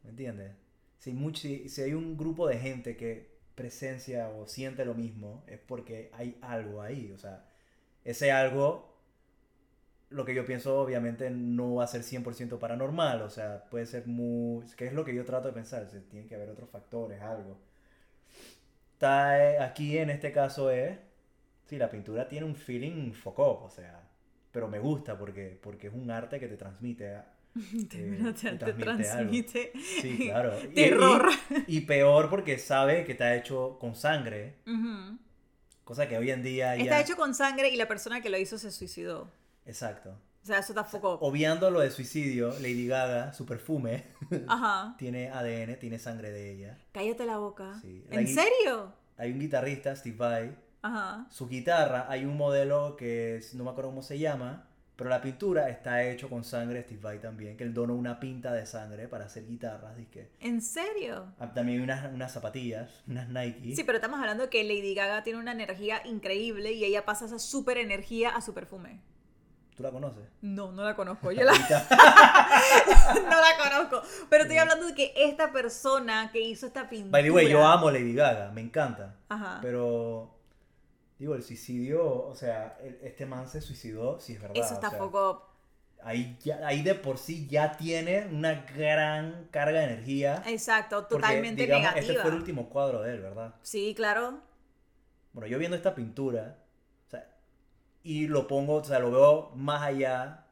¿Me 0.04 0.10
entiendes? 0.10 0.51
Si, 0.99 1.13
much- 1.13 1.38
si, 1.38 1.69
si 1.69 1.82
hay 1.82 1.93
un 1.93 2.17
grupo 2.17 2.47
de 2.47 2.58
gente 2.58 2.97
que 2.97 3.35
presencia 3.56 4.30
o 4.30 4.48
siente 4.48 4.86
lo 4.86 4.94
mismo, 4.94 5.44
es 5.48 5.60
porque 5.60 6.10
hay 6.13 6.38
algo 6.41 6.82
ahí. 6.82 7.12
O 7.13 7.18
sea, 7.18 7.46
ese 8.04 8.32
algo, 8.32 8.96
lo 10.10 10.26
que 10.26 10.36
yo 10.36 10.46
pienso 10.46 10.80
obviamente 10.80 11.30
no 11.30 11.76
va 11.76 11.86
a 11.86 11.88
ser 11.88 12.02
100% 12.04 12.60
paranormal. 12.60 13.22
O 13.24 13.30
sea, 13.30 13.65
puede 13.70 13.86
ser 13.86 14.08
muy... 14.08 14.65
que 14.78 14.88
es 14.88 14.94
lo 14.94 15.06
que 15.06 15.15
yo 15.15 15.26
trato 15.26 15.48
de 15.48 15.54
pensar. 15.54 15.84
o 15.84 15.89
sea, 15.89 16.02
tiene 16.10 16.28
que 16.28 16.36
haber 16.36 16.50
otros 16.50 16.70
factores, 16.70 17.22
algo. 17.22 17.60
Está, 18.94 19.63
aquí 19.63 19.98
en 19.98 20.10
este 20.10 20.32
caso 20.32 20.72
es... 20.72 20.98
Sí, 21.65 21.78
la 21.78 21.89
pintura 21.89 22.28
tiene 22.28 22.46
un 22.46 22.56
feeling 22.56 23.13
focó, 23.13 23.63
o 23.63 23.70
sea... 23.70 24.02
Pero 24.52 24.68
me 24.70 24.80
gusta 24.80 25.18
porque, 25.18 25.60
porque 25.62 25.88
es 25.88 25.94
un 25.94 26.12
arte 26.12 26.39
que 26.39 26.48
te 26.48 26.58
transmite... 26.58 27.22
eh, 27.74 27.86
Te, 27.89 28.52
te 28.52 28.58
te 28.58 28.74
transmite 28.74 29.72
Sí, 30.02 30.18
claro. 30.30 30.54
Terror. 30.74 31.30
Y, 31.68 31.78
y 31.78 31.82
peor 31.82 32.30
porque 32.30 32.58
sabe 32.58 33.06
que 33.06 33.13
está 33.13 33.36
hecho 33.36 33.78
con 33.80 33.96
sangre, 33.96 34.56
cosa 35.84 36.08
que 36.08 36.18
hoy 36.18 36.32
en 36.32 36.44
día 36.44 36.76
ya... 36.76 36.84
Está 36.84 37.00
hecho 37.02 37.15
con 37.15 37.34
sangre 37.36 37.70
y 37.70 37.76
la 37.78 37.88
persona 37.88 38.22
que 38.22 38.30
lo 38.30 38.38
hizo 38.38 38.58
se 38.58 38.72
suicidó. 38.72 39.30
Exacto. 39.65 40.18
O 40.44 40.46
sea, 40.46 40.60
eso 40.60 40.74
tampoco. 40.76 41.13
Obviando 41.22 41.72
lo 41.72 41.80
de 41.80 41.89
suicidio, 41.89 42.52
Lady 42.60 42.86
Gaga, 42.88 43.34
su 43.34 43.46
perfume, 43.46 44.04
Ajá. 44.48 44.96
tiene 44.98 45.30
ADN, 45.30 45.80
tiene 45.80 45.98
sangre 45.98 46.30
de 46.32 46.52
ella. 46.52 46.78
Cállate 46.91 47.26
la 47.26 47.38
boca. 47.38 47.80
Sí. 47.82 48.06
¿En 48.12 48.28
serio? 48.28 48.94
Hay 49.18 49.32
un 49.32 49.39
guitarrista, 49.39 49.96
Steve 49.96 50.18
Vai, 50.18 50.56
Ajá. 50.84 51.26
su 51.32 51.48
guitarra, 51.48 52.06
hay 52.10 52.26
un 52.26 52.38
modelo 52.38 52.96
que 52.96 53.38
es- 53.38 53.56
no 53.56 53.63
me 53.63 53.72
acuerdo 53.72 53.89
cómo 53.89 54.04
se 54.04 54.20
llama, 54.20 54.68
pero 54.95 55.10
la 55.10 55.21
pintura 55.21 55.69
está 55.69 56.03
hecho 56.03 56.29
con 56.29 56.43
sangre 56.43 56.84
Steve 56.84 57.01
Vai 57.01 57.19
también, 57.19 57.58
que 57.58 57.63
él 57.63 57.73
donó 57.73 57.95
una 57.95 58.19
pinta 58.19 58.53
de 58.53 58.65
sangre 58.65 59.08
para 59.08 59.25
hacer 59.25 59.45
guitarras. 59.45 59.95
dizque. 59.97 60.29
¿En 60.39 60.62
serio? 60.62 61.34
Ah, 61.39 61.53
También 61.53 61.81
unas, 61.81 62.12
unas 62.13 62.31
zapatillas, 62.31 63.03
unas 63.08 63.27
Nike. 63.29 63.75
Sí, 63.75 63.84
pero 63.84 63.97
estamos 63.97 64.19
hablando 64.19 64.49
que 64.49 64.63
Lady 64.63 64.95
Gaga 64.95 65.23
tiene 65.23 65.39
una 65.39 65.51
energía 65.51 66.01
increíble 66.05 66.71
y 66.71 66.86
ella 66.86 67.03
pasa 67.05 67.25
esa 67.25 67.39
super 67.39 67.77
energía 67.77 68.29
a 68.29 68.41
su 68.41 68.53
perfume. 68.53 69.01
¿Tú 69.75 69.84
la 69.84 69.91
conoces? 69.91 70.23
No, 70.41 70.71
no 70.71 70.86
la 70.86 70.95
conozco. 70.95 71.34
Yo 71.34 71.43
la, 71.43 71.51
no 73.13 73.29
la 73.41 73.58
conozco. 73.62 74.01
Pero 74.29 74.43
estoy 74.43 74.58
hablando 74.58 74.88
de 74.88 74.95
que 74.95 75.13
esta 75.17 75.51
persona 75.51 76.29
que 76.31 76.39
hizo 76.39 76.65
esta 76.67 76.88
pintura. 76.89 77.12
By 77.12 77.23
the 77.23 77.31
way, 77.31 77.49
yo 77.49 77.62
amo 77.65 77.91
Lady 77.91 78.13
Gaga, 78.13 78.51
me 78.51 78.62
encanta. 78.62 79.15
Ajá. 79.27 79.60
Pero, 79.62 80.34
digo, 81.19 81.36
el 81.36 81.43
suicidio, 81.43 82.25
o 82.28 82.36
sea, 82.36 82.78
el- 82.84 82.99
este 83.04 83.25
man 83.25 83.47
se 83.47 83.62
suicidó, 83.62 84.19
sí 84.19 84.34
es 84.34 84.41
verdad. 84.41 84.58
Eso 84.58 84.73
está 84.75 84.88
o 84.88 84.91
sea, 84.91 84.99
poco. 84.99 85.49
Ahí, 86.04 86.38
ya- 86.43 86.65
ahí 86.67 86.84
de 86.84 86.95
por 86.95 87.17
sí 87.17 87.47
ya 87.47 87.78
tiene 87.78 88.28
una 88.28 88.65
gran 88.75 89.47
carga 89.51 89.80
de 89.80 89.86
energía. 89.86 90.43
Exacto, 90.47 91.01
porque, 91.10 91.15
totalmente 91.28 91.63
digamos, 91.63 91.84
negativa. 91.86 91.99
Este 92.13 92.21
fue 92.21 92.32
el 92.32 92.38
último 92.38 92.69
cuadro 92.69 93.01
de 93.01 93.13
él, 93.15 93.21
¿verdad? 93.21 93.56
Sí, 93.62 93.93
claro. 93.95 94.39
Bueno, 95.34 95.47
yo 95.47 95.60
viendo 95.60 95.75
esta 95.78 95.93
pintura, 95.95 96.58
o 97.08 97.10
sea, 97.10 97.28
y 98.04 98.28
lo 98.28 98.47
pongo, 98.47 98.75
o 98.78 98.84
sea, 98.84 98.99
lo 98.99 99.12
veo 99.12 99.51
más 99.56 99.84
allá, 99.84 100.47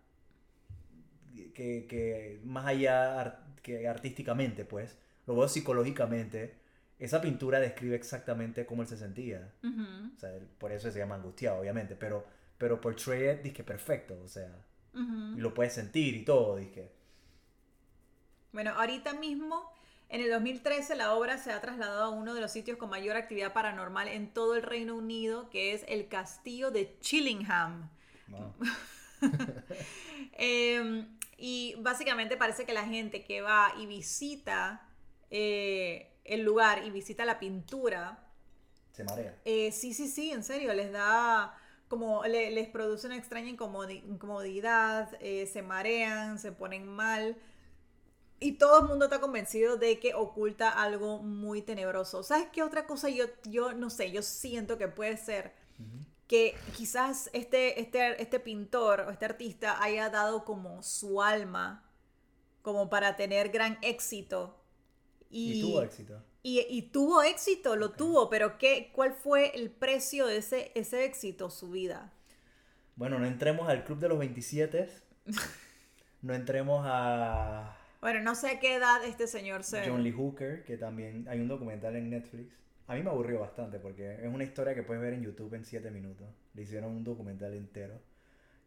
que, 1.54 1.86
que 1.88 2.40
más 2.44 2.66
allá 2.66 3.40
que 3.62 3.88
artísticamente, 3.88 4.66
pues, 4.66 4.98
lo 5.26 5.36
veo 5.36 5.48
psicológicamente. 5.48 6.56
Esa 7.06 7.22
pintura 7.22 7.60
describe 7.60 7.96
exactamente 7.96 8.66
cómo 8.66 8.82
él 8.82 8.88
se 8.88 8.98
sentía. 8.98 9.52
O 10.16 10.20
sea, 10.20 10.34
él- 10.36 10.48
por 10.58 10.72
eso 10.72 10.92
se 10.92 11.00
llama 11.00 11.16
angustiado, 11.16 11.60
obviamente, 11.60 11.96
pero, 11.96 12.26
pero 12.58 12.80
portray 12.82 13.32
it, 13.36 13.42
dije, 13.42 13.64
perfecto, 13.64 14.20
o 14.24 14.28
sea, 14.28 14.50
y 14.94 15.40
lo 15.40 15.54
puedes 15.54 15.74
sentir 15.74 16.16
y 16.16 16.24
todo, 16.24 16.58
dije. 16.58 16.92
Bueno, 18.52 18.72
ahorita 18.72 19.14
mismo, 19.14 19.72
en 20.10 20.22
el 20.22 20.30
2013, 20.30 20.96
la 20.96 21.14
obra 21.16 21.38
se 21.40 21.52
ha 21.52 21.60
trasladado 21.60 22.04
a 22.04 22.10
uno 22.10 22.34
de 22.36 22.42
los 22.42 22.52
sitios 22.52 22.78
con 22.78 22.90
mayor 22.90 23.16
actividad 23.18 23.52
paranormal 23.54 24.08
en 24.08 24.32
todo 24.32 24.56
el 24.56 24.62
Reino 24.62 24.96
Unido, 24.96 25.50
que 25.50 25.74
es 25.74 25.84
el 25.88 26.08
castillo 26.08 26.70
de 26.72 26.98
Chillingham. 27.00 27.90
Wow. 28.28 28.54
Eh, 30.36 31.06
y 31.38 31.76
básicamente 31.80 32.38
parece 32.38 32.66
que 32.66 32.74
la 32.74 32.86
gente 32.86 33.24
que 33.24 33.42
va 33.42 33.74
y 33.80 33.86
visita 33.86 34.90
eh, 35.30 36.13
el 36.26 36.42
lugar 36.44 36.84
y 36.86 36.92
visita 36.92 37.26
la 37.26 37.40
pintura, 37.40 38.20
Se 38.92 39.04
marea. 39.04 39.36
eh, 39.46 39.72
sí, 39.72 39.94
sí, 39.94 40.08
sí, 40.08 40.32
en 40.32 40.44
serio, 40.44 40.74
les 40.74 40.92
da 40.92 41.58
como, 41.88 42.24
le- 42.26 42.52
les 42.52 42.70
produce 42.70 43.08
una 43.08 43.18
extraña 43.18 43.50
incomodi- 43.50 44.04
incomodidad, 44.08 45.10
eh, 45.22 45.48
se 45.48 45.62
marean, 45.62 46.40
se 46.40 46.52
ponen 46.52 46.88
mal. 46.88 47.38
Y 48.40 48.54
todo 48.54 48.82
el 48.82 48.88
mundo 48.88 49.06
está 49.06 49.22
convencido 49.22 49.78
de 49.78 50.00
que 50.00 50.14
oculta 50.16 50.70
algo 50.70 51.20
muy 51.20 51.62
tenebroso. 51.62 52.24
¿Sabes 52.24 52.48
qué 52.52 52.62
otra 52.62 52.86
cosa 52.86 53.10
yo, 53.10 53.26
yo 53.46 53.74
no 53.74 53.90
sé, 53.90 54.12
yo 54.12 54.22
siento 54.22 54.78
que 54.78 54.88
puede 54.90 55.16
ser? 55.18 55.54
Que 56.28 56.56
quizás 56.76 57.30
este, 57.34 57.80
este, 57.82 58.22
este 58.22 58.40
pintor 58.40 59.02
o 59.02 59.12
este 59.12 59.26
artista 59.26 59.82
haya 59.84 60.10
dado 60.10 60.46
como 60.46 60.84
su 60.84 61.22
alma 61.22 61.84
como 62.62 62.90
para 62.90 63.16
tener 63.18 63.50
gran 63.50 63.78
éxito. 63.82 64.63
Y, 65.36 65.62
tuvo 65.62 65.82
éxito. 65.82 66.22
Y, 66.44 66.60
y 66.70 66.82
tuvo 66.84 67.24
éxito, 67.24 67.76
lo 67.76 67.92
tuvo, 67.92 68.30
pero 68.30 68.58
¿qué, 68.58 68.92
¿cuál 68.94 69.14
fue 69.14 69.56
el 69.56 69.72
precio 69.72 70.28
de 70.28 70.38
ese, 70.38 70.72
ese 70.76 71.06
éxito? 71.06 71.50
Su 71.50 71.72
vida. 71.72 72.14
Bueno, 72.96 73.18
no 73.18 73.26
entremos 73.26 73.68
al 73.70 73.84
club 73.84 74.00
de 74.00 74.10
los 74.10 74.20
27. 74.20 74.90
No 76.22 76.34
entremos 76.34 76.86
a 76.88 77.76
Bueno, 78.00 78.22
no 78.22 78.34
sé 78.34 78.52
a 78.52 78.60
qué 78.62 78.76
edad 78.76 79.04
este 79.04 79.28
señor 79.28 79.64
se... 79.66 79.86
John 79.86 80.04
Lee 80.04 80.14
Hooker, 80.14 80.64
que 80.64 80.78
también 80.78 81.28
hay 81.28 81.42
un 81.42 81.50
documental 81.50 81.98
en 81.98 82.10
Netflix. 82.10 82.54
A 82.88 82.96
mí 82.96 83.04
me 83.04 83.10
aburrió 83.10 83.42
bastante 83.42 83.78
porque 83.78 84.16
es 84.24 84.34
una 84.34 84.46
historia 84.46 84.74
que 84.74 84.84
puedes 84.84 85.04
ver 85.04 85.14
en 85.14 85.22
YouTube 85.24 85.54
en 85.54 85.66
7 85.66 85.92
minutos. 85.92 86.26
Le 86.54 86.62
hicieron 86.62 86.92
un 86.94 87.04
documental 87.04 87.54
entero. 87.54 88.00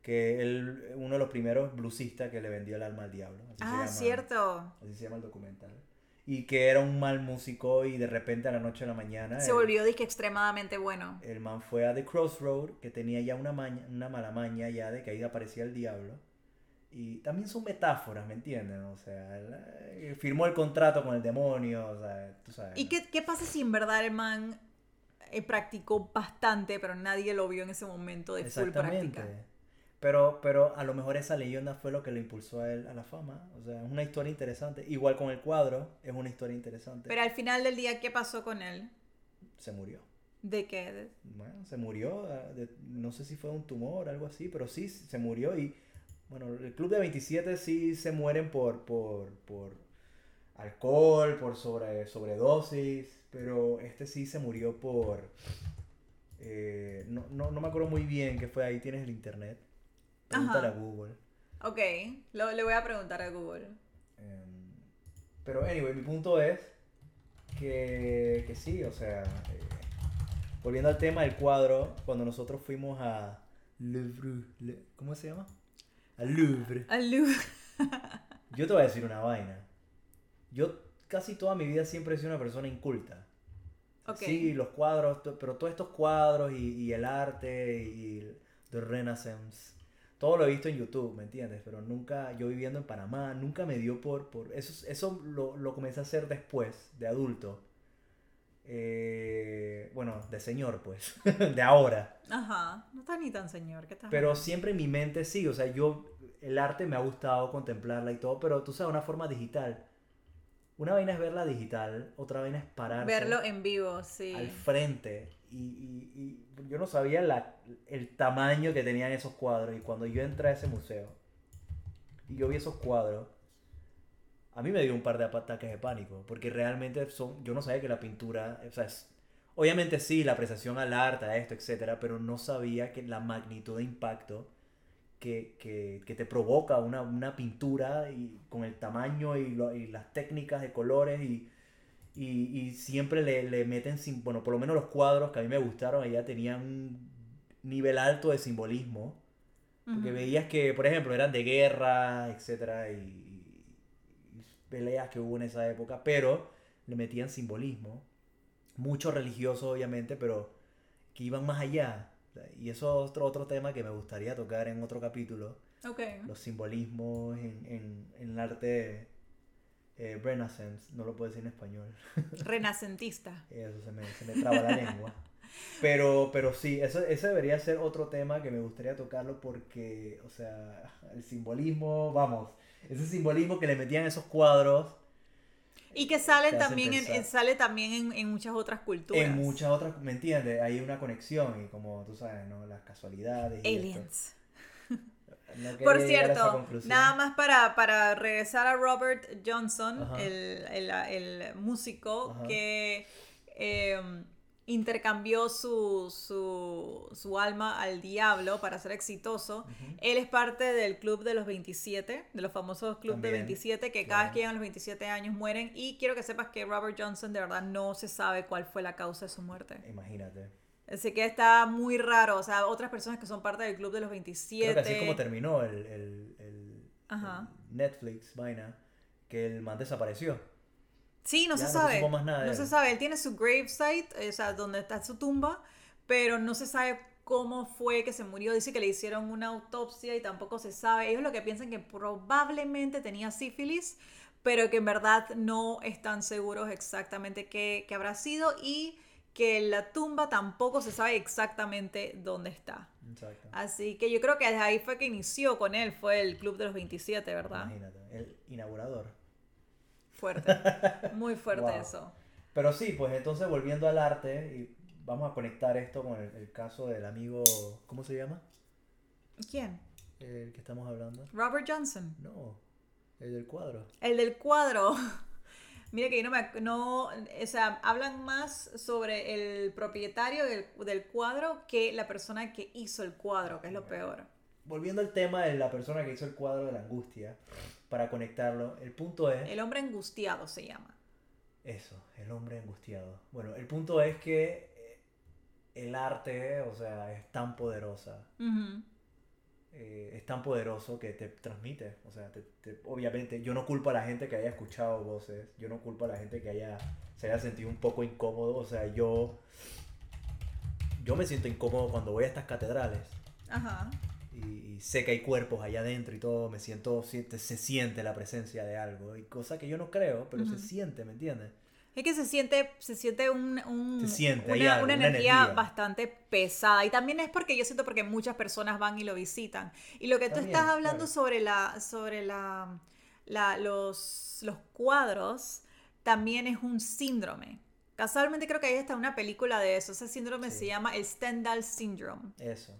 Que 0.02 0.42
él, 0.42 0.92
uno 0.96 1.14
de 1.14 1.18
los 1.18 1.30
primeros 1.30 1.74
bluesistas 1.74 2.30
que 2.30 2.42
le 2.42 2.50
vendió 2.50 2.76
el 2.76 2.82
alma 2.82 3.04
al 3.04 3.10
diablo. 3.10 3.42
Así 3.48 3.56
se 3.56 3.64
Ah, 3.64 3.70
llama- 3.72 3.86
cierto. 3.88 4.74
Así 4.82 4.94
se 4.94 5.04
llama 5.04 5.16
el 5.16 5.22
documental. 5.22 5.70
Y 6.26 6.44
que 6.44 6.68
era 6.68 6.80
un 6.80 6.98
mal 6.98 7.20
músico 7.20 7.84
y 7.84 7.98
de 7.98 8.08
repente 8.08 8.48
a 8.48 8.52
la 8.52 8.58
noche 8.58 8.84
a 8.84 8.88
la 8.88 8.94
mañana 8.94 9.40
Se 9.40 9.52
volvió 9.52 9.84
disque 9.84 10.02
extremadamente 10.02 10.76
bueno. 10.76 11.20
el 11.22 11.38
man 11.38 11.62
fue 11.62 11.86
a 11.86 11.94
The 11.94 12.04
Crossroad 12.04 12.70
que 12.80 12.90
tenía 12.90 13.20
ya 13.20 13.36
una, 13.36 13.52
maña, 13.52 13.86
una 13.88 14.08
mala 14.08 14.32
maña 14.32 14.68
ya 14.68 14.90
de 14.90 15.02
que 15.02 15.10
ahí 15.10 15.22
aparecía 15.22 15.62
el 15.62 15.72
diablo. 15.72 16.14
Y 16.90 17.18
también 17.18 17.48
son 17.48 17.62
metáforas, 17.62 18.26
¿me 18.26 18.34
entienden? 18.34 18.80
O 18.84 18.96
sea, 18.96 19.38
él, 19.38 19.54
eh, 19.54 20.16
firmó 20.18 20.46
el 20.46 20.54
contrato 20.54 21.04
con 21.04 21.14
el 21.14 21.22
demonio, 21.22 21.88
o 21.88 22.00
sea, 22.00 22.34
tú 22.42 22.52
sabes. 22.52 22.78
¿Y 22.78 22.88
qué, 22.88 23.06
qué 23.10 23.22
pasa 23.22 23.44
si 23.44 23.60
en 23.60 23.70
verdad 23.70 24.04
el 24.04 24.12
man 24.12 24.58
eh, 25.30 25.42
practicó 25.42 26.10
bastante, 26.14 26.80
pero 26.80 26.94
nadie 26.94 27.34
lo 27.34 27.48
vio 27.48 27.64
en 27.64 27.70
ese 27.70 27.84
momento 27.84 28.34
de 28.34 28.44
full 28.44 28.70
práctica? 28.70 29.26
Pero, 30.00 30.40
pero 30.42 30.76
a 30.76 30.84
lo 30.84 30.94
mejor 30.94 31.16
esa 31.16 31.36
leyenda 31.36 31.74
fue 31.74 31.90
lo 31.90 32.02
que 32.02 32.12
le 32.12 32.20
impulsó 32.20 32.60
a 32.60 32.72
él 32.72 32.86
a 32.86 32.94
la 32.94 33.04
fama. 33.04 33.48
O 33.58 33.64
sea, 33.64 33.82
es 33.84 33.90
una 33.90 34.02
historia 34.02 34.30
interesante. 34.30 34.84
Igual 34.88 35.16
con 35.16 35.30
el 35.30 35.40
cuadro, 35.40 35.88
es 36.02 36.12
una 36.14 36.28
historia 36.28 36.54
interesante. 36.54 37.08
Pero 37.08 37.22
al 37.22 37.30
final 37.32 37.64
del 37.64 37.76
día, 37.76 37.98
¿qué 38.00 38.10
pasó 38.10 38.44
con 38.44 38.62
él? 38.62 38.90
Se 39.58 39.72
murió. 39.72 40.00
¿De 40.42 40.66
qué? 40.66 41.08
Bueno, 41.24 41.64
se 41.64 41.76
murió. 41.76 42.26
ah, 42.30 42.52
de- 42.54 42.68
no 42.88 43.10
sé 43.10 43.24
si 43.24 43.36
fue 43.36 43.50
un 43.50 43.66
tumor 43.66 44.06
o 44.06 44.10
algo 44.10 44.26
así, 44.26 44.48
pero 44.48 44.68
sí 44.68 44.88
se 44.88 45.18
murió. 45.18 45.58
Y 45.58 45.74
bueno, 46.28 46.46
el 46.54 46.74
club 46.74 46.90
de 46.90 46.98
27 47.00 47.56
sí 47.56 47.94
se 47.96 48.12
mueren 48.12 48.50
por, 48.50 48.84
por, 48.84 49.30
por 49.46 49.72
alcohol, 50.56 51.38
por 51.38 51.56
sobre, 51.56 52.06
sobredosis. 52.06 53.18
Pero 53.30 53.80
este 53.80 54.06
sí 54.06 54.26
se 54.26 54.38
murió 54.38 54.76
por. 54.78 55.20
eh, 56.40 57.04
no, 57.08 57.26
no, 57.30 57.50
no 57.50 57.60
me 57.60 57.68
acuerdo 57.68 57.88
muy 57.88 58.04
bien 58.04 58.38
qué 58.38 58.48
fue. 58.48 58.64
Ahí 58.64 58.80
tienes 58.80 59.02
el 59.04 59.10
internet. 59.10 59.58
Pregúntale 60.28 60.66
a 60.66 60.70
Ajá. 60.70 60.78
Google. 60.78 61.14
Ok, 61.62 61.78
lo- 62.32 62.52
le 62.52 62.62
voy 62.64 62.72
a 62.72 62.84
preguntar 62.84 63.22
a 63.22 63.30
Google. 63.30 63.68
Em, 64.18 64.72
pero, 65.44 65.64
anyway, 65.64 65.94
mi 65.94 66.02
punto 66.02 66.40
es 66.40 66.60
que, 67.58 68.44
que 68.46 68.54
sí, 68.54 68.82
o 68.84 68.92
sea, 68.92 69.22
eh, 69.22 69.60
volviendo 70.62 70.88
al 70.88 70.98
tema 70.98 71.22
del 71.22 71.36
cuadro, 71.36 71.94
cuando 72.04 72.24
nosotros 72.24 72.62
fuimos 72.62 72.98
a 73.00 73.38
Louvre, 73.78 74.44
Le- 74.60 74.84
¿cómo 74.96 75.14
se 75.14 75.28
llama? 75.28 75.46
Al 76.18 76.32
Louvre. 76.34 76.86
Alú. 76.88 77.26
Yo 78.56 78.66
te 78.66 78.72
voy 78.72 78.82
a 78.82 78.86
decir 78.86 79.04
una 79.04 79.20
vaina. 79.20 79.60
Yo 80.50 80.80
casi 81.08 81.34
toda 81.34 81.54
mi 81.54 81.66
vida 81.66 81.84
siempre 81.84 82.14
he 82.14 82.18
sido 82.18 82.30
una 82.30 82.38
persona 82.38 82.68
inculta. 82.68 83.26
Ok. 84.06 84.16
Sí, 84.18 84.54
los 84.54 84.68
cuadros, 84.68 85.18
pero 85.38 85.56
todos 85.56 85.70
estos 85.70 85.88
cuadros 85.88 86.52
y, 86.52 86.74
y 86.84 86.92
el 86.92 87.04
arte 87.04 87.82
y 87.82 88.18
el 88.20 88.38
the 88.70 88.80
Renaissance, 88.80 89.74
todo 90.18 90.36
lo 90.36 90.46
he 90.46 90.50
visto 90.50 90.68
en 90.68 90.78
YouTube, 90.78 91.14
¿me 91.14 91.24
entiendes? 91.24 91.60
Pero 91.64 91.80
nunca, 91.80 92.36
yo 92.38 92.48
viviendo 92.48 92.78
en 92.78 92.84
Panamá, 92.86 93.34
nunca 93.34 93.66
me 93.66 93.78
dio 93.78 94.00
por... 94.00 94.30
por 94.30 94.52
eso 94.52 94.86
eso 94.88 95.20
lo, 95.24 95.56
lo 95.56 95.74
comencé 95.74 96.00
a 96.00 96.04
hacer 96.04 96.28
después, 96.28 96.92
de 96.98 97.06
adulto. 97.06 97.62
Eh, 98.68 99.90
bueno, 99.94 100.20
de 100.30 100.40
señor, 100.40 100.82
pues, 100.82 101.14
de 101.54 101.62
ahora. 101.62 102.18
Ajá, 102.30 102.86
no 102.92 103.00
estás 103.00 103.20
ni 103.20 103.30
tan 103.30 103.48
señor. 103.48 103.86
¿qué 103.86 103.94
estás 103.94 104.10
Pero 104.10 104.28
hablando? 104.28 104.42
siempre 104.42 104.70
en 104.72 104.76
mi 104.76 104.88
mente 104.88 105.24
sí, 105.24 105.46
o 105.46 105.52
sea, 105.52 105.66
yo, 105.66 106.04
el 106.40 106.58
arte 106.58 106.86
me 106.86 106.96
ha 106.96 107.00
gustado 107.00 107.50
contemplarla 107.52 108.10
y 108.12 108.16
todo, 108.16 108.40
pero 108.40 108.62
tú 108.62 108.72
sabes, 108.72 108.90
una 108.90 109.02
forma 109.02 109.28
digital. 109.28 109.84
Una 110.78 110.92
vaina 110.92 111.12
es 111.12 111.18
verla 111.18 111.46
digital, 111.46 112.12
otra 112.16 112.40
vaina 112.40 112.58
es 112.58 112.64
pararse 112.64 113.06
Verlo 113.06 113.42
en 113.42 113.62
vivo, 113.62 114.02
sí. 114.02 114.34
al 114.34 114.50
frente. 114.50 115.30
Y, 115.52 115.56
y- 115.58 116.46
y 116.58 116.68
yo 116.68 116.78
no 116.78 116.86
sabía 116.86 117.22
la- 117.22 117.56
el 117.86 118.16
tamaño 118.16 118.72
que 118.74 118.82
tenían 118.82 119.12
esos 119.12 119.34
cuadros. 119.34 119.76
Y 119.76 119.80
cuando 119.80 120.06
yo 120.06 120.22
entré 120.22 120.48
a 120.48 120.52
ese 120.52 120.66
museo 120.66 121.08
y 122.28 122.36
yo 122.36 122.48
vi 122.48 122.56
esos 122.56 122.76
cuadros, 122.76 123.28
a 124.54 124.62
mí 124.62 124.70
me 124.72 124.82
dio 124.82 124.94
un 124.94 125.02
par 125.02 125.18
de 125.18 125.24
ataques 125.24 125.70
de 125.70 125.78
pánico. 125.78 126.24
Porque 126.26 126.50
realmente 126.50 127.08
son, 127.10 127.44
yo 127.44 127.54
no 127.54 127.62
sabía 127.62 127.80
que 127.80 127.88
la 127.88 128.00
pintura, 128.00 128.60
o 128.66 128.70
sea, 128.72 128.84
es- 128.84 129.08
obviamente 129.54 130.00
sí, 130.00 130.24
la 130.24 130.32
apreciación 130.32 130.78
al 130.78 130.92
arte, 130.92 131.26
a 131.26 131.36
esto, 131.36 131.54
etcétera, 131.54 132.00
pero 132.00 132.18
no 132.18 132.38
sabía 132.38 132.92
que 132.92 133.02
la 133.02 133.20
magnitud 133.20 133.76
de 133.78 133.84
impacto 133.84 134.48
que, 135.20 135.56
que- 135.60 136.02
que 136.06 136.14
te 136.14 136.26
provoca 136.26 136.78
una, 136.78 137.02
una 137.02 137.36
pintura 137.36 138.10
y 138.10 138.40
con 138.50 138.64
el 138.64 138.74
tamaño 138.76 139.36
y, 139.36 139.54
lo- 139.54 139.74
y 139.76 139.86
las 139.88 140.12
técnicas 140.12 140.62
de 140.62 140.72
colores 140.72 141.20
y, 141.22 141.50
y, 142.16 142.58
y 142.58 142.70
siempre 142.72 143.22
le, 143.22 143.42
le 143.50 143.64
meten, 143.64 143.98
sim- 143.98 144.22
bueno, 144.24 144.42
por 144.42 144.52
lo 144.54 144.58
menos 144.58 144.74
los 144.74 144.86
cuadros 144.86 145.30
que 145.32 145.40
a 145.40 145.42
mí 145.42 145.48
me 145.48 145.58
gustaron, 145.58 146.02
allá 146.02 146.24
tenían 146.24 146.62
un 146.62 147.10
nivel 147.62 147.98
alto 147.98 148.30
de 148.30 148.38
simbolismo. 148.38 149.22
Porque 149.84 150.10
veías 150.12 150.46
que, 150.46 150.74
por 150.74 150.86
ejemplo, 150.86 151.14
eran 151.14 151.30
de 151.32 151.44
guerra, 151.44 152.28
etcétera, 152.30 152.90
y, 152.90 152.96
y 152.96 154.44
peleas 154.68 155.08
que 155.10 155.20
hubo 155.20 155.36
en 155.36 155.42
esa 155.42 155.68
época, 155.70 156.02
pero 156.02 156.50
le 156.86 156.96
metían 156.96 157.28
simbolismo. 157.30 158.02
Mucho 158.76 159.10
religioso, 159.12 159.70
obviamente, 159.70 160.16
pero 160.16 160.52
que 161.14 161.24
iban 161.24 161.46
más 161.46 161.60
allá. 161.60 162.10
Y 162.58 162.68
eso 162.70 163.04
es 163.04 163.10
otro, 163.10 163.24
otro 163.24 163.46
tema 163.46 163.72
que 163.72 163.82
me 163.84 163.90
gustaría 163.90 164.34
tocar 164.34 164.68
en 164.68 164.82
otro 164.82 165.00
capítulo. 165.00 165.58
Ok. 165.88 166.00
Los 166.26 166.40
simbolismos 166.40 167.38
en, 167.38 167.64
en, 167.66 168.06
en 168.18 168.30
el 168.30 168.38
arte 168.38 169.08
eh, 169.98 170.20
Renaissance, 170.22 170.88
no 170.94 171.04
lo 171.04 171.14
puedo 171.16 171.30
decir 171.30 171.42
en 171.42 171.48
español. 171.52 171.94
Renacentista. 172.44 173.44
Eso 173.50 173.80
se 173.82 173.92
me, 173.92 174.04
se 174.14 174.24
me 174.24 174.34
traba 174.34 174.60
la 174.62 174.72
lengua. 174.72 175.14
Pero, 175.80 176.30
pero 176.32 176.52
sí, 176.52 176.80
eso, 176.80 177.00
ese 177.06 177.28
debería 177.28 177.58
ser 177.58 177.78
otro 177.78 178.08
tema 178.08 178.42
que 178.42 178.50
me 178.50 178.60
gustaría 178.60 178.94
tocarlo 178.96 179.40
porque, 179.40 180.20
o 180.26 180.28
sea, 180.28 180.92
el 181.14 181.22
simbolismo, 181.22 182.12
vamos, 182.12 182.50
ese 182.90 183.06
simbolismo 183.06 183.58
que 183.58 183.66
le 183.66 183.76
metían 183.76 184.04
esos 184.06 184.24
cuadros 184.24 184.94
Y 185.94 186.06
que 186.06 186.18
salen 186.18 186.58
también, 186.58 186.92
en, 186.94 187.06
pensar. 187.06 187.24
sale 187.24 187.54
también 187.56 187.92
en, 187.92 188.12
en 188.12 188.30
muchas 188.30 188.54
otras 188.54 188.80
culturas. 188.80 189.24
en 189.24 189.34
muchas 189.36 189.70
otras, 189.70 189.98
¿me 190.02 190.12
entiendes? 190.12 190.60
Hay 190.60 190.80
una 190.80 190.98
conexión 191.00 191.64
y 191.64 191.68
como 191.68 192.04
tú 192.06 192.14
sabes, 192.16 192.46
¿no? 192.48 192.66
Las 192.66 192.82
casualidades. 192.82 193.64
y 193.64 193.76
esto. 193.76 194.36
No 195.58 195.76
Por 195.78 196.00
cierto, 196.00 196.66
nada 196.84 197.14
más 197.14 197.34
para, 197.34 197.74
para 197.74 198.14
regresar 198.14 198.66
a 198.66 198.74
Robert 198.74 199.26
Johnson, 199.46 200.08
el, 200.18 200.64
el- 200.70 200.90
el 200.90 201.54
músico 201.56 202.32
Ajá. 202.36 202.46
que 202.46 203.06
eh, 203.58 204.00
intercambió 204.68 205.48
su, 205.48 206.10
su, 206.10 207.08
su 207.14 207.38
alma 207.38 207.80
al 207.80 208.00
diablo 208.00 208.60
para 208.60 208.78
ser 208.80 208.92
exitoso. 208.92 209.64
Él 210.00 210.18
es 210.18 210.26
parte 210.28 210.64
del 210.72 210.98
club 210.98 211.22
de 211.22 211.34
los 211.34 211.46
27, 211.46 212.24
de 212.32 212.42
los 212.42 212.50
famosos 212.52 212.98
club 212.98 213.14
de 213.16 213.22
También, 213.30 213.46
27, 213.46 213.92
que 213.92 214.06
cada 214.08 214.24
vez 214.24 214.32
que 214.32 214.38
llegan 214.40 214.54
los 214.56 214.60
27 214.60 215.06
años 215.06 215.34
mueren. 215.34 215.70
Y 215.74 215.96
quiero 215.98 216.14
que 216.16 216.22
sepas 216.24 216.48
que 216.48 216.64
Robert 216.64 216.96
Johnson 217.00 217.32
de 217.32 217.40
verdad 217.40 217.62
no 217.62 217.94
se 217.94 218.08
sabe 218.08 218.46
cuál 218.46 218.64
fue 218.66 218.82
la 218.82 218.96
causa 218.96 219.26
de 219.26 219.28
su 219.28 219.40
muerte. 219.42 219.80
Imagínate. 219.88 220.50
Así 220.88 221.12
que 221.12 221.24
está 221.24 221.66
muy 221.66 221.98
raro. 221.98 222.36
O 222.38 222.42
sea, 222.42 222.66
otras 222.66 222.90
personas 222.90 223.18
que 223.18 223.26
son 223.26 223.42
parte 223.42 223.64
del 223.64 223.76
club 223.76 223.92
de 223.92 224.00
los 224.00 224.10
27. 224.10 224.72
Creo 224.72 224.84
que 224.84 224.90
así 224.90 224.98
como 225.00 225.16
terminó 225.16 225.62
el, 225.62 225.86
el- 225.86 226.36
el- 226.38 226.90
Ajá. 227.08 227.48
el 227.70 227.76
Netflix, 227.76 228.34
vaina, 228.36 228.76
que 229.28 229.46
el 229.46 229.62
man 229.62 229.78
desapareció. 229.78 230.38
Sí, 231.24 231.48
no 231.48 231.56
Ya 231.56 231.66
se 231.66 231.72
no 231.74 231.80
sabe. 231.80 232.08
más 232.08 232.24
nada 232.24 232.44
no 232.44 232.50
él. 232.52 232.56
se 232.56 232.66
sabe. 232.66 232.92
Él 232.92 232.98
tiene 232.98 233.16
su 233.16 233.34
gravesite, 233.36 234.28
o 234.28 234.32
sea, 234.32 234.52
donde 234.52 234.78
está 234.78 235.02
su 235.04 235.16
tumba, 235.16 235.60
pero 236.06 236.38
no 236.38 236.54
se 236.54 236.66
sabe 236.66 237.00
cómo 237.24 237.66
fue 237.66 238.04
que 238.04 238.12
se 238.12 238.22
murió. 238.22 238.52
Dice 238.54 238.72
que 238.72 238.78
le 238.78 238.86
hicieron 238.86 239.30
una 239.32 239.48
autopsia 239.48 240.14
y 240.14 240.20
tampoco 240.22 240.60
se 240.60 240.70
sabe. 240.70 241.10
Ellos 241.10 241.22
lo 241.22 241.32
que 241.32 241.42
piensan 241.42 241.70
que 241.70 241.80
probablemente 241.80 243.00
tenía 243.00 243.32
sífilis, 243.32 243.98
pero 244.44 244.70
que 244.70 244.76
en 244.76 244.84
verdad 244.84 245.28
no 245.34 245.80
están 245.82 246.22
seguros 246.22 246.70
exactamente 246.70 247.46
qué, 247.46 247.84
qué 247.88 247.94
habrá 247.96 248.14
sido 248.14 248.54
y 248.62 248.96
que 249.36 249.60
la 249.60 249.92
tumba 249.92 250.30
tampoco 250.30 250.80
se 250.80 250.90
sabe 250.90 251.14
exactamente 251.14 252.14
dónde 252.24 252.48
está. 252.48 252.88
Exacto. 253.10 253.48
Así 253.52 253.96
que 253.98 254.10
yo 254.10 254.18
creo 254.22 254.38
que 254.38 254.46
desde 254.46 254.62
ahí 254.62 254.78
fue 254.78 254.96
que 254.96 255.04
inició 255.04 255.58
con 255.58 255.74
él, 255.74 255.92
fue 255.92 256.22
el 256.22 256.38
Club 256.38 256.56
de 256.56 256.64
los 256.64 256.72
27, 256.72 257.34
¿verdad? 257.34 257.64
Imagínate. 257.66 257.98
El 258.16 258.34
inaugurador. 258.48 259.10
Fuerte, 260.14 260.50
muy 261.14 261.34
fuerte 261.36 261.60
Wow. 261.70 261.80
eso. 261.82 262.12
Pero 262.54 262.72
sí, 262.72 262.94
pues 262.94 263.12
entonces 263.12 263.46
volviendo 263.46 263.86
al 263.86 263.98
arte, 263.98 264.56
y 264.56 264.74
vamos 265.04 265.30
a 265.30 265.34
conectar 265.34 265.76
esto 265.76 266.02
con 266.02 266.18
el, 266.18 266.34
el 266.34 266.50
caso 266.50 266.86
del 266.86 267.04
amigo, 267.04 267.44
¿cómo 267.84 268.02
se 268.02 268.16
llama? 268.16 268.40
¿Quién? 269.50 269.78
El 270.18 270.50
que 270.54 270.58
estamos 270.60 270.88
hablando. 270.88 271.26
Robert 271.34 271.66
Johnson. 271.68 272.16
No, 272.20 272.58
el 273.20 273.34
del 273.34 273.46
cuadro. 273.46 273.84
El 274.00 274.16
del 274.16 274.38
cuadro. 274.38 274.96
Mira 275.96 276.10
que 276.10 276.22
no 276.22 276.30
me... 276.30 276.46
No, 276.60 277.04
o 277.06 277.46
sea, 277.46 277.80
hablan 277.82 278.22
más 278.22 278.70
sobre 278.76 279.62
el 279.62 279.72
propietario 279.72 280.44
del, 280.44 280.66
del 280.84 281.04
cuadro 281.04 281.62
que 281.66 281.90
la 281.94 282.06
persona 282.06 282.52
que 282.52 282.70
hizo 282.74 283.02
el 283.02 283.14
cuadro, 283.14 283.62
que 283.62 283.68
es 283.68 283.72
lo 283.72 283.86
peor. 283.86 284.24
Volviendo 284.66 285.00
al 285.00 285.14
tema 285.14 285.46
de 285.46 285.54
la 285.54 285.70
persona 285.70 286.04
que 286.04 286.12
hizo 286.12 286.26
el 286.26 286.34
cuadro 286.34 286.66
de 286.66 286.72
la 286.72 286.80
angustia, 286.80 287.38
para 287.88 288.10
conectarlo, 288.10 288.76
el 288.82 288.92
punto 288.92 289.32
es... 289.32 289.48
El 289.48 289.58
hombre 289.58 289.80
angustiado 289.80 290.46
se 290.46 290.66
llama. 290.66 290.94
Eso, 291.64 291.96
el 292.18 292.30
hombre 292.30 292.58
angustiado. 292.58 293.18
Bueno, 293.32 293.54
el 293.54 293.66
punto 293.66 294.02
es 294.02 294.18
que 294.18 294.68
eh, 294.76 294.98
el 295.76 295.94
arte, 295.94 296.60
o 296.60 296.74
sea, 296.74 297.10
es 297.14 297.32
tan 297.32 297.56
poderosa. 297.56 298.22
Ujú. 298.38 298.82
Eh, 299.76 300.12
es 300.16 300.26
tan 300.26 300.42
poderoso 300.42 300.98
que 300.98 301.12
te 301.12 301.28
transmite. 301.28 301.96
O 302.08 302.10
sea, 302.12 302.32
te- 302.32 302.42
te- 302.62 302.80
obviamente, 302.84 303.42
yo 303.42 303.54
no 303.54 303.66
culpo 303.66 303.90
a 303.90 303.92
la 303.92 304.02
gente 304.02 304.28
que 304.28 304.36
haya 304.36 304.48
escuchado 304.50 305.04
voces. 305.04 305.46
Yo 305.58 305.68
no 305.68 305.78
culpo 305.80 306.06
a 306.06 306.08
la 306.08 306.16
gente 306.16 306.40
que 306.40 306.50
haya, 306.50 306.78
se 307.16 307.26
haya 307.30 307.38
sentido 307.38 307.68
un 307.68 307.76
poco 307.76 308.02
incómodo. 308.02 308.56
O 308.56 308.66
sea, 308.66 308.86
yo, 308.94 309.38
yo 311.04 311.16
me 311.16 311.26
siento 311.26 311.48
incómodo 311.48 311.88
cuando 311.88 312.12
voy 312.12 312.24
a 312.24 312.28
estas 312.28 312.44
catedrales. 312.46 313.00
Ajá. 313.48 313.90
Y, 314.32 314.74
y 314.76 314.80
sé 314.80 315.04
que 315.04 315.12
hay 315.12 315.20
cuerpos 315.20 315.62
allá 315.62 315.80
adentro 315.80 316.14
y 316.14 316.18
todo. 316.18 316.48
Me 316.50 316.58
siento, 316.58 317.02
siente, 317.02 317.38
se 317.38 317.56
siente 317.56 318.02
la 318.02 318.14
presencia 318.14 318.64
de 318.64 318.76
algo. 318.76 319.16
Y 319.16 319.22
cosa 319.24 319.58
que 319.58 319.68
yo 319.68 319.78
no 319.78 319.90
creo, 319.90 320.28
pero 320.30 320.44
se 320.46 320.58
siente, 320.58 321.04
¿me 321.04 321.12
entiendes? 321.12 321.52
Es 321.96 322.04
que 322.04 322.14
se 322.14 322.26
siente, 322.26 322.70
se 322.78 322.94
siente, 322.94 323.30
un, 323.30 323.58
un- 323.66 324.00
Se 324.06 324.08
siente, 324.16 324.52
una, 324.52 324.74
algo, 324.74 324.84
una 324.84 324.94
una 324.94 325.06
energía, 325.08 325.46
bastante 325.48 326.06
pesada. 326.06 326.84
Y 326.84 326.90
también 326.90 327.18
es 327.20 327.30
porque 327.30 327.56
yo 327.56 327.64
siento 327.64 327.84
porque 327.84 328.04
muchas 328.04 328.36
personas 328.36 328.78
van 328.78 328.98
y 329.00 329.04
lo 329.04 329.14
visitan. 329.14 329.72
Y 329.98 330.06
lo 330.06 330.18
que 330.18 330.28
tú 330.30 330.38
estás 330.40 330.68
hablando 330.68 331.06
claro. 331.06 331.06
sobre 331.06 331.40
la, 331.40 331.80
sobre 331.80 332.24
la, 332.24 332.78
la- 333.24 333.56
los, 333.58 334.38
los 334.42 334.56
cuadros, 334.74 335.62
también 336.02 336.46
es 336.46 336.62
un 336.62 336.80
síndrome. 336.80 337.58
Casualmente 337.96 338.46
creo 338.46 338.60
que 338.60 338.66
hay 338.66 338.76
hasta 338.76 338.94
una 338.94 339.14
película 339.14 339.58
de 339.58 339.76
eso. 339.76 339.92
Ese 339.92 340.06
síndrome 340.06 340.50
Sí. 340.50 340.58
se 340.60 340.66
llama 340.66 340.94
el 340.94 341.04
Stendhal 341.04 341.64
Syndrome. 341.64 342.32
Eso. 342.38 342.74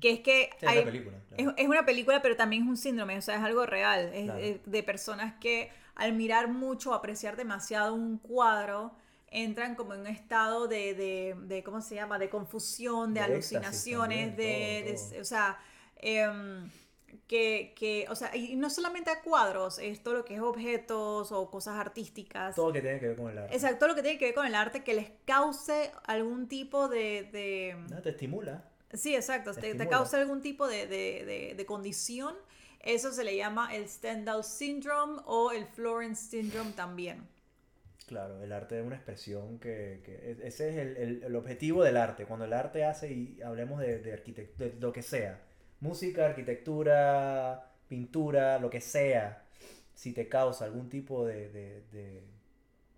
Que 0.00 0.10
es 0.12 0.20
que 0.20 0.50
Sí, 0.60 0.66
es 0.66 0.72
una 0.72 0.84
película. 0.84 1.18
claro. 1.28 1.50
es, 1.56 1.62
es 1.64 1.68
una 1.68 1.86
película, 1.86 2.20
pero 2.20 2.36
también 2.36 2.64
es 2.64 2.68
un 2.68 2.76
síndrome, 2.76 3.16
o 3.16 3.22
sea, 3.22 3.36
es 3.36 3.42
algo 3.42 3.64
real. 3.64 4.10
Es, 4.12 4.24
Claro. 4.24 4.38
es 4.40 4.60
de 4.66 4.82
personas 4.82 5.34
que 5.40 5.70
al 5.98 6.14
mirar 6.14 6.48
mucho, 6.48 6.94
apreciar 6.94 7.36
demasiado 7.36 7.94
un 7.94 8.16
cuadro, 8.18 8.92
entran 9.30 9.74
como 9.74 9.92
en 9.92 10.00
un 10.00 10.06
estado 10.06 10.66
de, 10.68 10.94
de, 10.94 11.36
de, 11.42 11.62
¿cómo 11.62 11.82
se 11.82 11.94
llama? 11.96 12.18
De 12.18 12.30
confusión, 12.30 13.12
de, 13.12 13.20
alucinaciones, 13.20 14.28
también, 14.28 14.36
de, 14.36 14.82
todo, 14.84 14.92
de- 15.10 15.10
todo. 15.12 15.20
o 15.20 15.24
sea, 15.24 15.58
em, 15.96 16.70
que, 17.26 17.74
que, 17.76 18.06
o 18.08 18.14
sea, 18.14 18.34
y 18.36 18.56
no 18.56 18.70
solamente 18.70 19.10
a 19.10 19.20
cuadros, 19.22 19.78
es 19.78 20.02
todo 20.02 20.14
lo 20.14 20.24
que 20.24 20.34
es 20.36 20.40
objetos 20.40 21.30
o 21.32 21.50
cosas 21.50 21.76
artísticas. 21.78 22.54
Todo 22.54 22.72
que 22.72 22.80
tiene 22.80 23.00
que 23.00 23.08
ver 23.08 23.16
con 23.16 23.30
el 23.30 23.38
arte. 23.38 23.54
Exacto, 23.54 23.78
todo 23.80 23.88
lo 23.90 23.94
que 23.94 24.02
tiene 24.02 24.18
que 24.18 24.24
ver 24.26 24.34
con 24.34 24.46
el 24.46 24.54
arte 24.54 24.82
que 24.84 24.94
les 24.94 25.10
cause 25.26 25.90
algún 26.06 26.48
tipo 26.48 26.88
de- 26.88 27.28
de 27.32 27.76
No, 27.90 28.00
te 28.00 28.10
estimula. 28.10 28.64
Sí, 28.94 29.14
exacto. 29.14 29.50
Te 29.50 29.56
Te, 29.56 29.60
te 29.60 29.68
estimula. 29.72 29.90
causa 29.98 30.18
algún 30.18 30.40
tipo 30.40 30.66
de, 30.68 30.86
de- 30.86 31.24
de- 31.26 31.54
de 31.56 31.66
condición. 31.66 32.34
Eso 32.88 33.12
se 33.12 33.22
le 33.24 33.36
llama 33.36 33.74
el 33.74 33.88
Stendhal 33.88 34.42
Syndrome 34.44 35.20
o 35.26 35.52
el 35.52 35.66
Florence 35.66 36.30
Syndrome 36.30 36.72
también. 36.72 37.28
Claro, 38.06 38.42
el 38.42 38.52
arte 38.52 38.78
es 38.80 38.86
una 38.86 38.96
expresión 38.96 39.58
que, 39.58 40.00
que 40.04 40.30
es- 40.32 40.40
ese 40.40 40.70
es 40.70 40.76
el, 40.78 40.96
el- 40.96 41.22
el 41.24 41.36
objetivo 41.36 41.82
del 41.84 41.96
arte. 41.98 42.24
Cuando 42.24 42.46
el 42.46 42.52
arte 42.54 42.84
hace, 42.84 43.12
y 43.12 43.42
hablemos 43.42 43.80
de, 43.80 43.98
de, 43.98 44.16
de 44.56 44.74
lo 44.80 44.92
que 44.92 45.02
sea, 45.02 45.42
música, 45.80 46.24
arquitectura, 46.26 47.70
pintura, 47.88 48.58
lo 48.58 48.70
que 48.70 48.80
sea, 48.80 49.44
si 49.94 50.12
te 50.12 50.28
causa 50.28 50.64
algún 50.64 50.88
tipo 50.88 51.26
de, 51.26 51.50
de- 51.50 52.22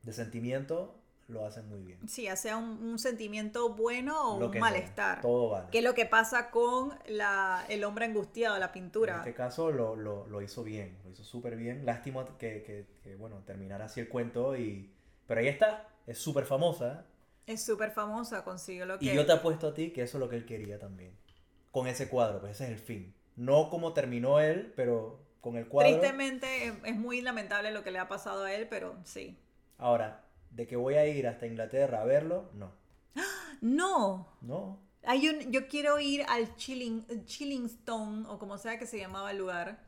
de 0.05 0.12
sentimiento, 0.12 1.00
lo 1.31 1.47
hacen 1.47 1.68
muy 1.68 1.81
bien. 1.81 1.99
Sí, 2.09 2.24
ya 2.24 2.37
sea 2.37 2.57
un, 2.57 2.83
un 2.83 2.99
sentimiento 2.99 3.74
bueno 3.74 4.37
o 4.37 4.41
Lo 4.41 4.47
un 4.47 4.53
que 4.53 4.61
sea, 4.64 4.70
malestar. 4.70 5.20
todo 5.20 5.51
vale. 5.51 5.68
Que 5.70 5.78
es 5.78 5.85
lo 5.85 5.95
que 5.95 6.07
pasa 6.07 6.51
con 6.51 6.93
la, 7.07 7.64
el 7.68 7.85
hombre 7.85 8.07
angustiado, 8.07 8.59
la 8.59 8.66
En 8.66 8.72
pintura. 8.72 9.16
este 9.18 9.35
caso 9.35 9.70
lo, 9.70 9.97
lo, 9.97 10.26
lo 10.26 10.43
hizo 10.43 10.62
bien, 10.64 10.99
lo 11.05 11.11
hizo 11.11 11.24
súper 11.24 11.57
bien. 11.57 11.85
Lástima 11.87 12.24
que, 12.39 12.62
que, 12.62 12.87
que, 13.03 13.16
bueno, 13.16 13.43
terminara 13.47 13.87
así 13.87 14.01
el 14.01 14.09
cuento 14.09 14.57
y... 14.57 14.93
Pero 15.26 15.41
ahí 15.41 15.49
está, 15.49 15.89
es 16.07 16.18
súper 16.18 16.45
famosa. 16.45 17.07
Es 17.47 17.64
súper 17.64 17.91
famosa, 17.91 18.45
consiguió 18.45 18.87
lo 18.87 18.99
que... 18.99 19.07
Y 19.07 19.14
yo 19.14 19.26
te 19.26 19.33
apuesto 19.33 19.68
a 19.68 19.74
ti 19.74 19.91
que 19.93 20.03
eso 20.03 20.18
es 20.18 20.20
lo 20.20 20.28
que 20.28 20.37
él 20.37 20.47
quería 20.47 20.78
también. 20.78 21.16
Con 21.70 21.87
ese 21.87 22.09
cuadro, 22.09 22.41
pues 22.41 22.53
ese 22.53 22.64
es 22.64 22.70
el 22.70 22.78
fin. 22.78 23.14
No 23.37 23.70
como 23.70 23.93
terminó 23.93 24.41
él, 24.41 24.72
pero 24.76 25.20
con 25.41 25.57
el 25.57 25.66
cuadro. 25.68 25.91
Tristemente 25.91 26.72
es 26.85 26.97
muy 26.97 27.20
lamentable 27.22 27.70
lo 27.70 27.83
que 27.85 27.91
le 27.91 27.99
ha 27.99 28.09
pasado 28.09 28.45
a 28.45 28.53
él, 28.53 28.66
pero 28.68 28.97
sí. 29.05 29.39
Ahora, 29.78 30.24
de 30.51 30.67
que 30.67 30.77
voy 30.77 30.95
a 30.95 31.07
ir 31.07 31.27
hasta 31.27 31.47
Inglaterra 31.47 32.03
a 32.03 32.05
verlo, 32.05 32.51
no. 32.55 32.73
No, 33.61 34.27
No. 34.41 34.79
Hay 35.05 35.29
un, 35.29 35.51
yo 35.51 35.67
quiero 35.67 35.99
ir 35.99 36.25
al 36.29 36.57
Chilling, 36.57 37.25
Chillingstone, 37.25 38.27
o 38.29 38.39
como 38.39 38.59
sea 38.59 38.79
que 38.79 38.87
se 38.87 38.99
llamaba 38.99 39.31
el 39.31 39.39
lugar. 39.39 39.83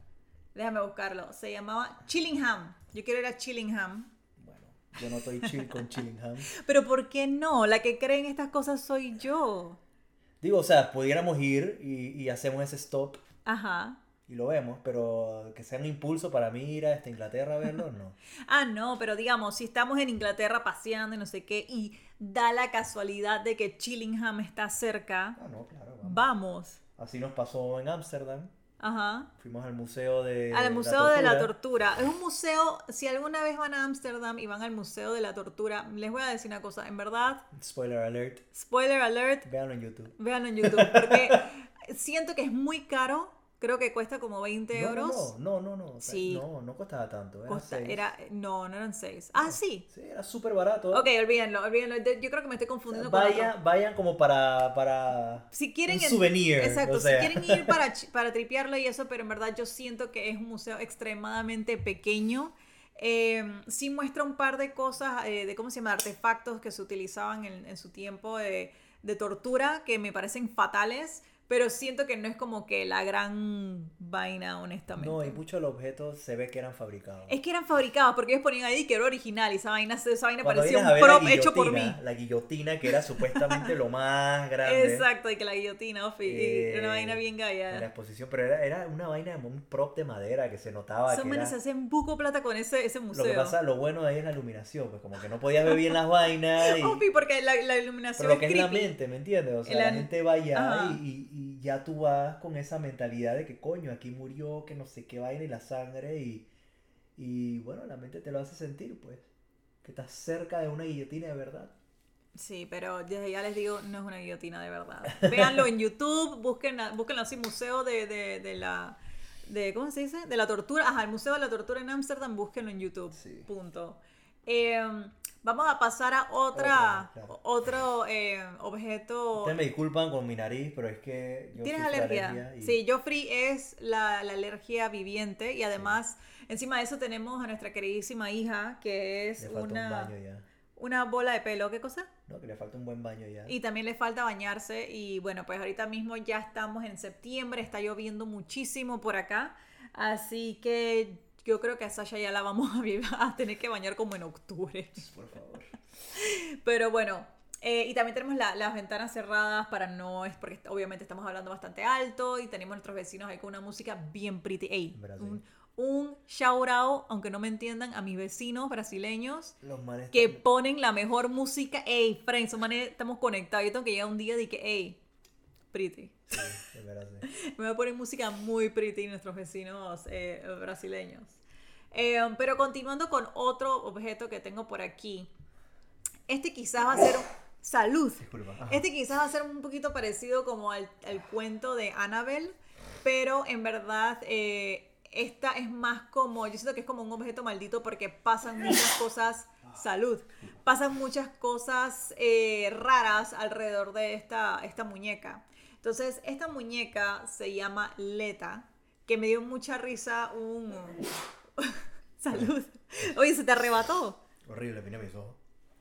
Déjame 0.55 0.81
buscarlo. 0.81 1.33
Se 1.33 1.53
llamaba 1.53 2.01
Chillingham. 2.07 2.75
Yo 2.95 3.05
quiero 3.05 3.21
ir 3.21 3.27
a 3.27 3.37
Chillingham. 3.37 4.11
Bueno, 4.39 4.67
yo 5.01 5.11
no 5.11 5.19
estoy 5.19 5.41
chill 5.43 5.69
con 5.69 5.89
Chillingham. 5.89 6.37
Pero 6.67 6.87
¿por 6.87 7.11
qué 7.11 7.27
no? 7.27 7.67
La 7.67 7.81
que 7.81 7.99
cree 7.99 8.21
en 8.21 8.27
estas 8.27 8.49
cosas 8.49 8.83
soy 8.83 9.19
yo. 9.19 9.79
Digo, 10.41 10.59
o 10.59 10.63
sea, 10.63 10.93
pudiéramos 10.93 11.39
ir 11.39 11.79
y, 11.83 12.23
y 12.23 12.29
hacemos 12.31 12.63
ese 12.63 12.77
stop 12.77 13.17
Ajá. 13.45 13.99
Y 14.33 14.35
lo 14.35 14.47
vemos, 14.47 14.79
pero 14.83 15.53
que 15.55 15.63
sea 15.63 15.79
un 15.79 15.85
impulso 15.87 16.31
para 16.31 16.51
mí 16.51 16.61
ir 16.63 16.87
hasta 16.87 17.11
Inglaterra 17.11 17.55
a 17.57 17.59
verlo, 17.59 17.91
no. 17.93 18.13
Ah, 18.49 18.65
no, 18.65 18.99
pero 18.99 19.15
digamos, 19.15 19.57
si 19.57 19.65
estamos 19.65 19.99
en 19.99 20.09
Inglaterra 20.09 20.65
paseando 20.65 21.15
y 21.15 21.19
no 21.19 21.27
sé 21.27 21.45
qué, 21.45 21.67
y 21.69 21.99
da 22.19 22.53
la 22.53 22.71
casualidad 22.71 23.43
de 23.43 23.57
que 23.57 23.77
Chillingham 23.77 24.41
está 24.41 24.69
cerca, 24.71 25.37
Ah, 25.41 25.49
no, 25.51 25.67
claro. 25.67 25.97
vamos. 26.03 26.13
vamos. 26.15 26.79
Así 26.99 27.19
nos 27.19 27.33
pasó 27.33 27.79
en 27.81 27.89
Ámsterdam. 27.89 28.49
Ajá. 28.79 29.27
Fuimos 29.41 29.65
al 29.65 29.75
museo 29.75 30.25
de 30.25 30.53
Al 30.55 30.65
la 30.65 30.71
Museo 30.71 31.07
de 31.07 31.23
la 31.23 31.39
Tortura. 31.39 31.95
Es 32.01 32.09
un 32.09 32.19
museo, 32.19 32.79
si 32.89 33.07
alguna 33.07 33.43
vez 33.45 33.57
van 33.57 33.75
a 33.75 33.85
Ámsterdam 33.85 34.39
y 34.41 34.47
van 34.47 34.61
al 34.63 34.73
Museo 34.73 35.13
de 35.13 35.21
la 35.21 35.35
Tortura, 35.35 35.89
les 35.95 36.11
voy 36.11 36.21
a 36.23 36.27
decir 36.27 36.51
una 36.51 36.61
cosa, 36.63 36.89
en 36.89 36.97
verdad, 36.97 37.43
Spoiler 37.63 37.99
alert. 37.99 38.41
spoiler 38.55 39.01
alert, 39.03 39.49
Véanlo 39.51 39.75
en 39.75 39.83
YouTube. 39.83 40.13
véanlo 40.19 40.49
en 40.49 40.57
YouTube, 40.57 40.91
porque 40.93 41.29
siento 41.95 42.35
que 42.35 42.43
es 42.43 42.51
muy 42.53 42.81
caro, 42.87 43.31
creo 43.63 43.79
que 43.79 43.95
cuesta 43.95 44.19
como 44.19 44.43
20 44.43 44.83
No, 44.83 44.89
euros. 44.91 45.37
No, 45.39 45.61
no, 45.63 45.77
no, 45.77 45.93
no. 45.95 46.01
Sí. 46.01 46.35
No, 46.35 46.61
no 46.61 46.77
costaba 46.77 47.09
tanto. 47.09 47.39
Era 47.39 47.49
Costa- 47.49 47.79
seis. 47.79 47.89
era, 47.89 48.15
no, 48.31 48.69
no 48.69 48.77
eran 48.77 48.93
6. 48.93 49.31
Ah, 49.33 49.51
sí. 49.51 49.89
Sí, 49.95 50.03
era 50.03 50.23
súper 50.23 50.53
barato. 50.53 50.91
Ok, 50.91 51.07
olvídenlo, 51.19 51.63
olvídenlo. 51.63 51.97
Yo 51.97 52.29
creo 52.31 52.43
que 52.43 52.49
me 52.49 52.57
estoy 52.57 52.67
O 52.67 52.69
sea, 52.69 52.69
confundiendo 52.69 53.11
con 53.11 53.21
vayan, 53.21 53.65
vayan 53.65 53.95
como 53.95 54.19
para, 54.19 54.75
para 54.75 55.49
Si 55.53 55.73
quieren 55.73 55.97
un 55.97 56.05
en- 56.05 56.11
souvenir. 56.11 56.59
Exacto, 56.59 56.97
o 56.97 57.01
sea. 57.01 57.23
si 57.23 57.27
quieren 57.29 57.45
ir 57.59 57.65
para, 57.67 57.95
para 58.13 58.33
tripearlo 58.35 58.77
y 58.77 58.87
eso, 58.87 59.07
pero 59.09 59.23
en 59.23 59.29
verdad 59.31 59.55
yo 59.57 59.65
siento 59.65 60.13
que 60.13 60.29
es 60.29 60.37
un 60.37 60.49
museo 60.49 60.79
extremadamente 60.79 61.79
pequeño 61.79 62.53
Eh, 63.05 63.43
sí 63.67 63.91
muestra 63.91 64.23
un 64.23 64.37
par 64.37 64.59
de 64.59 64.75
cosas, 64.75 65.25
eh, 65.27 65.45
de 65.47 65.55
cómo 65.57 65.71
se 65.71 65.77
llama, 65.81 65.93
artefactos 65.93 66.61
que 66.61 66.71
se 66.71 66.83
utilizaban 66.83 67.45
en, 67.45 67.67
en 67.67 67.77
su 67.77 67.89
tiempo 67.91 68.39
de, 68.39 68.71
de 69.03 69.17
tortura 69.17 69.83
que 69.85 69.99
me 69.99 70.13
parecen 70.13 70.49
fatales. 70.49 71.23
Pero 71.53 71.69
siento 71.69 72.07
que 72.07 72.17
no 72.17 72.29
es 72.29 72.37
como 72.37 72.65
que 72.65 72.87
la 72.87 73.05
gran 73.05 73.91
vaina, 73.99 74.63
honestamente. 74.63 75.11
No, 75.11 75.23
y 75.23 75.31
muchos 75.31 75.59
de 75.61 75.67
los 75.67 75.75
objetos 75.75 76.19
se 76.19 76.35
ve 76.35 76.49
que 76.49 76.59
eran 76.61 76.73
fabricados. 76.73 77.27
Es 77.29 77.41
que 77.43 77.51
eran 77.51 77.67
fabricados 77.67 78.15
porque 78.15 78.33
ellos 78.33 78.43
ponían 78.43 78.65
ahí 78.65 78.87
que 78.87 78.95
era 78.95 79.05
original 79.05 79.53
y 79.53 79.57
esa 79.57 79.69
vaina, 79.69 79.97
esa 79.97 80.27
vaina 80.27 80.45
Cuando 80.45 80.63
parecía 80.63 80.79
un 80.79 80.87
la 80.89 80.99
prop 80.99 81.23
hecho 81.29 81.53
por 81.53 81.71
mí. 81.71 81.95
La 82.03 82.15
guillotina 82.15 82.81
que 82.81 82.89
era 82.89 83.03
supuestamente 83.03 83.75
lo 83.75 83.91
más 83.91 84.49
grande. 84.51 84.95
Exacto, 84.95 85.29
y 85.31 85.37
que 85.37 85.45
la 85.45 85.53
guillotina, 85.55 86.07
Ofi, 86.07 86.25
Eh, 86.25 86.71
era 86.73 86.79
una 86.85 86.89
vaina 86.95 87.15
bien 87.17 87.35
En 87.35 87.41
la 87.41 87.47
gaya. 87.49 87.85
exposición, 87.85 88.29
pero 88.31 88.47
era, 88.47 88.65
era 88.65 88.87
una 88.87 89.09
vaina, 89.09 89.37
un 89.37 89.61
prop 89.61 89.95
de 89.95 90.05
madera 90.05 90.51
que 90.51 90.57
se 90.57 90.73
notaba 90.73 91.15
manes 91.19 91.37
era- 91.37 91.47
se 91.47 91.57
hacen 91.57 91.91
buco 91.91 92.17
plata 92.17 92.43
con 92.43 92.57
ese, 92.57 92.87
ese 92.87 92.99
Lo 93.01 93.05
museo. 93.09 93.25
que 93.27 93.35
pasa, 93.35 93.61
lo 93.61 93.77
bueno 93.77 94.01
de 94.05 94.09
ahí 94.09 94.19
es 94.21 94.25
la 94.25 94.33
iluminación, 94.33 94.89
pues 94.89 95.03
como 95.03 95.21
que 95.21 95.29
no 95.29 95.39
podías 95.39 95.67
ver 95.67 95.77
bien 95.77 95.93
las 95.93 96.09
vainas 96.09 96.79
y... 96.79 96.83
Ofi, 96.83 97.11
porque 97.11 97.43
la, 97.43 97.55
la 97.57 97.77
iluminación 97.77 98.25
Pero 98.27 98.35
lo 98.37 98.41
que 98.41 98.47
es 98.47 98.53
es 98.53 98.59
la 98.59 98.69
creepy. 98.71 98.87
mente, 98.87 99.07
¿me 99.09 99.17
entiendes? 99.17 99.55
O 99.55 99.65
sea, 99.65 99.77
La- 99.77 99.85
la 99.87 99.93
gente 99.93 100.23
va 100.23 100.33
allá 100.33 100.59
Ajá. 100.85 100.99
y- 101.03 101.29
y 101.31 101.42
ya 101.63 101.85
tú 101.85 102.01
vas 102.01 102.37
con 102.37 102.57
esa 102.57 102.79
mentalidad 102.79 103.37
de 103.37 103.47
que 103.47 103.61
coño, 103.61 103.93
aquí 103.93 104.11
murió, 104.11 104.65
que 104.67 104.75
no 104.75 104.87
sé 104.87 105.07
qué 105.07 105.21
vaina 105.21 105.45
y 105.45 105.49
la 105.49 105.61
sangre 105.61 106.19
y, 106.19 106.49
y 107.17 107.61
bueno, 107.61 107.87
la 107.87 107.97
mente 107.97 108.21
te 108.21 108.33
lo 108.33 108.41
hace 108.41 108.57
sentir, 108.57 109.01
pues, 109.01 109.19
que 109.85 109.93
estás 109.93 110.11
cerca 110.11 110.59
de 110.61 110.69
una 110.69 110.85
guillotina 110.85 111.29
de 111.29 111.35
verdad. 111.35 111.71
Sí, 112.35 112.67
pero 112.69 113.05
desde 113.05 113.31
ya 113.31 113.43
les 113.43 113.55
digo, 113.55 113.81
no 113.83 113.99
es 113.99 114.05
una 114.05 114.19
guillotina 114.19 114.63
de 114.63 114.71
verdad. 114.71 115.03
Véanlo 115.31 115.67
en 115.67 115.79
YouTube, 115.79 116.41
busquen, 116.41 116.79
búsquenlo 116.97 117.23
así, 117.23 117.37
Museo 117.37 117.85
de, 117.85 118.07
de, 118.07 118.41
de 118.41 118.55
la... 118.57 118.99
De, 119.49 119.75
¿Cómo 119.75 119.91
se 119.91 120.01
dice? 120.01 120.27
De 120.27 120.37
la 120.37 120.47
tortura. 120.47 120.89
Ajá, 120.89 121.03
el 121.03 121.11
Museo 121.11 121.35
de 121.35 121.41
la 121.41 121.51
Tortura 121.51 121.81
en 121.81 121.91
Ámsterdam, 121.91 122.37
búsquenlo 122.37 122.71
en 122.71 122.81
YouTube. 122.81 123.13
Sí. 123.13 123.43
Punto. 123.47 123.99
Eh, 124.47 124.81
vamos 125.43 125.67
a 125.69 125.79
pasar 125.79 126.15
a 126.15 126.29
otra, 126.33 127.11
Otra, 127.11 127.11
claro. 127.15 127.41
otro 127.43 128.07
eh, 128.07 128.43
objeto. 128.61 129.41
Ustedes 129.41 129.57
me 129.57 129.65
disculpan 129.65 130.11
con 130.11 130.27
mi 130.27 130.37
nariz, 130.37 130.73
pero 130.75 130.89
es 130.89 130.99
que 130.99 131.53
yo 131.57 131.63
¿Tienes 131.65 131.83
sufro 131.83 131.97
alergia? 132.05 132.55
y- 132.57 132.63
Sí, 132.63 132.87
Joffrey 132.89 133.29
es 133.31 133.77
la, 133.81 134.23
la 134.25 134.33
alergia 134.35 134.89
viviente 134.89 135.53
y 135.55 135.63
además, 135.63 136.19
encima 136.49 136.79
de 136.79 136.85
eso 136.85 136.99
tenemos 136.99 137.43
a 137.43 137.47
nuestra 137.47 137.73
queridísima 137.73 138.31
hija, 138.31 138.79
que 138.81 139.31
es 139.31 139.49
un 139.53 139.73
una, 139.73 139.91
baño 139.91 140.17
ya. 140.19 140.39
una 140.77 141.05
bola 141.05 141.33
de 141.33 141.41
pelo. 141.41 141.71
¿Qué 141.71 141.81
cosa? 141.81 142.07
No, 142.29 142.41
que 142.41 142.47
le 142.47 142.57
falta 142.57 142.77
un 142.77 142.85
buen 142.85 143.03
baño 143.03 143.27
ya. 143.29 143.45
Y 143.49 143.61
también 143.61 143.85
le 143.87 143.95
falta 143.95 144.25
bañarse 144.25 144.91
y 144.91 145.19
bueno, 145.19 145.45
pues 145.45 145.59
ahorita 145.59 145.87
mismo 145.87 146.17
ya 146.17 146.39
estamos 146.39 146.85
en 146.85 146.97
septiembre, 146.99 147.61
está 147.63 147.81
lloviendo 147.81 148.25
muchísimo 148.27 149.01
por 149.01 149.17
acá, 149.17 149.55
así 149.93 150.59
que 150.63 151.19
yo 151.45 151.61
creo 151.61 151.79
que 151.79 151.85
a 151.85 151.91
Sasha 151.91 152.19
ya 152.19 152.31
la 152.33 152.43
vamos 152.43 152.71
a, 152.75 152.83
a 153.27 153.37
tener 153.37 153.59
que 153.59 153.69
bañar 153.69 153.97
como 153.97 154.15
en 154.17 154.23
octubre. 154.25 154.91
Por 155.15 155.29
favor. 155.29 155.61
Pero 156.65 156.91
bueno, 156.91 157.27
eh, 157.61 157.87
y 157.89 157.95
también 157.95 158.15
tenemos 158.15 158.37
la- 158.37 158.55
las 158.57 158.75
ventanas 158.75 159.13
cerradas 159.13 159.67
para 159.69 159.87
no, 159.87 160.25
es 160.25 160.37
porque 160.37 160.61
obviamente 160.69 161.05
estamos 161.05 161.27
hablando 161.27 161.51
bastante 161.51 161.85
alto 161.85 162.39
y 162.39 162.47
tenemos 162.47 162.77
nuestros 162.77 162.95
vecinos 162.97 163.29
ahí 163.29 163.39
con 163.39 163.49
una 163.49 163.61
música 163.61 163.95
bien 164.13 164.41
pretty. 164.41 164.67
Ey, 164.71 164.97
un, 165.21 165.43
un 165.77 166.17
shout 166.27 166.69
out, 166.69 167.05
aunque 167.09 167.31
no 167.31 167.39
me 167.39 167.49
entiendan, 167.49 167.95
a 167.95 168.03
mis 168.03 168.17
vecinos 168.17 168.69
brasileños 168.69 169.57
Los 169.63 169.81
que 170.11 170.25
están- 170.25 170.43
ponen 170.43 170.81
la 170.81 170.93
mejor 170.93 171.29
música. 171.29 171.83
Ey, 171.87 172.21
friends, 172.25 172.55
estamos 172.73 173.19
conectados. 173.19 173.65
Yo 173.67 173.73
tengo 173.73 173.85
que 173.85 173.93
llegar 173.93 174.07
un 174.09 174.19
día 174.19 174.37
de 174.37 174.49
que, 174.49 174.57
ey, 174.63 174.99
pretty. 175.73 176.11
Sí, 176.33 176.79
de 176.79 176.85
verdad, 176.85 177.09
sí. 177.23 177.55
Me 177.59 177.65
voy 177.65 177.67
a 177.67 177.77
poner 177.77 177.95
música 177.95 178.31
muy 178.31 178.71
pretty 178.71 179.07
nuestros 179.07 179.35
vecinos 179.35 180.03
eh, 180.07 180.43
brasileños. 180.61 181.25
Eh, 181.93 182.21
pero 182.39 182.57
continuando 182.57 183.09
con 183.11 183.29
otro 183.35 183.85
objeto 183.85 184.29
que 184.29 184.41
tengo 184.41 184.67
por 184.67 184.81
aquí. 184.81 185.29
Este 186.29 186.53
quizás 186.53 186.87
va 186.87 186.93
a 186.95 186.99
ser... 186.99 187.17
Salud. 187.61 188.13
Disculpa. 188.13 188.69
Este 188.73 188.91
quizás 188.91 189.19
va 189.19 189.25
a 189.25 189.29
ser 189.29 189.43
un 189.43 189.63
poquito 189.63 189.93
parecido 189.93 190.45
como 190.45 190.73
al, 190.73 190.91
al 191.07 191.25
cuento 191.29 191.77
de 191.77 191.93
Annabelle, 191.93 192.51
pero 193.05 193.45
en 193.47 193.63
verdad 193.63 194.19
eh, 194.23 194.93
esta 195.13 195.53
es 195.53 195.71
más 195.71 196.03
como, 196.11 196.47
yo 196.47 196.55
siento 196.55 196.75
que 196.75 196.81
es 196.81 196.87
como 196.87 197.03
un 197.03 197.13
objeto 197.13 197.45
maldito 197.45 197.83
porque 197.83 198.09
pasan 198.09 198.61
muchas 198.61 198.97
cosas, 198.99 199.47
salud, 199.77 200.21
pasan 200.65 200.95
muchas 200.95 201.29
cosas 201.29 202.15
eh, 202.17 202.71
raras 202.73 203.33
alrededor 203.35 203.93
de 203.93 204.15
esta, 204.15 204.61
esta 204.65 204.85
muñeca. 204.85 205.45
Entonces, 205.83 206.21
esta 206.23 206.47
muñeca 206.47 207.27
se 207.27 207.55
llama 207.55 207.93
Leta, 207.97 208.71
que 209.05 209.17
me 209.17 209.27
dio 209.27 209.41
mucha 209.41 209.79
risa 209.79 210.31
un... 210.33 210.73
salud. 212.21 212.65
Oye, 213.17 213.35
se 213.35 213.43
te 213.43 213.51
arrebató. 213.51 214.25
Horrible, 214.49 214.81
mira 214.83 215.01
mis 215.01 215.13
ojos. 215.17 215.35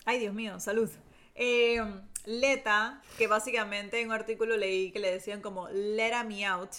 Ay, 0.03 0.17
Dios 0.17 0.33
mío, 0.33 0.59
salud. 0.59 0.89
Eh, 1.35 1.79
Leta, 2.25 3.03
que 3.19 3.27
básicamente 3.27 4.01
en 4.01 4.07
un 4.07 4.13
artículo 4.13 4.57
leí 4.57 4.91
que 4.91 4.97
le 4.97 5.11
decían 5.11 5.39
como 5.39 5.69
Let 5.69 6.23
me 6.23 6.47
out. 6.47 6.71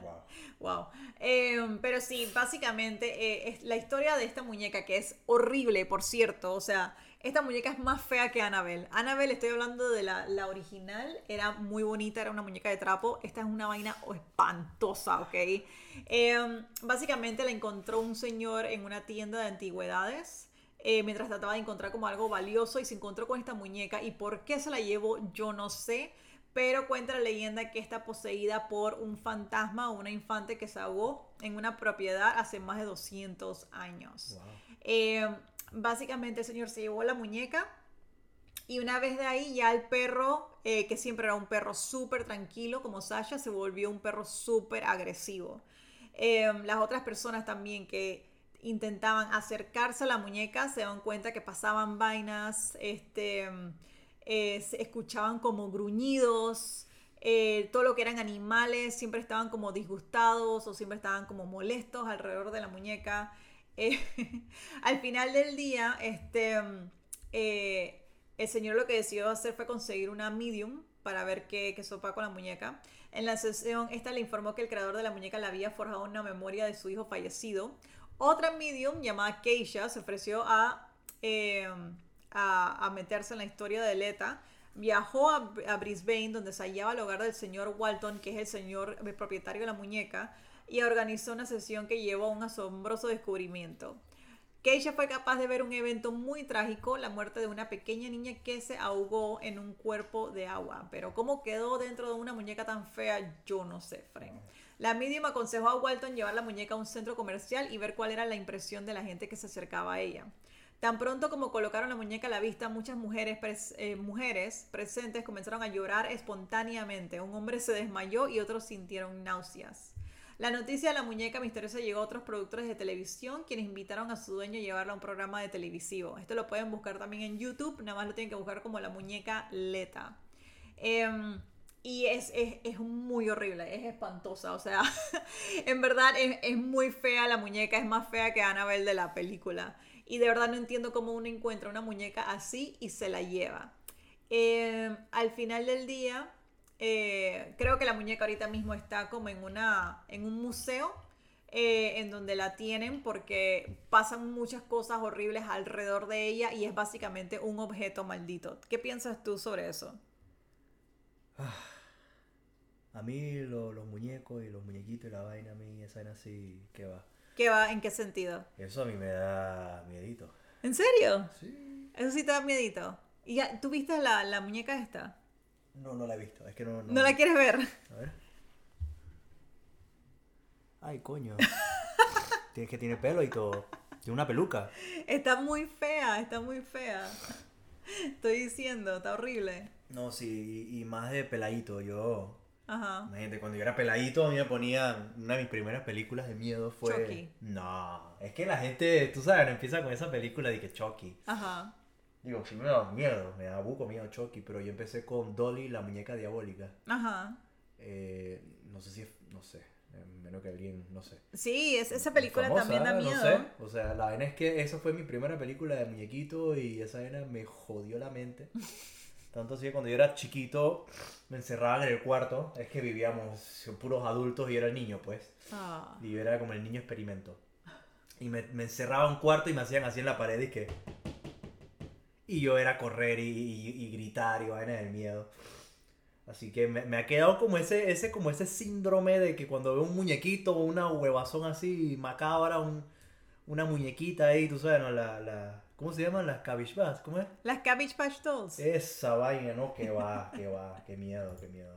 Wow. 0.00 0.22
wow. 0.60 0.86
Eh, 1.20 1.78
pero 1.82 2.00
sí, 2.00 2.30
básicamente 2.34 3.26
eh, 3.26 3.48
es 3.50 3.62
la 3.62 3.76
historia 3.76 4.16
de 4.16 4.24
esta 4.24 4.42
muñeca 4.42 4.86
que 4.86 4.96
es 4.96 5.16
horrible, 5.26 5.84
por 5.84 6.02
cierto. 6.02 6.54
O 6.54 6.62
sea, 6.62 6.96
esta 7.24 7.42
muñeca 7.42 7.70
es 7.70 7.78
más 7.78 8.02
fea 8.02 8.30
que 8.30 8.42
Annabelle. 8.42 8.86
Annabelle, 8.90 9.32
estoy 9.32 9.48
hablando 9.48 9.88
de 9.88 10.02
la, 10.02 10.28
la 10.28 10.46
original, 10.46 11.20
era 11.26 11.52
muy 11.52 11.82
bonita, 11.82 12.20
era 12.20 12.30
una 12.30 12.42
muñeca 12.42 12.68
de 12.68 12.76
trapo. 12.76 13.18
Esta 13.22 13.40
es 13.40 13.46
una 13.46 13.66
vaina 13.66 13.96
espantosa, 14.14 15.20
¿ok? 15.22 15.34
Eh, 15.34 16.62
básicamente 16.82 17.42
la 17.42 17.50
encontró 17.50 18.00
un 18.00 18.14
señor 18.14 18.66
en 18.66 18.84
una 18.84 19.06
tienda 19.06 19.40
de 19.40 19.46
antigüedades 19.46 20.50
eh, 20.86 21.02
mientras 21.02 21.28
trataba 21.28 21.54
de 21.54 21.60
encontrar 21.60 21.90
como 21.90 22.06
algo 22.06 22.28
valioso 22.28 22.78
y 22.78 22.84
se 22.84 22.94
encontró 22.94 23.26
con 23.26 23.40
esta 23.40 23.54
muñeca 23.54 24.02
y 24.02 24.10
por 24.10 24.44
qué 24.44 24.60
se 24.60 24.68
la 24.68 24.80
llevó 24.80 25.16
yo 25.32 25.54
no 25.54 25.70
sé, 25.70 26.12
pero 26.52 26.86
cuenta 26.86 27.14
la 27.14 27.20
leyenda 27.20 27.70
que 27.70 27.78
está 27.78 28.04
poseída 28.04 28.68
por 28.68 28.92
un 29.00 29.16
fantasma 29.16 29.90
o 29.90 29.94
una 29.94 30.10
infante 30.10 30.58
que 30.58 30.68
se 30.68 30.78
ahogó 30.78 31.32
en 31.40 31.56
una 31.56 31.78
propiedad 31.78 32.38
hace 32.38 32.60
más 32.60 32.76
de 32.76 32.84
200 32.84 33.66
años. 33.72 34.34
Wow. 34.34 34.52
Eh, 34.82 35.26
básicamente 35.74 36.40
el 36.40 36.46
señor 36.46 36.68
se 36.70 36.82
llevó 36.82 37.02
la 37.02 37.14
muñeca 37.14 37.68
y 38.66 38.78
una 38.78 38.98
vez 38.98 39.18
de 39.18 39.26
ahí 39.26 39.54
ya 39.54 39.72
el 39.72 39.82
perro, 39.82 40.58
eh, 40.64 40.86
que 40.86 40.96
siempre 40.96 41.26
era 41.26 41.34
un 41.34 41.46
perro 41.46 41.74
súper 41.74 42.24
tranquilo 42.24 42.82
como 42.82 43.00
Sasha, 43.00 43.38
se 43.38 43.50
volvió 43.50 43.90
un 43.90 44.00
perro 44.00 44.24
súper 44.24 44.84
agresivo. 44.84 45.62
Eh, 46.14 46.50
las 46.64 46.78
otras 46.78 47.02
personas 47.02 47.44
también 47.44 47.86
que 47.86 48.26
intentaban 48.62 49.32
acercarse 49.34 50.04
a 50.04 50.06
la 50.06 50.18
muñeca 50.18 50.68
se 50.68 50.80
dan 50.80 51.00
cuenta 51.00 51.32
que 51.32 51.40
pasaban 51.40 51.98
vainas, 51.98 52.76
este, 52.80 53.50
eh, 54.24 54.60
se 54.62 54.80
escuchaban 54.80 55.38
como 55.38 55.70
gruñidos, 55.70 56.86
eh, 57.20 57.70
todo 57.72 57.82
lo 57.82 57.94
que 57.94 58.02
eran 58.02 58.18
animales 58.18 58.94
siempre 58.98 59.20
estaban 59.20 59.48
como 59.48 59.72
disgustados 59.72 60.66
o 60.66 60.74
siempre 60.74 60.96
estaban 60.96 61.26
como 61.26 61.46
molestos 61.46 62.06
alrededor 62.06 62.50
de 62.50 62.60
la 62.60 62.68
muñeca. 62.68 63.32
Eh, 63.76 63.98
al 64.82 65.00
final 65.00 65.32
del 65.32 65.56
día, 65.56 65.98
este, 66.00 66.60
eh, 67.32 68.02
el 68.38 68.48
señor 68.48 68.76
lo 68.76 68.86
que 68.86 68.94
decidió 68.94 69.28
hacer 69.28 69.54
fue 69.54 69.66
conseguir 69.66 70.10
una 70.10 70.30
medium 70.30 70.82
para 71.02 71.24
ver 71.24 71.46
qué, 71.46 71.74
qué 71.74 71.84
sopa 71.84 72.14
con 72.14 72.24
la 72.24 72.30
muñeca. 72.30 72.80
En 73.12 73.26
la 73.26 73.36
sesión, 73.36 73.88
esta 73.92 74.10
le 74.10 74.20
informó 74.20 74.54
que 74.54 74.62
el 74.62 74.68
creador 74.68 74.96
de 74.96 75.04
la 75.04 75.12
muñeca 75.12 75.38
le 75.38 75.46
había 75.46 75.70
forjado 75.70 76.02
una 76.02 76.22
memoria 76.22 76.66
de 76.66 76.74
su 76.74 76.88
hijo 76.88 77.04
fallecido. 77.04 77.72
Otra 78.18 78.50
medium 78.52 79.02
llamada 79.02 79.40
Keisha 79.40 79.88
se 79.88 80.00
ofreció 80.00 80.42
a, 80.44 80.88
eh, 81.22 81.68
a, 82.32 82.90
meterse 82.92 83.34
en 83.34 83.38
la 83.38 83.44
historia 83.44 83.82
de 83.82 83.94
Leta. 83.94 84.40
Viajó 84.74 85.30
a, 85.30 85.52
a 85.68 85.76
Brisbane, 85.76 86.30
donde 86.30 86.52
se 86.52 86.64
hallaba 86.64 86.92
el 86.92 87.00
hogar 87.00 87.22
del 87.22 87.34
señor 87.34 87.76
Walton, 87.78 88.18
que 88.18 88.30
es 88.30 88.36
el 88.38 88.46
señor 88.46 88.96
el 89.04 89.14
propietario 89.14 89.60
de 89.60 89.66
la 89.66 89.74
muñeca, 89.74 90.36
y 90.68 90.82
organizó 90.82 91.32
una 91.32 91.46
sesión 91.46 91.86
que 91.86 92.02
llevó 92.02 92.26
a 92.26 92.30
un 92.30 92.42
asombroso 92.42 93.08
descubrimiento. 93.08 93.96
Keisha 94.64 94.94
fue 94.94 95.08
capaz 95.08 95.36
de 95.36 95.46
ver 95.46 95.62
un 95.62 95.74
evento 95.74 96.10
muy 96.10 96.44
trágico, 96.44 96.96
la 96.96 97.10
muerte 97.10 97.38
de 97.38 97.46
una 97.46 97.68
pequeña 97.68 98.08
niña 98.08 98.32
que 98.42 98.62
se 98.62 98.78
ahogó 98.78 99.38
en 99.42 99.58
un 99.58 99.74
cuerpo 99.74 100.30
de 100.30 100.46
agua. 100.46 100.88
Pero 100.90 101.12
cómo 101.12 101.42
quedó 101.42 101.76
dentro 101.76 102.08
de 102.08 102.14
una 102.14 102.32
muñeca 102.32 102.64
tan 102.64 102.86
fea, 102.86 103.42
yo 103.44 103.66
no 103.66 103.82
sé, 103.82 104.06
Fren. 104.14 104.40
La 104.78 104.94
medium 104.94 105.26
aconsejó 105.26 105.68
a 105.68 105.76
Walton 105.76 106.16
llevar 106.16 106.34
la 106.34 106.40
muñeca 106.40 106.74
a 106.74 106.78
un 106.78 106.86
centro 106.86 107.14
comercial 107.14 107.72
y 107.72 107.78
ver 107.78 107.94
cuál 107.94 108.10
era 108.10 108.24
la 108.24 108.36
impresión 108.36 108.86
de 108.86 108.94
la 108.94 109.04
gente 109.04 109.28
que 109.28 109.36
se 109.36 109.46
acercaba 109.46 109.92
a 109.92 110.00
ella. 110.00 110.26
Tan 110.80 110.98
pronto 110.98 111.30
como 111.30 111.50
colocaron 111.50 111.88
la 111.88 111.96
muñeca 111.96 112.26
a 112.26 112.30
la 112.30 112.40
vista, 112.40 112.68
muchas 112.68 112.96
mujeres, 112.96 113.74
eh, 113.78 113.96
mujeres 113.96 114.68
presentes 114.70 115.24
comenzaron 115.24 115.62
a 115.62 115.68
llorar 115.68 116.10
espontáneamente. 116.10 117.20
Un 117.20 117.34
hombre 117.34 117.60
se 117.60 117.72
desmayó 117.72 118.28
y 118.28 118.40
otros 118.40 118.64
sintieron 118.64 119.24
náuseas. 119.24 119.93
La 120.38 120.50
noticia 120.50 120.88
de 120.90 120.94
la 120.94 121.02
muñeca 121.02 121.40
misteriosa 121.40 121.78
llegó 121.78 122.00
a 122.00 122.04
otros 122.04 122.22
productores 122.24 122.66
de 122.66 122.74
televisión, 122.74 123.44
quienes 123.46 123.66
invitaron 123.66 124.10
a 124.10 124.16
su 124.16 124.34
dueño 124.34 124.58
a 124.58 124.62
llevarla 124.62 124.92
a 124.92 124.94
un 124.96 125.00
programa 125.00 125.40
de 125.40 125.48
televisivo. 125.48 126.18
Esto 126.18 126.34
lo 126.34 126.46
pueden 126.48 126.70
buscar 126.70 126.98
también 126.98 127.22
en 127.22 127.38
YouTube, 127.38 127.80
nada 127.82 127.96
más 127.98 128.06
lo 128.08 128.14
tienen 128.14 128.30
que 128.30 128.34
buscar 128.36 128.62
como 128.62 128.80
la 128.80 128.88
muñeca 128.90 129.48
Leta. 129.52 130.18
Em, 130.76 131.40
Y 131.82 132.06
es, 132.06 132.32
es, 132.34 132.56
es 132.64 132.78
muy 132.80 133.28
horrible, 133.30 133.74
es 133.74 133.84
espantosa. 133.84 134.54
O 134.54 134.58
sea, 134.58 134.82
en 135.66 135.80
verdad 135.82 136.14
es, 136.18 136.38
es 136.42 136.56
muy 136.56 136.90
fea 136.92 137.28
la 137.28 137.36
muñeca, 137.36 137.78
es 137.78 137.86
más 137.86 138.08
fea 138.10 138.32
que 138.32 138.42
Annabelle 138.42 138.84
de 138.84 138.94
la 138.94 139.14
película. 139.14 139.76
Y 140.06 140.18
de 140.18 140.28
verdad 140.28 140.48
no 140.48 140.56
entiendo 140.56 140.92
cómo 140.92 141.12
uno 141.12 141.26
encuentra 141.28 141.70
una 141.70 141.80
muñeca 141.82 142.22
así 142.30 142.76
y 142.80 142.90
se 142.90 143.08
la 143.08 143.22
lleva. 143.22 143.74
Eh, 144.30 144.96
al 145.12 145.30
final 145.32 145.66
del 145.66 145.86
día, 145.86 146.30
eh, 146.78 147.54
creo 147.58 147.78
que 147.78 147.84
la 147.84 147.92
muñeca 147.94 148.24
ahorita 148.24 148.48
mismo 148.48 148.74
está 148.74 149.08
como 149.10 149.28
en, 149.28 149.42
una, 149.44 150.04
en 150.08 150.24
un 150.26 150.40
museo 150.42 150.92
eh, 151.48 152.00
en 152.00 152.10
donde 152.10 152.34
la 152.36 152.56
tienen 152.56 153.02
porque 153.02 153.76
pasan 153.90 154.32
muchas 154.32 154.62
cosas 154.62 154.98
horribles 155.00 155.44
alrededor 155.48 156.08
de 156.08 156.26
ella 156.26 156.52
y 156.52 156.64
es 156.64 156.74
básicamente 156.74 157.38
un 157.38 157.58
objeto 157.60 158.04
maldito. 158.04 158.60
¿Qué 158.68 158.78
piensas 158.78 159.22
tú 159.22 159.38
sobre 159.38 159.68
eso? 159.68 159.94
A 162.92 163.02
mí 163.02 163.40
lo- 163.40 163.72
los 163.72 163.86
muñecos 163.86 164.42
y 164.44 164.50
los 164.50 164.64
muñequitos 164.64 165.08
y 165.08 165.12
la 165.12 165.22
vaina, 165.22 165.52
a 165.52 165.54
mí 165.54 165.82
esa 165.82 165.96
vaina 165.96 166.12
así, 166.12 166.62
¿qué 166.72 166.86
va? 166.86 167.04
¿Qué 167.36 167.48
va? 167.50 167.72
¿En 167.72 167.80
qué 167.80 167.90
sentido? 167.90 168.44
Eso 168.58 168.82
a 168.82 168.84
mí 168.84 168.94
me 168.94 169.06
da 169.08 169.84
miedito. 169.88 170.32
¿En 170.62 170.74
serio? 170.74 171.28
Sí. 171.40 171.90
Eso 171.96 172.10
sí 172.12 172.24
te 172.24 172.30
da 172.32 172.40
miedito. 172.40 172.96
¿Y 173.24 173.36
ya, 173.36 173.60
tú 173.60 173.70
viste 173.70 173.98
la, 173.98 174.22
la 174.24 174.40
muñeca 174.40 174.78
esta? 174.80 175.16
No, 175.74 175.94
no 175.94 176.06
la 176.06 176.14
he 176.14 176.18
visto, 176.18 176.46
es 176.46 176.54
que 176.54 176.64
no... 176.64 176.82
¿No 176.82 177.02
la 177.02 177.16
quieres 177.16 177.34
ver? 177.34 177.56
A 177.90 177.96
ver. 177.96 178.12
Ay, 180.80 181.00
coño. 181.00 181.36
Tienes 182.54 182.70
que 182.70 182.78
tiene 182.78 182.96
pelo 182.96 183.22
y 183.22 183.28
todo. 183.28 183.66
Tiene 184.00 184.12
una 184.12 184.26
peluca. 184.26 184.70
Está 185.06 185.40
muy 185.40 185.66
fea, 185.66 186.20
está 186.20 186.40
muy 186.40 186.60
fea. 186.60 187.10
Estoy 188.04 188.38
diciendo, 188.38 188.98
está 188.98 189.14
horrible. 189.14 189.70
No, 189.88 190.12
sí, 190.12 190.68
y, 190.70 190.80
y 190.80 190.84
más 190.84 191.10
de 191.10 191.24
peladito. 191.24 191.80
Yo, 191.80 192.38
Ajá. 192.66 193.06
imagínate, 193.08 193.40
cuando 193.40 193.56
yo 193.56 193.62
era 193.62 193.74
peladito, 193.74 194.26
a 194.26 194.30
mí 194.30 194.36
me 194.36 194.44
ponía. 194.44 195.12
Una 195.16 195.34
de 195.36 195.42
mis 195.42 195.50
primeras 195.50 195.82
películas 195.84 196.28
de 196.28 196.34
miedo 196.34 196.70
fue. 196.70 196.94
Chucky. 196.94 197.32
No, 197.40 198.16
es 198.20 198.32
que 198.32 198.46
la 198.46 198.58
gente, 198.58 199.08
tú 199.08 199.22
sabes, 199.22 199.46
no 199.46 199.52
empieza 199.52 199.82
con 199.82 199.92
esa 199.92 200.10
película 200.10 200.50
de 200.50 200.60
que 200.60 200.72
Chucky. 200.72 201.16
Ajá. 201.26 201.74
Digo, 202.24 202.42
sí 202.44 202.54
me 202.56 202.64
da 202.64 202.90
miedo, 202.90 203.34
me 203.36 203.44
da 203.44 203.60
buco 203.60 203.86
miedo 203.86 204.06
Chucky, 204.08 204.40
pero 204.40 204.60
yo 204.60 204.70
empecé 204.70 205.04
con 205.04 205.36
Dolly, 205.36 205.68
la 205.68 205.82
muñeca 205.82 206.16
diabólica. 206.16 206.70
Ajá. 206.86 207.36
Eh, 207.78 208.40
no 208.72 208.80
sé 208.80 208.90
si 208.90 209.02
es. 209.02 209.08
No 209.30 209.42
sé, 209.42 209.58
eh, 209.58 210.04
menos 210.22 210.40
que 210.42 210.48
alguien, 210.48 210.86
no 210.90 211.02
sé. 211.02 211.18
Sí, 211.34 211.76
es, 211.76 211.92
esa 211.92 212.12
película 212.14 212.48
famosa, 212.48 212.62
también 212.62 212.84
da 212.84 212.92
no 212.94 213.02
miedo. 213.02 213.20
sé. 213.20 213.38
O 213.62 213.68
sea, 213.68 213.94
la 213.94 214.06
vaina 214.06 214.24
es 214.24 214.34
que 214.34 214.62
esa 214.62 214.78
fue 214.78 214.92
mi 214.94 215.02
primera 215.02 215.38
película 215.38 215.74
de 215.74 215.84
muñequito 215.84 216.56
y 216.56 216.80
esa 216.80 217.00
vaina 217.00 217.24
me 217.26 217.44
jodió 217.44 217.98
la 217.98 218.08
mente. 218.10 218.48
Tanto 219.32 219.54
así 219.54 219.64
que 219.66 219.72
cuando 219.72 219.90
yo 219.90 219.96
era 219.96 220.14
chiquito 220.14 220.86
me 221.28 221.38
encerraban 221.38 221.82
en 221.82 221.94
el 221.94 222.02
cuarto. 222.02 222.54
Es 222.56 222.68
que 222.68 222.80
vivíamos 222.80 223.68
puros 223.80 224.06
adultos 224.06 224.48
y 224.48 224.54
yo 224.54 224.58
era 224.58 224.68
el 224.68 224.74
niño, 224.74 225.00
pues. 225.02 225.30
Ah. 225.52 225.98
Y 226.00 226.12
yo 226.12 226.20
era 226.20 226.38
como 226.38 226.52
el 226.52 226.62
niño 226.62 226.78
experimento. 226.78 227.36
Y 228.20 228.28
me, 228.28 228.42
me 228.52 228.62
encerraba 228.62 229.06
en 229.08 229.14
un 229.14 229.18
cuarto 229.18 229.50
y 229.50 229.52
me 229.52 229.60
hacían 229.62 229.82
así 229.84 230.00
en 230.00 230.06
la 230.06 230.16
pared 230.16 230.40
y 230.40 230.48
que... 230.48 230.68
Y 232.26 232.40
yo 232.40 232.58
era 232.58 232.78
correr 232.78 233.18
y, 233.18 233.22
y- 233.28 233.84
y 233.86 233.90
gritar 233.92 234.42
y 234.42 234.46
vaina 234.48 234.72
del 234.74 234.90
miedo. 234.90 235.30
Así 236.26 236.50
que 236.52 236.66
me, 236.68 236.84
me 236.86 236.96
ha 236.96 237.06
quedado 237.06 237.38
como 237.38 237.58
ese, 237.58 237.90
ese, 237.90 238.10
como 238.10 238.30
ese 238.30 238.46
síndrome 238.46 239.18
de 239.18 239.36
que 239.36 239.46
cuando 239.46 239.74
veo 239.74 239.84
un 239.84 239.94
muñequito 239.94 240.56
o 240.56 240.64
una 240.64 240.88
huevazón 240.90 241.44
así 241.50 241.96
macabra, 241.98 242.60
un, 242.60 242.82
una 243.46 243.64
muñequita 243.66 244.28
ahí, 244.28 244.48
tú 244.48 244.58
sabes, 244.58 244.80
¿no? 244.80 244.90
La, 244.90 245.20
la, 245.20 245.62
¿Cómo 245.76 245.92
se 245.92 246.02
llaman? 246.02 246.26
Las 246.26 246.38
cabbage 246.40 246.74
Patch, 246.74 247.02
¿cómo 247.02 247.18
es? 247.18 247.26
Las 247.42 247.58
Cabbage 247.58 247.94
Patch 247.96 248.22
Dolls. 248.22 248.58
Esa 248.60 249.16
vaina, 249.16 249.52
¿no? 249.54 249.74
Que 249.74 249.90
va, 249.90 250.30
que 250.34 250.46
va, 250.46 250.82
qué 250.86 250.96
miedo, 250.96 251.36
qué 251.40 251.48
miedo. 251.48 251.74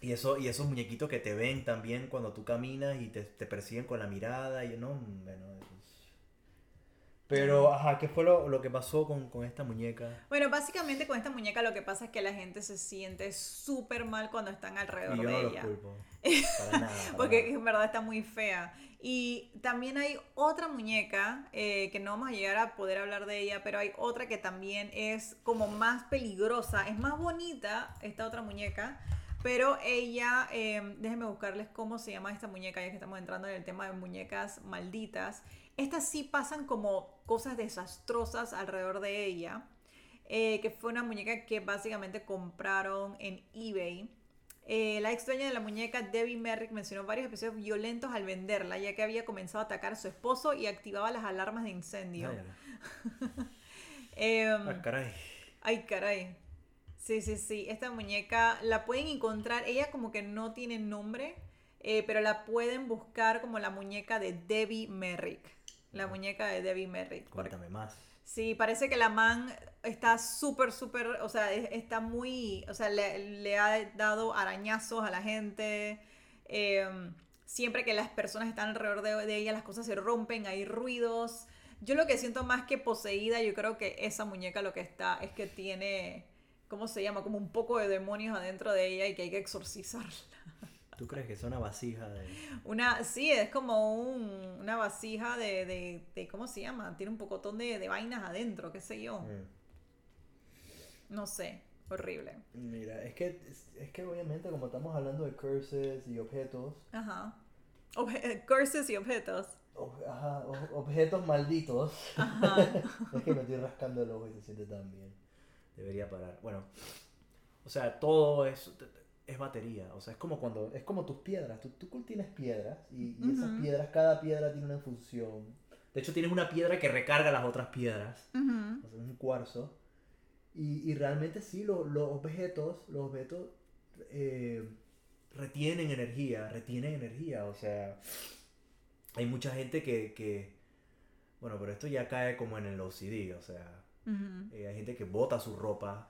Y, 0.00 0.12
eso, 0.12 0.38
y 0.38 0.48
esos 0.48 0.66
muñequitos 0.66 1.08
que 1.10 1.18
te 1.18 1.34
ven 1.34 1.64
también 1.64 2.06
cuando 2.08 2.32
tú 2.32 2.44
caminas 2.44 3.00
y 3.00 3.08
te, 3.08 3.22
te 3.22 3.44
persiguen 3.46 3.84
con 3.84 3.98
la 3.98 4.06
mirada 4.06 4.64
y 4.64 4.76
no, 4.78 4.94
bueno, 4.94 5.44
eso 5.60 5.62
es- 5.62 5.79
Pero, 7.30 7.72
ajá, 7.72 7.98
¿qué 7.98 8.08
fue 8.08 8.24
lo, 8.24 8.48
lo 8.48 8.60
que 8.60 8.68
pasó 8.70 9.06
con, 9.06 9.30
con 9.30 9.44
esta 9.44 9.64
muñeca? 9.64 10.26
Bueno, 10.28 10.50
básicamente 10.50 11.06
con 11.06 11.16
esta 11.16 11.30
muñeca 11.30 11.62
lo 11.62 11.72
que 11.72 11.82
pasa 11.82 12.06
es 12.06 12.10
que 12.10 12.20
la 12.22 12.32
gente 12.34 12.60
se 12.62 12.76
siente 12.76 13.32
súper 13.32 14.04
mal 14.04 14.30
cuando 14.30 14.50
están 14.50 14.78
alrededor 14.78 15.16
Y 15.16 15.22
yo 15.22 15.28
de 15.28 15.34
no 15.34 15.42
los 15.42 15.52
ella. 15.52 15.62
culpo. 15.62 15.96
Para 16.58 16.72
nada. 16.78 17.08
para 17.12 17.16
Porque 17.16 17.42
nada. 17.42 17.54
en 17.54 17.64
verdad 17.64 17.84
está 17.84 18.00
muy 18.00 18.22
fea. 18.22 18.74
Y 19.02 19.50
también 19.62 19.96
hay 19.96 20.18
otra 20.34 20.68
muñeca, 20.68 21.48
eh, 21.52 21.88
que 21.90 22.00
no 22.00 22.10
vamos 22.10 22.28
a 22.28 22.32
llegar 22.32 22.56
a 22.58 22.76
poder 22.76 22.98
hablar 22.98 23.26
de 23.26 23.38
ella, 23.38 23.62
pero 23.64 23.78
hay 23.78 23.92
otra 23.96 24.28
que 24.28 24.36
también 24.36 24.90
es 24.92 25.36
como 25.42 25.68
más 25.68 26.04
peligrosa, 26.04 26.86
es 26.86 26.98
más 26.98 27.18
bonita 27.18 27.96
esta 28.02 28.26
otra 28.26 28.42
muñeca, 28.42 29.00
pero 29.42 29.78
ella, 29.82 30.48
eh, 30.52 30.82
déjenme 30.98 31.24
buscarles 31.24 31.68
cómo 31.72 31.98
se 31.98 32.10
llama 32.12 32.30
esta 32.30 32.46
muñeca, 32.46 32.82
ya 32.82 32.88
que 32.88 32.94
estamos 32.96 33.18
entrando 33.18 33.48
en 33.48 33.54
el 33.54 33.64
tema 33.64 33.86
de 33.86 33.92
muñecas 33.94 34.60
malditas. 34.64 35.42
Estas 35.80 36.06
sí 36.08 36.24
pasan 36.24 36.66
como 36.66 37.22
cosas 37.26 37.56
desastrosas 37.56 38.52
alrededor 38.52 39.00
de 39.00 39.24
ella, 39.24 39.64
eh, 40.26 40.60
que 40.60 40.70
fue 40.70 40.90
una 40.92 41.02
muñeca 41.02 41.46
que 41.46 41.60
básicamente 41.60 42.24
compraron 42.24 43.16
en 43.18 43.42
eBay. 43.54 44.10
Eh, 44.66 45.00
la 45.00 45.10
ex 45.12 45.24
dueña 45.26 45.46
de 45.48 45.54
la 45.54 45.60
muñeca, 45.60 46.02
Debbie 46.02 46.36
Merrick, 46.36 46.70
mencionó 46.70 47.04
varios 47.06 47.26
episodios 47.26 47.56
violentos 47.56 48.12
al 48.12 48.24
venderla, 48.24 48.78
ya 48.78 48.94
que 48.94 49.02
había 49.02 49.24
comenzado 49.24 49.60
a 49.62 49.64
atacar 49.64 49.94
a 49.94 49.96
su 49.96 50.08
esposo 50.08 50.52
y 50.52 50.66
activaba 50.66 51.10
las 51.10 51.24
alarmas 51.24 51.64
de 51.64 51.70
incendio. 51.70 52.30
Ay, 52.30 52.44
Em, 54.16 54.68
ah, 54.68 54.82
caray. 54.82 55.12
ay, 55.62 55.84
caray. 55.86 56.36
Sí, 56.98 57.22
sí, 57.22 57.36
sí. 57.36 57.66
Esta 57.68 57.90
muñeca 57.90 58.58
la 58.62 58.84
pueden 58.84 59.06
encontrar. 59.08 59.64
Ella 59.66 59.90
como 59.90 60.10
que 60.12 60.22
no 60.22 60.52
tiene 60.52 60.78
nombre, 60.78 61.36
eh, 61.80 62.02
pero 62.06 62.20
la 62.20 62.44
pueden 62.44 62.88
buscar 62.88 63.40
como 63.40 63.58
la 63.58 63.70
muñeca 63.70 64.18
de 64.18 64.32
Debbie 64.34 64.88
Merrick. 64.88 65.40
La 65.92 66.06
muñeca 66.06 66.46
de 66.46 66.62
Debbie 66.62 66.86
Merrick. 66.86 67.28
Cuéntame 67.28 67.68
más. 67.68 67.96
Sí, 68.24 68.54
parece 68.54 68.88
que 68.88 68.96
la 68.96 69.08
man 69.08 69.52
está 69.82 70.18
súper, 70.18 70.70
súper, 70.72 71.06
o 71.22 71.28
sea, 71.28 71.52
es- 71.52 71.68
está 71.72 72.00
muy, 72.00 72.64
o 72.68 72.74
sea, 72.74 72.88
le, 72.88 73.18
le 73.40 73.58
ha 73.58 73.90
dado 73.96 74.34
arañazos 74.34 75.04
a 75.04 75.10
la 75.10 75.22
gente. 75.22 76.00
eh, 76.52 76.88
siempre 77.46 77.84
que 77.84 77.94
las 77.94 78.08
personas 78.08 78.48
están 78.48 78.68
alrededor 78.70 79.02
de, 79.02 79.26
de 79.26 79.36
ella, 79.36 79.52
las 79.52 79.62
cosas 79.64 79.86
se 79.86 79.94
rompen, 79.96 80.46
hay 80.46 80.64
ruidos. 80.64 81.46
Yo 81.80 81.94
lo 81.96 82.06
que 82.06 82.18
siento 82.18 82.44
más 82.44 82.64
que 82.66 82.78
poseída, 82.78 83.40
yo 83.42 83.54
creo 83.54 83.78
que 83.78 83.96
esa 83.98 84.24
muñeca 84.24 84.62
lo 84.62 84.72
que 84.72 84.80
está 84.80 85.18
es 85.20 85.30
que 85.32 85.46
tiene, 85.46 86.26
¿cómo 86.68 86.86
se 86.88 87.02
llama? 87.02 87.22
Como 87.24 87.38
un 87.38 87.50
poco 87.52 87.78
de 87.78 87.88
demonios 87.88 88.36
adentro 88.36 88.72
de 88.72 88.86
ella 88.86 89.06
y 89.06 89.14
que 89.14 89.22
hay 89.22 89.30
que 89.30 89.38
exorcizarla. 89.38 90.12
¿Tú 91.00 91.06
crees 91.06 91.26
que 91.26 91.32
es 91.32 91.42
una 91.44 91.58
vasija 91.58 92.10
de... 92.10 92.28
Una, 92.62 93.02
sí, 93.04 93.30
es 93.30 93.48
como 93.48 93.94
un- 93.98 94.58
una 94.60 94.76
vasija 94.76 95.38
de, 95.38 95.64
de, 95.64 96.04
de- 96.14 96.28
¿cómo 96.28 96.46
se 96.46 96.60
llama? 96.60 96.94
Tiene 96.98 97.10
un 97.10 97.16
pocotón 97.16 97.56
de, 97.56 97.78
de 97.78 97.88
vainas 97.88 98.22
adentro, 98.28 98.70
qué 98.70 98.82
sé 98.82 99.00
yo. 99.00 99.20
Mm. 99.22 99.46
No 101.08 101.26
sé, 101.26 101.62
horrible. 101.88 102.42
Mira, 102.52 103.02
es 103.02 103.14
que, 103.14 103.40
es, 103.48 103.72
es 103.78 103.90
que 103.92 104.04
obviamente 104.04 104.50
como 104.50 104.66
estamos 104.66 104.94
hablando 104.94 105.24
de 105.24 105.32
curses 105.32 106.06
y 106.06 106.18
objetos, 106.18 106.74
Ajá. 106.92 107.34
Obje- 107.96 108.20
eh, 108.22 108.44
curses 108.46 108.88
y 108.90 108.96
objetos. 108.98 109.46
ob- 109.74 110.06
ajá, 110.06 110.44
ob- 110.46 110.68
objetos 110.74 111.26
malditos, 111.26 111.92
Ajá. 112.18 112.62
es 113.16 113.22
que 113.24 113.32
me 113.32 113.40
estoy 113.40 113.56
rascando 113.56 114.02
el 114.02 114.10
ojo 114.10 114.28
y 114.28 114.34
se 114.34 114.42
siente 114.42 114.66
tan 114.66 114.90
bien. 114.92 115.12
Debería 115.76 116.10
parar. 116.10 116.38
Bueno, 116.42 116.62
o 117.64 117.68
sea, 117.70 117.98
todo 117.98 118.44
es, 118.46 118.70
es 119.30 119.38
batería. 119.38 119.92
O 119.94 120.00
sea, 120.00 120.12
es 120.12 120.18
como 120.18 120.38
cuando, 120.40 120.72
es 120.74 120.82
como 120.82 121.04
tus 121.06 121.18
piedras. 121.18 121.60
Tú, 121.60 121.70
tú 121.70 122.02
tienes 122.02 122.26
piedras 122.26 122.78
y, 122.92 123.16
y 123.24 123.30
esas 123.32 123.50
Ujú. 123.50 123.62
piedras, 123.62 123.88
cada 123.92 124.20
piedra 124.20 124.52
tiene 124.52 124.66
una 124.66 124.78
función. 124.78 125.44
De 125.94 126.00
hecho, 126.00 126.12
tienes 126.12 126.30
una 126.30 126.48
piedra 126.48 126.78
que 126.78 126.88
recarga 126.88 127.32
las 127.32 127.44
otras 127.44 127.68
piedras. 127.68 128.30
Ujú. 128.34 128.86
o 128.86 128.88
sea, 128.90 128.98
un 128.98 129.16
cuarzo. 129.16 129.76
Y, 130.54 130.90
y 130.90 130.94
realmente 130.94 131.40
sí, 131.42 131.64
lo- 131.64 131.84
los 131.84 132.10
objetos, 132.10 132.78
los 132.88 133.06
objetos 133.08 133.48
eh, 134.10 134.68
retienen 135.34 135.90
energía, 135.90 136.48
retienen 136.48 136.94
energía. 136.94 137.44
O 137.46 137.54
sea, 137.54 138.00
hay 139.14 139.26
mucha 139.26 139.50
gente 139.52 139.82
que, 139.82 140.12
que, 140.14 140.52
bueno, 141.40 141.56
pero 141.58 141.72
esto 141.72 141.86
ya 141.86 142.08
cae 142.08 142.36
como 142.36 142.58
en 142.58 142.66
el 142.66 142.80
OCD, 142.80 143.34
o 143.36 143.42
sea, 143.42 143.84
Ujú. 144.06 144.54
eh, 144.54 144.68
hay 144.68 144.74
gente 144.76 144.96
que 144.96 145.04
bota 145.04 145.38
su 145.40 145.56
ropa, 145.56 146.09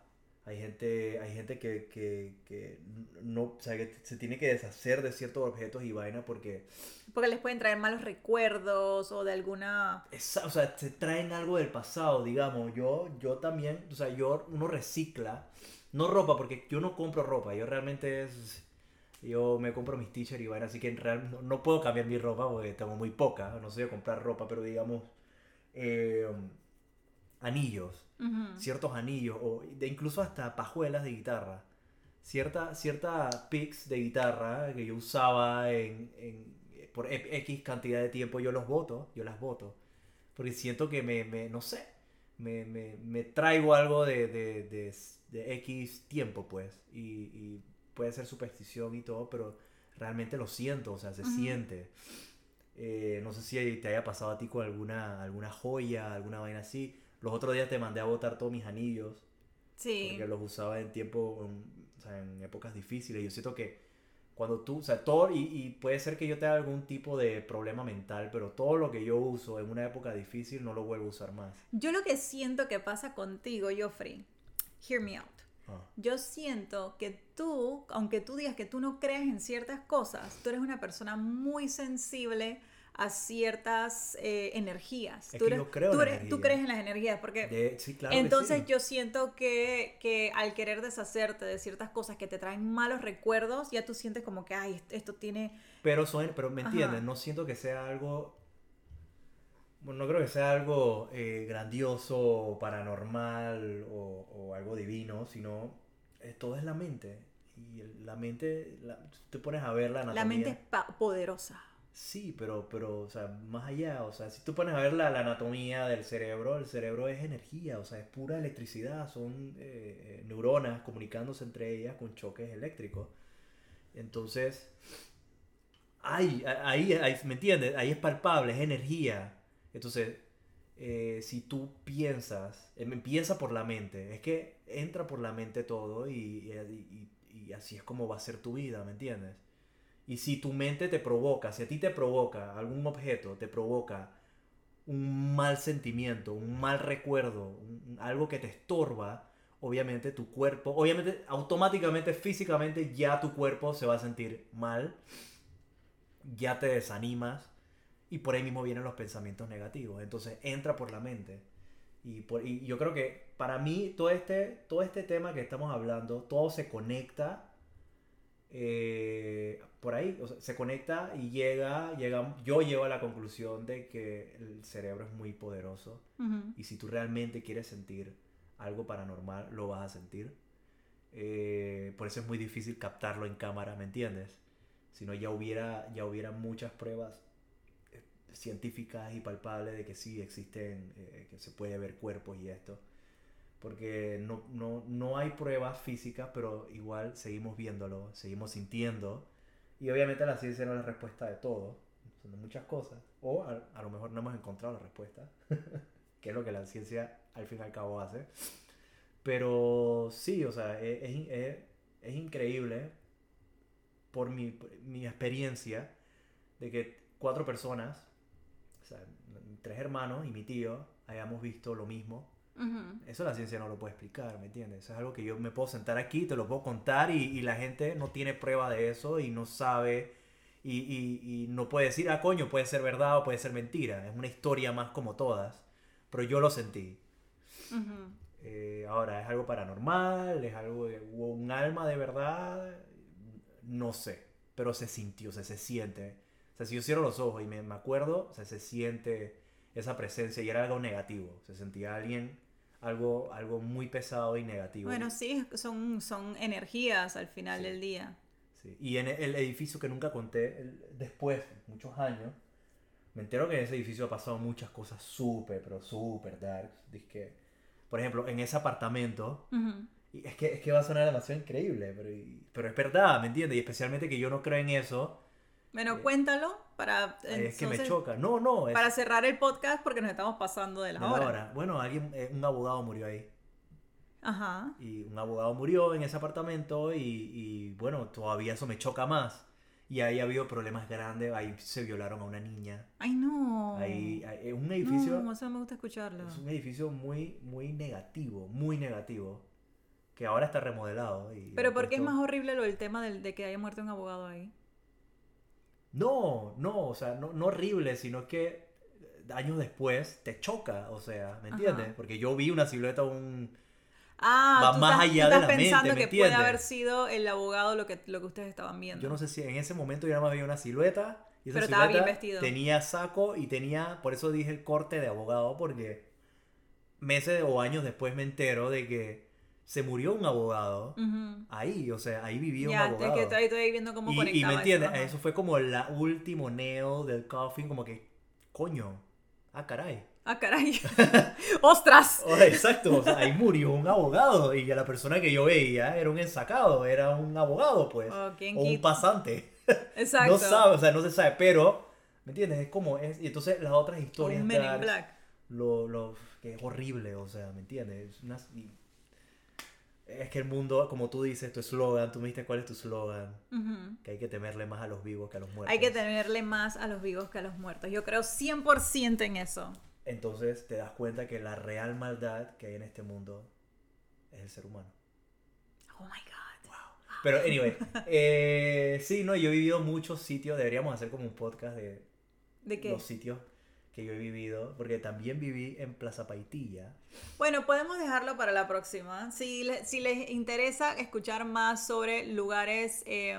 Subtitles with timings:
[0.51, 2.79] hay gente, hay gente que, que, que
[3.23, 6.67] no, o sea, que se tiene que deshacer de ciertos objetos y vaina porque
[7.13, 10.05] Porque les pueden traer malos recuerdos o de alguna...
[10.11, 12.75] Esa- o sea, se traen algo del pasado, digamos.
[12.75, 15.47] Yo, yo también, o sea, yo, uno recicla,
[15.93, 18.65] no ropa, porque yo no compro ropa, yo realmente es,
[19.23, 22.07] yo me compro mis t-shirts y vaina, así que en real, no, no puedo cambiar
[22.07, 25.03] mi ropa porque tengo muy poca, no sé comprar ropa, pero digamos,
[25.75, 26.29] eh,
[27.41, 28.07] anillos,
[28.57, 31.65] ciertos anillos, o de incluso hasta pajuelas de guitarra.
[32.23, 36.55] cierta, cierta picks de guitarra que yo usaba en, en-
[36.95, 39.75] por e- X cantidad de tiempo, yo los voto, yo las voto.
[40.35, 41.87] Porque siento que me, me- no sé,
[42.39, 44.95] me, me- me traigo algo de, de, de-
[45.31, 46.81] de X tiempo, pues.
[46.93, 47.01] Y,
[47.35, 47.63] y
[47.95, 49.57] puede ser superstición y todo, pero
[49.99, 51.91] realmente lo siento, o sea, se siente.
[52.77, 56.61] Eh, no sé si te haya pasado a ti con alguna, alguna joya, alguna vaina
[56.61, 56.97] así.
[57.21, 59.23] Los otros días te mandé a botar todos mis anillos
[59.77, 60.09] Sí.
[60.11, 61.65] porque los usaba en tiempo, en,
[61.99, 63.23] o sea, en épocas difíciles.
[63.23, 63.81] Yo siento que
[64.35, 67.41] cuando tú, o sea, todo, y, y puede ser que yo tenga algún tipo de
[67.43, 71.07] problema mental, pero todo lo que yo uso en una época difícil no lo vuelvo
[71.07, 71.55] a usar más.
[71.73, 74.25] Yo lo que siento que pasa contigo, Joffrey,
[74.89, 75.27] hear me out.
[75.69, 80.39] Ah, Yo siento que tú, aunque tú digas que tú no crees en ciertas cosas,
[80.43, 82.61] tú eres una persona muy sensible
[83.01, 85.33] a ciertas eh, energías.
[85.33, 86.41] Es tú que eres- yo creo tú en eres- tú energía.
[86.41, 88.65] crees en las energías, porque de- sí, claro que entonces sí.
[88.67, 93.71] yo siento que, que al querer deshacerte de ciertas cosas que te traen malos recuerdos,
[93.71, 95.59] ya tú sientes como que, ay, esto, tiene...
[95.83, 96.71] Pero, son, pero me Ajá.
[96.71, 98.37] entiendes, no siento que sea algo.
[99.83, 105.73] Bueno, no creo que sea algo eh, grandioso, paranormal o, o algo divino, sino
[106.21, 107.19] eh, todo es la mente.
[107.57, 110.23] Y el- la mente, la- tú te pones a ver la anatomía.
[110.23, 110.59] La mente es
[110.99, 111.63] poderosa.
[111.93, 115.09] Sí, pero, pero, o sea, más allá, o sea, si tú pones a ver la,
[115.09, 120.25] anatomía del cerebro, el cerebro es energía, o sea, es pura electricidad, son eh, eh,
[120.27, 123.09] neuronas comunicándose entre ellas con choques eléctricos.
[123.95, 124.69] Entonces,
[126.03, 127.77] ahí, ahí, ahí, ¿me entiendes?
[127.77, 129.35] Ahí es palpable, es energía.
[129.75, 130.17] Entonces,
[130.79, 135.63] eh, si tú piensas, eh, empieza por la mente, es que entra por la mente
[135.65, 136.15] todo y-
[136.51, 137.11] y-
[137.49, 139.35] y así es como va a ser tu vida, ¿me entiendes?
[140.11, 144.11] Y si tu mente te provoca, si a ti te provoca algún objeto, te provoca
[144.87, 149.31] un mal sentimiento, un mal recuerdo, un- algo que te estorba,
[149.61, 154.95] obviamente tu cuerpo, obviamente automáticamente, físicamente ya tu cuerpo se va a sentir mal,
[156.37, 157.51] ya te desanimas
[158.11, 160.03] y por ahí mismo vienen los pensamientos negativos.
[160.03, 161.41] Entonces entra por la mente.
[162.05, 165.73] Y, por- y yo creo que para mí todo este, todo este tema que estamos
[165.73, 167.53] hablando, todo se conecta
[168.51, 169.10] eh,
[169.81, 173.89] por ahí, o sea, se conecta y llega, llega, yo llego a la conclusión de
[173.89, 176.01] que el cerebro es muy poderoso
[176.57, 178.15] y si tú realmente quieres sentir
[178.59, 180.35] algo paranormal, lo vas a sentir.
[181.13, 184.37] Eh, por eso es muy difícil captarlo en cámara, ¿me entiendes?
[184.93, 187.19] Si no, ya hubiera, ya hubiera muchas pruebas
[187.93, 188.03] eh,
[188.35, 192.79] científicas y palpables de que sí existen, eh, que se puede ver cuerpos y esto.
[193.61, 199.27] Porque no, no, no hay pruebas físicas, pero igual seguimos viéndolo, seguimos sintiendo.
[199.81, 201.79] Y obviamente la ciencia no es la respuesta de todo,
[202.23, 202.99] son muchas cosas.
[203.23, 205.23] O a, lo mejor no hemos encontrado la respuesta,
[206.21, 208.27] que es lo que la ciencia al fin y al cabo hace.
[209.23, 211.59] Pero sí, o sea, es, es, es-
[212.03, 212.93] es increíble
[214.11, 215.91] por mi, mi experiencia
[216.61, 218.07] de que cuatro personas,
[218.83, 219.01] o sea,
[219.63, 222.29] tres hermanos y mi tío, hayamos visto lo mismo.
[222.57, 223.01] Ujú.
[223.07, 224.85] Eso la ciencia no lo puede explicar, ¿me entiendes?
[224.85, 227.41] Eso es algo que yo me puedo sentar aquí, te lo puedo contar y, y
[227.43, 230.15] la gente no tiene prueba de eso y no sabe
[230.63, 234.07] y, y- y no puede decir, ah, coño, puede ser verdad o puede ser mentira.
[234.07, 235.63] Es una historia más como todas,
[236.11, 237.01] pero yo lo sentí.
[237.71, 237.97] Ujú.
[238.43, 240.43] Eh, ahora, ¿es algo paranormal?
[240.45, 242.75] ¿Es algo de hubo un alma de verdad?
[243.63, 246.17] No sé, pero se sintió, o sea, se siente.
[246.55, 249.40] O sea, si yo cierro los ojos y me, me acuerdo, o sea, se siente
[249.75, 251.41] esa presencia y era algo negativo.
[251.47, 252.39] Se sentía alguien,
[252.81, 254.89] algo, algo muy pesado y negativo.
[254.91, 257.65] Bueno, sí, son, son energías al final Sí.
[257.65, 258.17] del día.
[258.63, 262.33] Sí, Y en el edificio que nunca conté, el- después, muchos años,
[263.15, 266.71] me entero que en ese edificio ha pasado muchas cosas súper, pero súper darks.
[266.93, 267.33] Dizque,
[267.89, 269.87] por ejemplo, en ese apartamento, Ujú.
[270.13, 273.21] y es que, es que va a sonar demasiado increíble, pero, y- pero es verdad,
[273.21, 273.57] ¿me entiendes?
[273.57, 275.23] Y especialmente que yo no creo en eso,
[275.73, 278.17] Bueno, Eh, cuéntalo para, es que me choca.
[278.17, 281.13] No, no, es para cerrar el podcast porque nos estamos pasando de de la la
[281.13, 281.27] hora.
[281.27, 281.53] hora.
[281.55, 283.29] Bueno, alguien, eh, un abogado murió ahí.
[284.23, 284.75] Ajá.
[284.79, 289.47] Y un abogado murió en ese apartamento y, y, bueno, todavía eso me choca más.
[289.89, 292.87] Y ahí ha habido problemas grandes, ahí se violaron a una niña.
[292.99, 293.77] Ay, no.
[293.77, 296.29] Ahí, es un edificio, No, eso me gusta escucharlo.
[296.29, 299.43] es un edificio muy, muy negativo, muy negativo,
[300.15, 301.35] que ahora está remodelado.
[301.35, 303.83] Y Pero ¿por qué es más horrible lo del tema del, de que haya muerto
[303.83, 304.53] un abogado ahí?
[305.93, 308.69] No, no, o sea, no, no horrible, sino que
[309.35, 311.87] años después te choca, o sea, ¿me entiendes?
[311.87, 311.95] Ajá.
[311.97, 313.57] Porque yo vi una silueta, un...
[314.19, 316.35] Ah, Va tú más estás, allá tú de estás la mente, pensando ¿me que puede
[316.35, 319.03] haber sido el abogado lo que, lo que ustedes estaban viendo.
[319.03, 321.61] Yo no sé si en ese momento yo nada más vi una silueta y esa
[321.61, 322.41] Pero estaba bien silueta vestido.
[322.41, 326.05] tenía saco y tenía, por eso dije el corte de abogado, porque
[326.99, 329.30] meses o años después me entero de que
[329.71, 331.45] se murió un abogado Ujú.
[331.49, 333.15] ahí, o sea, ahí vivía Ya, un es abogado.
[333.15, 335.03] que estoy, estoy viendo cómo y, y me eso, entiendes, ajá.
[335.03, 338.05] eso fue como la último nail del coffin, como que,
[338.51, 339.01] coño,
[339.53, 340.03] ah, caray.
[340.25, 340.73] Ah, caray.
[341.63, 342.25] ¡Ostras!
[342.41, 346.19] Exacto, o sea, ahí murió un abogado y la persona que yo veía era un
[346.19, 349.53] ensacado, era un abogado, pues, Oh, ¿quién o un pasante.
[349.95, 350.33] Exacto.
[350.33, 351.87] No sabe, o sea, no se sabe, pero,
[352.25, 352.59] ¿me entiendes?
[352.59, 355.15] Es como es, y entonces las otras historias un Men in Black.
[355.49, 358.17] lo, lo que es horrible, o sea, ¿me entiendes?
[358.17, 358.69] Es, una- y-
[360.19, 362.73] es que el mundo, como tú dices, tu eslogan, tú me dijiste cuál es tu
[362.73, 363.37] eslogan,
[364.03, 365.73] que hay que temerle más a los vivos que a los muertos.
[365.73, 367.91] Hay que tenerle más a los vivos que a los muertos.
[367.91, 369.73] Yo creo 100% en eso.
[370.05, 373.49] Entonces te das cuenta que la real maldad que hay en este mundo
[374.33, 374.91] es el ser humano.
[375.99, 376.41] Oh my God.
[377.23, 381.77] Pero, anyway, eh, sí, no, yo he vivido muchos sitios, deberíamos hacer como un podcast
[381.77, 382.03] de
[382.63, 382.91] ¿De qué?
[382.91, 383.39] los sitios
[383.95, 386.95] que yo he vivido, porque también viví en Plaza Paitilla.
[387.39, 389.33] Bueno, podemos dejarlo para la próxima.
[389.33, 393.39] Si, le- si les interesa escuchar más sobre lugares, eh,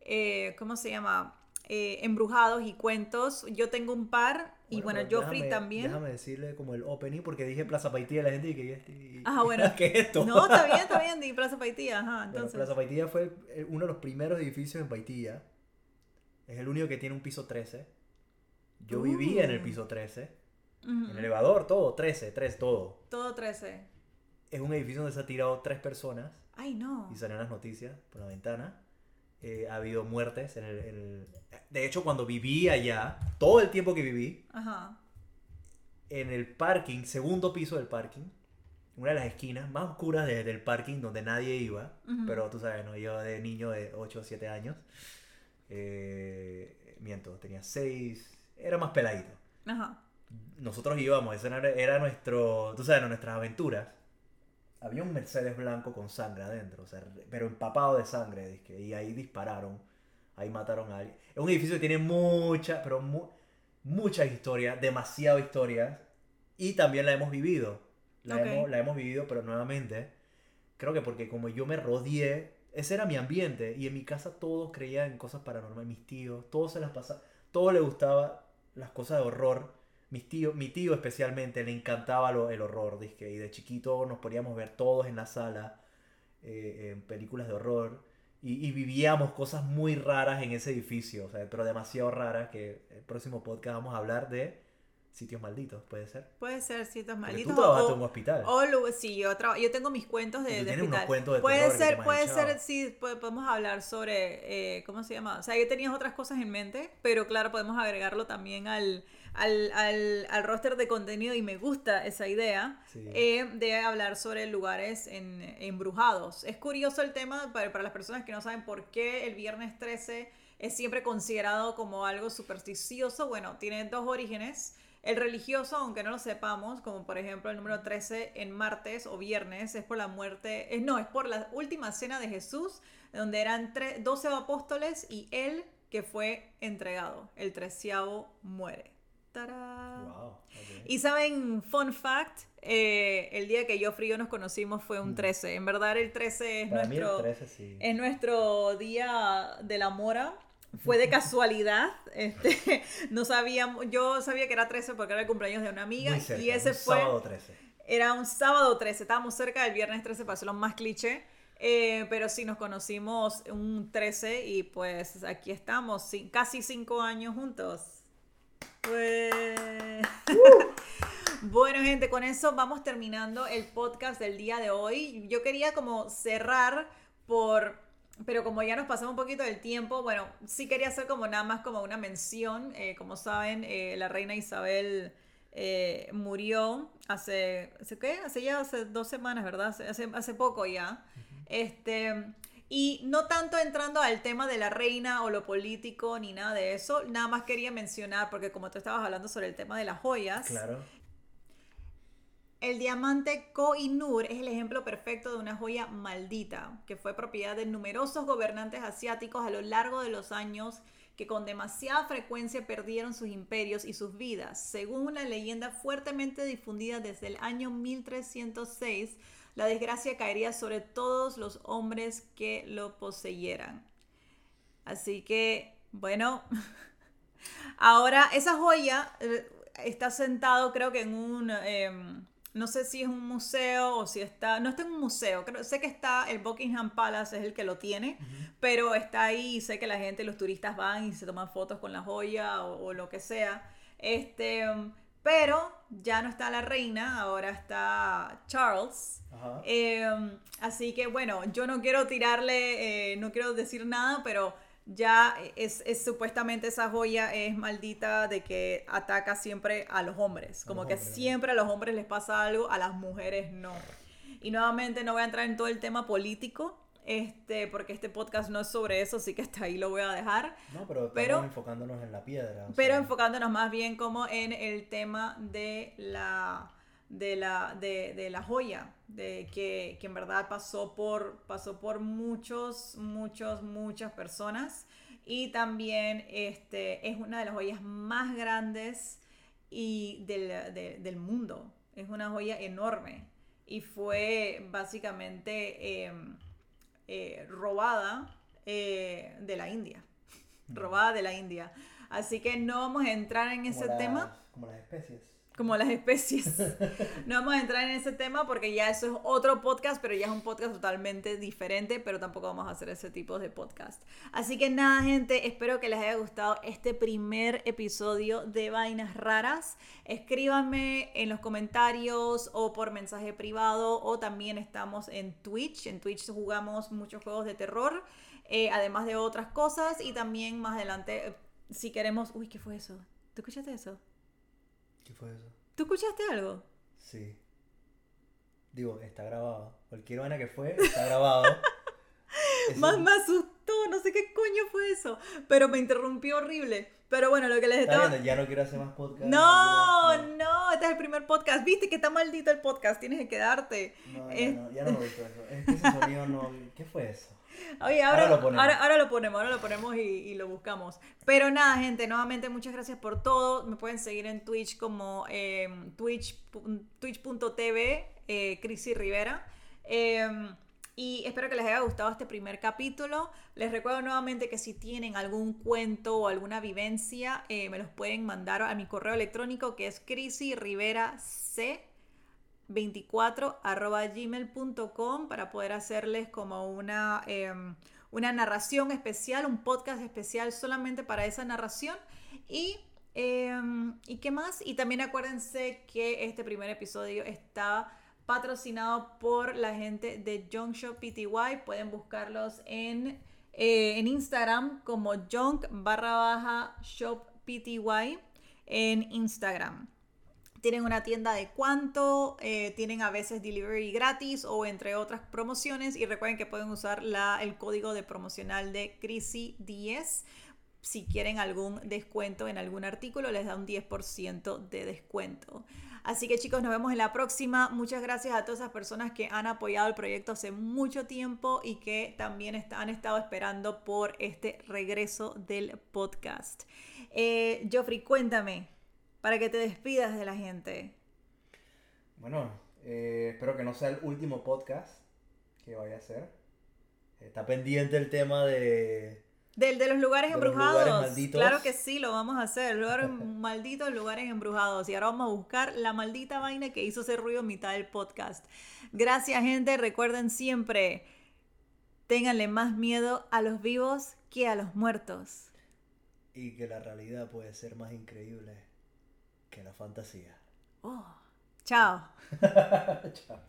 [0.00, 1.38] eh, ¿cómo se llama?
[1.68, 4.54] Eh, embrujados y cuentos, yo tengo un par.
[4.68, 5.82] Y bueno, pero Joffrey déjame- también.
[5.84, 9.22] Déjame decirle como el opening, porque dije Plaza Paitilla y la gente dice que y-
[9.24, 9.62] Ah, bueno.
[9.76, 10.24] ¿qué es esto?
[10.26, 12.10] No, está bien, está bien, di Plaza Paitilla, ajá.
[12.16, 13.30] Bueno, Entonces, Plaza Paitilla fue
[13.68, 15.44] uno de los primeros edificios en Paitilla.
[16.48, 17.86] Es el único que tiene un piso 13.
[18.86, 19.64] Yo vivía en el Uh.
[19.64, 20.30] piso 13.
[20.84, 23.02] ujú, El elevador, todo, 13, 3, todo.
[23.08, 23.86] todo 13.
[24.50, 27.10] Es un edificio donde se han tirado tres personas Ay, no.
[27.12, 28.80] y salen las noticias por la ventana.
[29.42, 31.26] Eh, ha habido muertes en el, en el-
[31.70, 34.98] De hecho, cuando viví allá, todo el tiempo que viví, Ajá.
[36.10, 38.24] en el parking, segundo piso del parking,
[38.96, 42.24] una de las esquinas más oscuras de- del parking donde nadie iba, Ujú.
[42.26, 42.96] pero tú sabes, ¿no?
[42.96, 44.76] yo de niño de 8 o 7 años,
[45.68, 49.30] eh, miento, tenía 6, era más peladito.
[49.66, 50.00] Ajá.
[50.58, 53.88] nosotros íbamos, ese era, era nuestro, tú sabes, nuestras aventuras.
[54.80, 59.12] Había un Mercedes blanco con sangre adentro, o sea, pero empapado de sangre, y ahí
[59.12, 59.78] dispararon,
[60.36, 61.16] ahí mataron a alguien.
[61.34, 63.30] Es un edificio que tiene mucha, pero mu-
[63.84, 66.02] mucha historia, demasiada historia,
[66.58, 67.80] y también la hemos vivido.
[68.24, 68.46] La, Ok.
[68.46, 70.10] hemos, la hemos vivido, pero nuevamente,
[70.78, 74.38] creo que porque como yo me rodeé, ese era mi ambiente, y en mi casa
[74.38, 78.45] todos creían en cosas paranormales, mis tíos, todos se las pasaban, todos les gustaba
[78.76, 79.74] las cosas de horror.
[80.10, 84.18] Mis tíos, mi tío especialmente le encantaba lo- el horror, dizque, y de chiquito nos
[84.18, 85.80] podíamos ver todos en la sala
[86.42, 88.04] eh, en películas de horror
[88.42, 92.82] y, y vivíamos cosas muy raras en ese edificio, o sea, pero demasiado raras que
[92.90, 94.60] el próximo podcast vamos a hablar de
[95.16, 96.28] sitios malditos, puede ser.
[96.38, 97.54] Puede ser sitios Porque malditos.
[97.54, 98.42] tú trabajaste o- en un hospital.
[98.46, 101.06] o sí, yo, traba- yo tengo mis cuentos de, de tienes unos hospital.
[101.06, 105.14] cuentos de puede terror ser, puede ser, sí, po- podemos hablar sobre, eh, ¿cómo se
[105.14, 105.38] llama?
[105.38, 109.72] O sea, yo tenía otras cosas en mente, pero claro, podemos agregarlo también al, al,
[109.72, 113.02] al, al roster de contenido y me gusta esa idea Sí.
[113.14, 116.44] eh, de hablar sobre lugares en, embrujados.
[116.44, 119.78] Es curioso el tema para, para las personas que no saben por qué el viernes
[119.78, 123.28] 13 es siempre considerado como algo supersticioso.
[123.28, 124.74] Bueno, tiene dos orígenes.
[125.02, 129.16] El religioso, aunque no lo sepamos, como por ejemplo el número 13 en martes o
[129.18, 132.82] viernes, es por la muerte, eh, no, es por la última cena de Jesús,
[133.12, 137.30] donde eran tre- 12 apóstoles y él que fue entregado.
[137.36, 138.90] El treceavo muere.
[139.34, 140.32] Wow.
[140.86, 145.54] Y saben, fun fact, eh, el día que yo yo nos conocimos fue un 13.
[145.54, 146.70] En verdad el 13 es Mm.
[146.70, 147.76] Para mí el nuestro, 13 sí.
[147.78, 150.34] es nuestro día de la mora.
[150.84, 155.62] Fue de casualidad, este, no sabíamos, yo sabía que era 13 porque era el cumpleaños
[155.62, 157.56] de una amiga Muy cerca, y ese un fue, sábado 13.
[157.86, 161.24] era un sábado 13, estábamos cerca del viernes 13 para hacerlo más cliché,
[161.58, 167.80] eh, pero sí nos conocimos un 13 y pues aquí estamos, casi cinco años juntos.
[168.82, 170.02] Pues...
[171.42, 175.26] Bueno, gente, con eso vamos terminando el podcast del día de hoy.
[175.28, 176.88] Yo quería como cerrar
[177.26, 177.78] por,
[178.24, 181.44] pero como ya nos pasamos un poquito del tiempo, bueno, sí quería hacer como nada
[181.44, 182.72] más como una mención.
[182.74, 185.12] Eh, como saben, eh, la reina Isabel
[185.52, 188.18] eh, murió hace, ¿hace qué?
[188.24, 189.68] Hace ya hace dos semanas, ¿verdad?
[189.68, 191.04] Hace, hace, poco ya.
[191.46, 192.24] Este,
[192.70, 196.74] y no tanto entrando al tema de la reina o lo político ni nada de
[196.74, 200.00] eso, nada más quería mencionar, porque como tú estabas hablando sobre el tema de las
[200.00, 200.82] joyas, Claro.
[202.60, 207.66] El diamante Koh-i-Noor es el ejemplo perfecto de una joya maldita, que fue propiedad de
[207.66, 210.80] numerosos gobernantes asiáticos a lo largo de los años
[211.16, 214.62] que con demasiada frecuencia perdieron sus imperios y sus vidas.
[214.62, 219.16] Según una leyenda fuertemente difundida desde el año 1306,
[219.54, 223.86] la desgracia caería sobre todos los hombres que lo poseyeran.
[224.84, 226.42] Así que, bueno,
[227.78, 229.48] ahora esa joya eh,
[229.84, 231.50] está sentado creo que en un...
[231.50, 232.26] em,
[232.56, 235.62] no sé si es un museo o si está, no está en un museo, creo,
[235.62, 238.18] sé que está el Buckingham Palace, es el que lo tiene,
[238.60, 241.78] pero está ahí y sé que la gente, los turistas van y se toman fotos
[241.78, 243.70] con la joya o, lo que sea.
[243.98, 244.64] Este,
[245.22, 249.20] pero ya no está la reina, ahora está Charles.
[249.64, 254.54] Em, así que bueno, yo no quiero tirarle, eh, no quiero decir nada, pero
[254.86, 260.64] ya es, supuestamente esa joya es maldita de que ataca siempre a los hombres.
[260.64, 263.72] Como que siempre a los hombres les pasa algo, a las mujeres no.
[264.40, 268.48] Y nuevamente no voy a entrar en todo el tema político, este, porque este podcast
[268.48, 270.56] no es sobre eso, así que hasta ahí lo voy a dejar.
[270.72, 272.66] No, pero estamos enfocándonos en la piedra.
[272.74, 276.70] Pero enfocándonos más bien como en el tema de la
[277.08, 283.62] de la, de, la joya, de que, en verdad pasó por, pasó por muchos, muchos,
[283.62, 284.86] muchas personas.
[285.24, 289.20] Y también este, es una de las joyas más grandes
[289.70, 291.72] y del, mundo.
[291.94, 293.24] Es una joya enorme.
[293.66, 296.36] Y fue básicamente em,
[297.08, 300.04] eh, robada eh, de la India.
[300.68, 300.76] Mm.
[300.76, 301.72] Robada de la India.
[302.08, 304.40] Así que no vamos a entrar en ese tema.
[304.52, 306.54] Como las especies como las especies.
[307.26, 310.26] No vamos a entrar en ese tema porque ya eso es otro podcast, pero ya
[310.26, 314.02] es un podcast totalmente diferente, pero tampoco vamos a hacer ese tipo de podcast.
[314.32, 319.76] Así que nada, gente, espero que les haya gustado este primer episodio de Vainas Raras.
[320.04, 325.86] Escríbanme en los comentarios o por mensaje privado o también estamos en Twitch.
[325.86, 328.04] En Twitch jugamos muchos juegos de terror,
[328.48, 331.34] eh, además de otras cosas y también más adelante,
[331.70, 332.30] si queremos...
[332.34, 332.98] Uy, ¿qué fue eso?
[333.34, 333.98] ¿Tú escuchaste eso?
[335.06, 335.52] ¿Qué fue eso?
[335.76, 336.62] ¿Tú escuchaste algo?
[336.98, 337.38] Sí.
[338.72, 339.72] Digo, está grabado.
[339.88, 341.44] Cualquier vaina que fue, está grabado.
[342.76, 345.16] Más me asustó, no sé qué coño fue eso.
[345.46, 346.90] Pero me interrumpió horrible.
[347.08, 348.16] Pero bueno, lo que les estaba.
[348.18, 349.26] ya no quiero hacer más podcast.
[349.26, 351.64] No, no, este es el primer podcast.
[351.64, 353.94] Viste que está maldito el podcast, tienes que quedarte.
[354.12, 355.46] No, ya, no, ya no me gustó eso.
[355.48, 356.50] Es que ese sonido no.
[356.74, 357.28] ¿Qué fue eso?
[357.80, 358.66] Oye, ahora, lo ponemos.
[358.80, 361.00] Ahora, lo ponemos, ahora lo ponemos y, lo buscamos.
[361.24, 363.64] Pero nada, gente, nuevamente muchas gracias por todo.
[363.64, 366.36] Me pueden seguir en Twitch como eh, twitch,
[366.98, 369.46] twitch.tv, eh, Crisi Rivera.
[369.84, 370.54] Em,
[370.98, 373.30] y espero que les haya gustado este primer capítulo.
[373.54, 378.24] Les recuerdo nuevamente que si tienen algún cuento o alguna vivencia, eh, me los pueden
[378.24, 381.18] mandar a mi correo electrónico que es crisiriverac
[382.68, 383.60] 24
[384.14, 387.74] gmail.com para poder hacerles como una, em,
[388.10, 391.96] una narración especial, un podcast especial solamente para esa narración.
[392.48, 392.78] Y,
[393.14, 394.62] em, ¿Y qué más?
[394.64, 397.92] Y también acuérdense que este primer episodio está
[398.26, 401.62] patrocinado por la gente de Junk PTY.
[401.64, 403.20] Pueden buscarlos en,
[403.52, 408.18] eh, en Instagram como Junk barra baja Shop PTY
[408.66, 409.88] en Instagram
[410.60, 415.96] tienen una tienda de cuánto, eh, tienen a veces delivery gratis o entre otras promociones
[415.96, 420.24] y recuerden que pueden usar la, el código de promocional de CRISI10
[420.86, 425.64] si quieren algún descuento en algún artículo, les da un 10% de descuento.
[426.04, 427.68] Así que chicos, nos vemos en la próxima.
[427.70, 431.80] Muchas gracias a todas esas personas que han apoyado el proyecto hace mucho tiempo y
[431.80, 436.62] que también han estado esperando por este regreso del podcast.
[437.10, 438.68] Eh, Joffrey, cuéntame,
[439.26, 440.94] para que te despidas de la gente.
[442.18, 442.48] Bueno,
[442.84, 445.00] eh, espero que no sea el último podcast
[445.64, 446.28] que vaya a hacer.
[447.18, 449.24] Está pendiente el tema de...
[449.56, 451.12] Del de los lugares embrujados.
[451.32, 452.76] claro que sí, lo vamos a hacer.
[452.76, 454.88] Lugares malditos, lugares embrujados.
[454.88, 457.88] Y ahora vamos a buscar la maldita vaina que hizo ese ruido en mitad del
[457.88, 458.46] podcast.
[458.92, 459.76] Gracias, gente.
[459.76, 461.04] Recuerden siempre,
[462.06, 465.50] ténganle más miedo a los vivos que a los muertos.
[466.32, 468.75] Y que la realidad puede ser más increíble
[469.56, 470.36] que la fantasía.
[470.82, 471.02] Oh,
[471.64, 472.02] chao.
[473.14, 473.40] chao.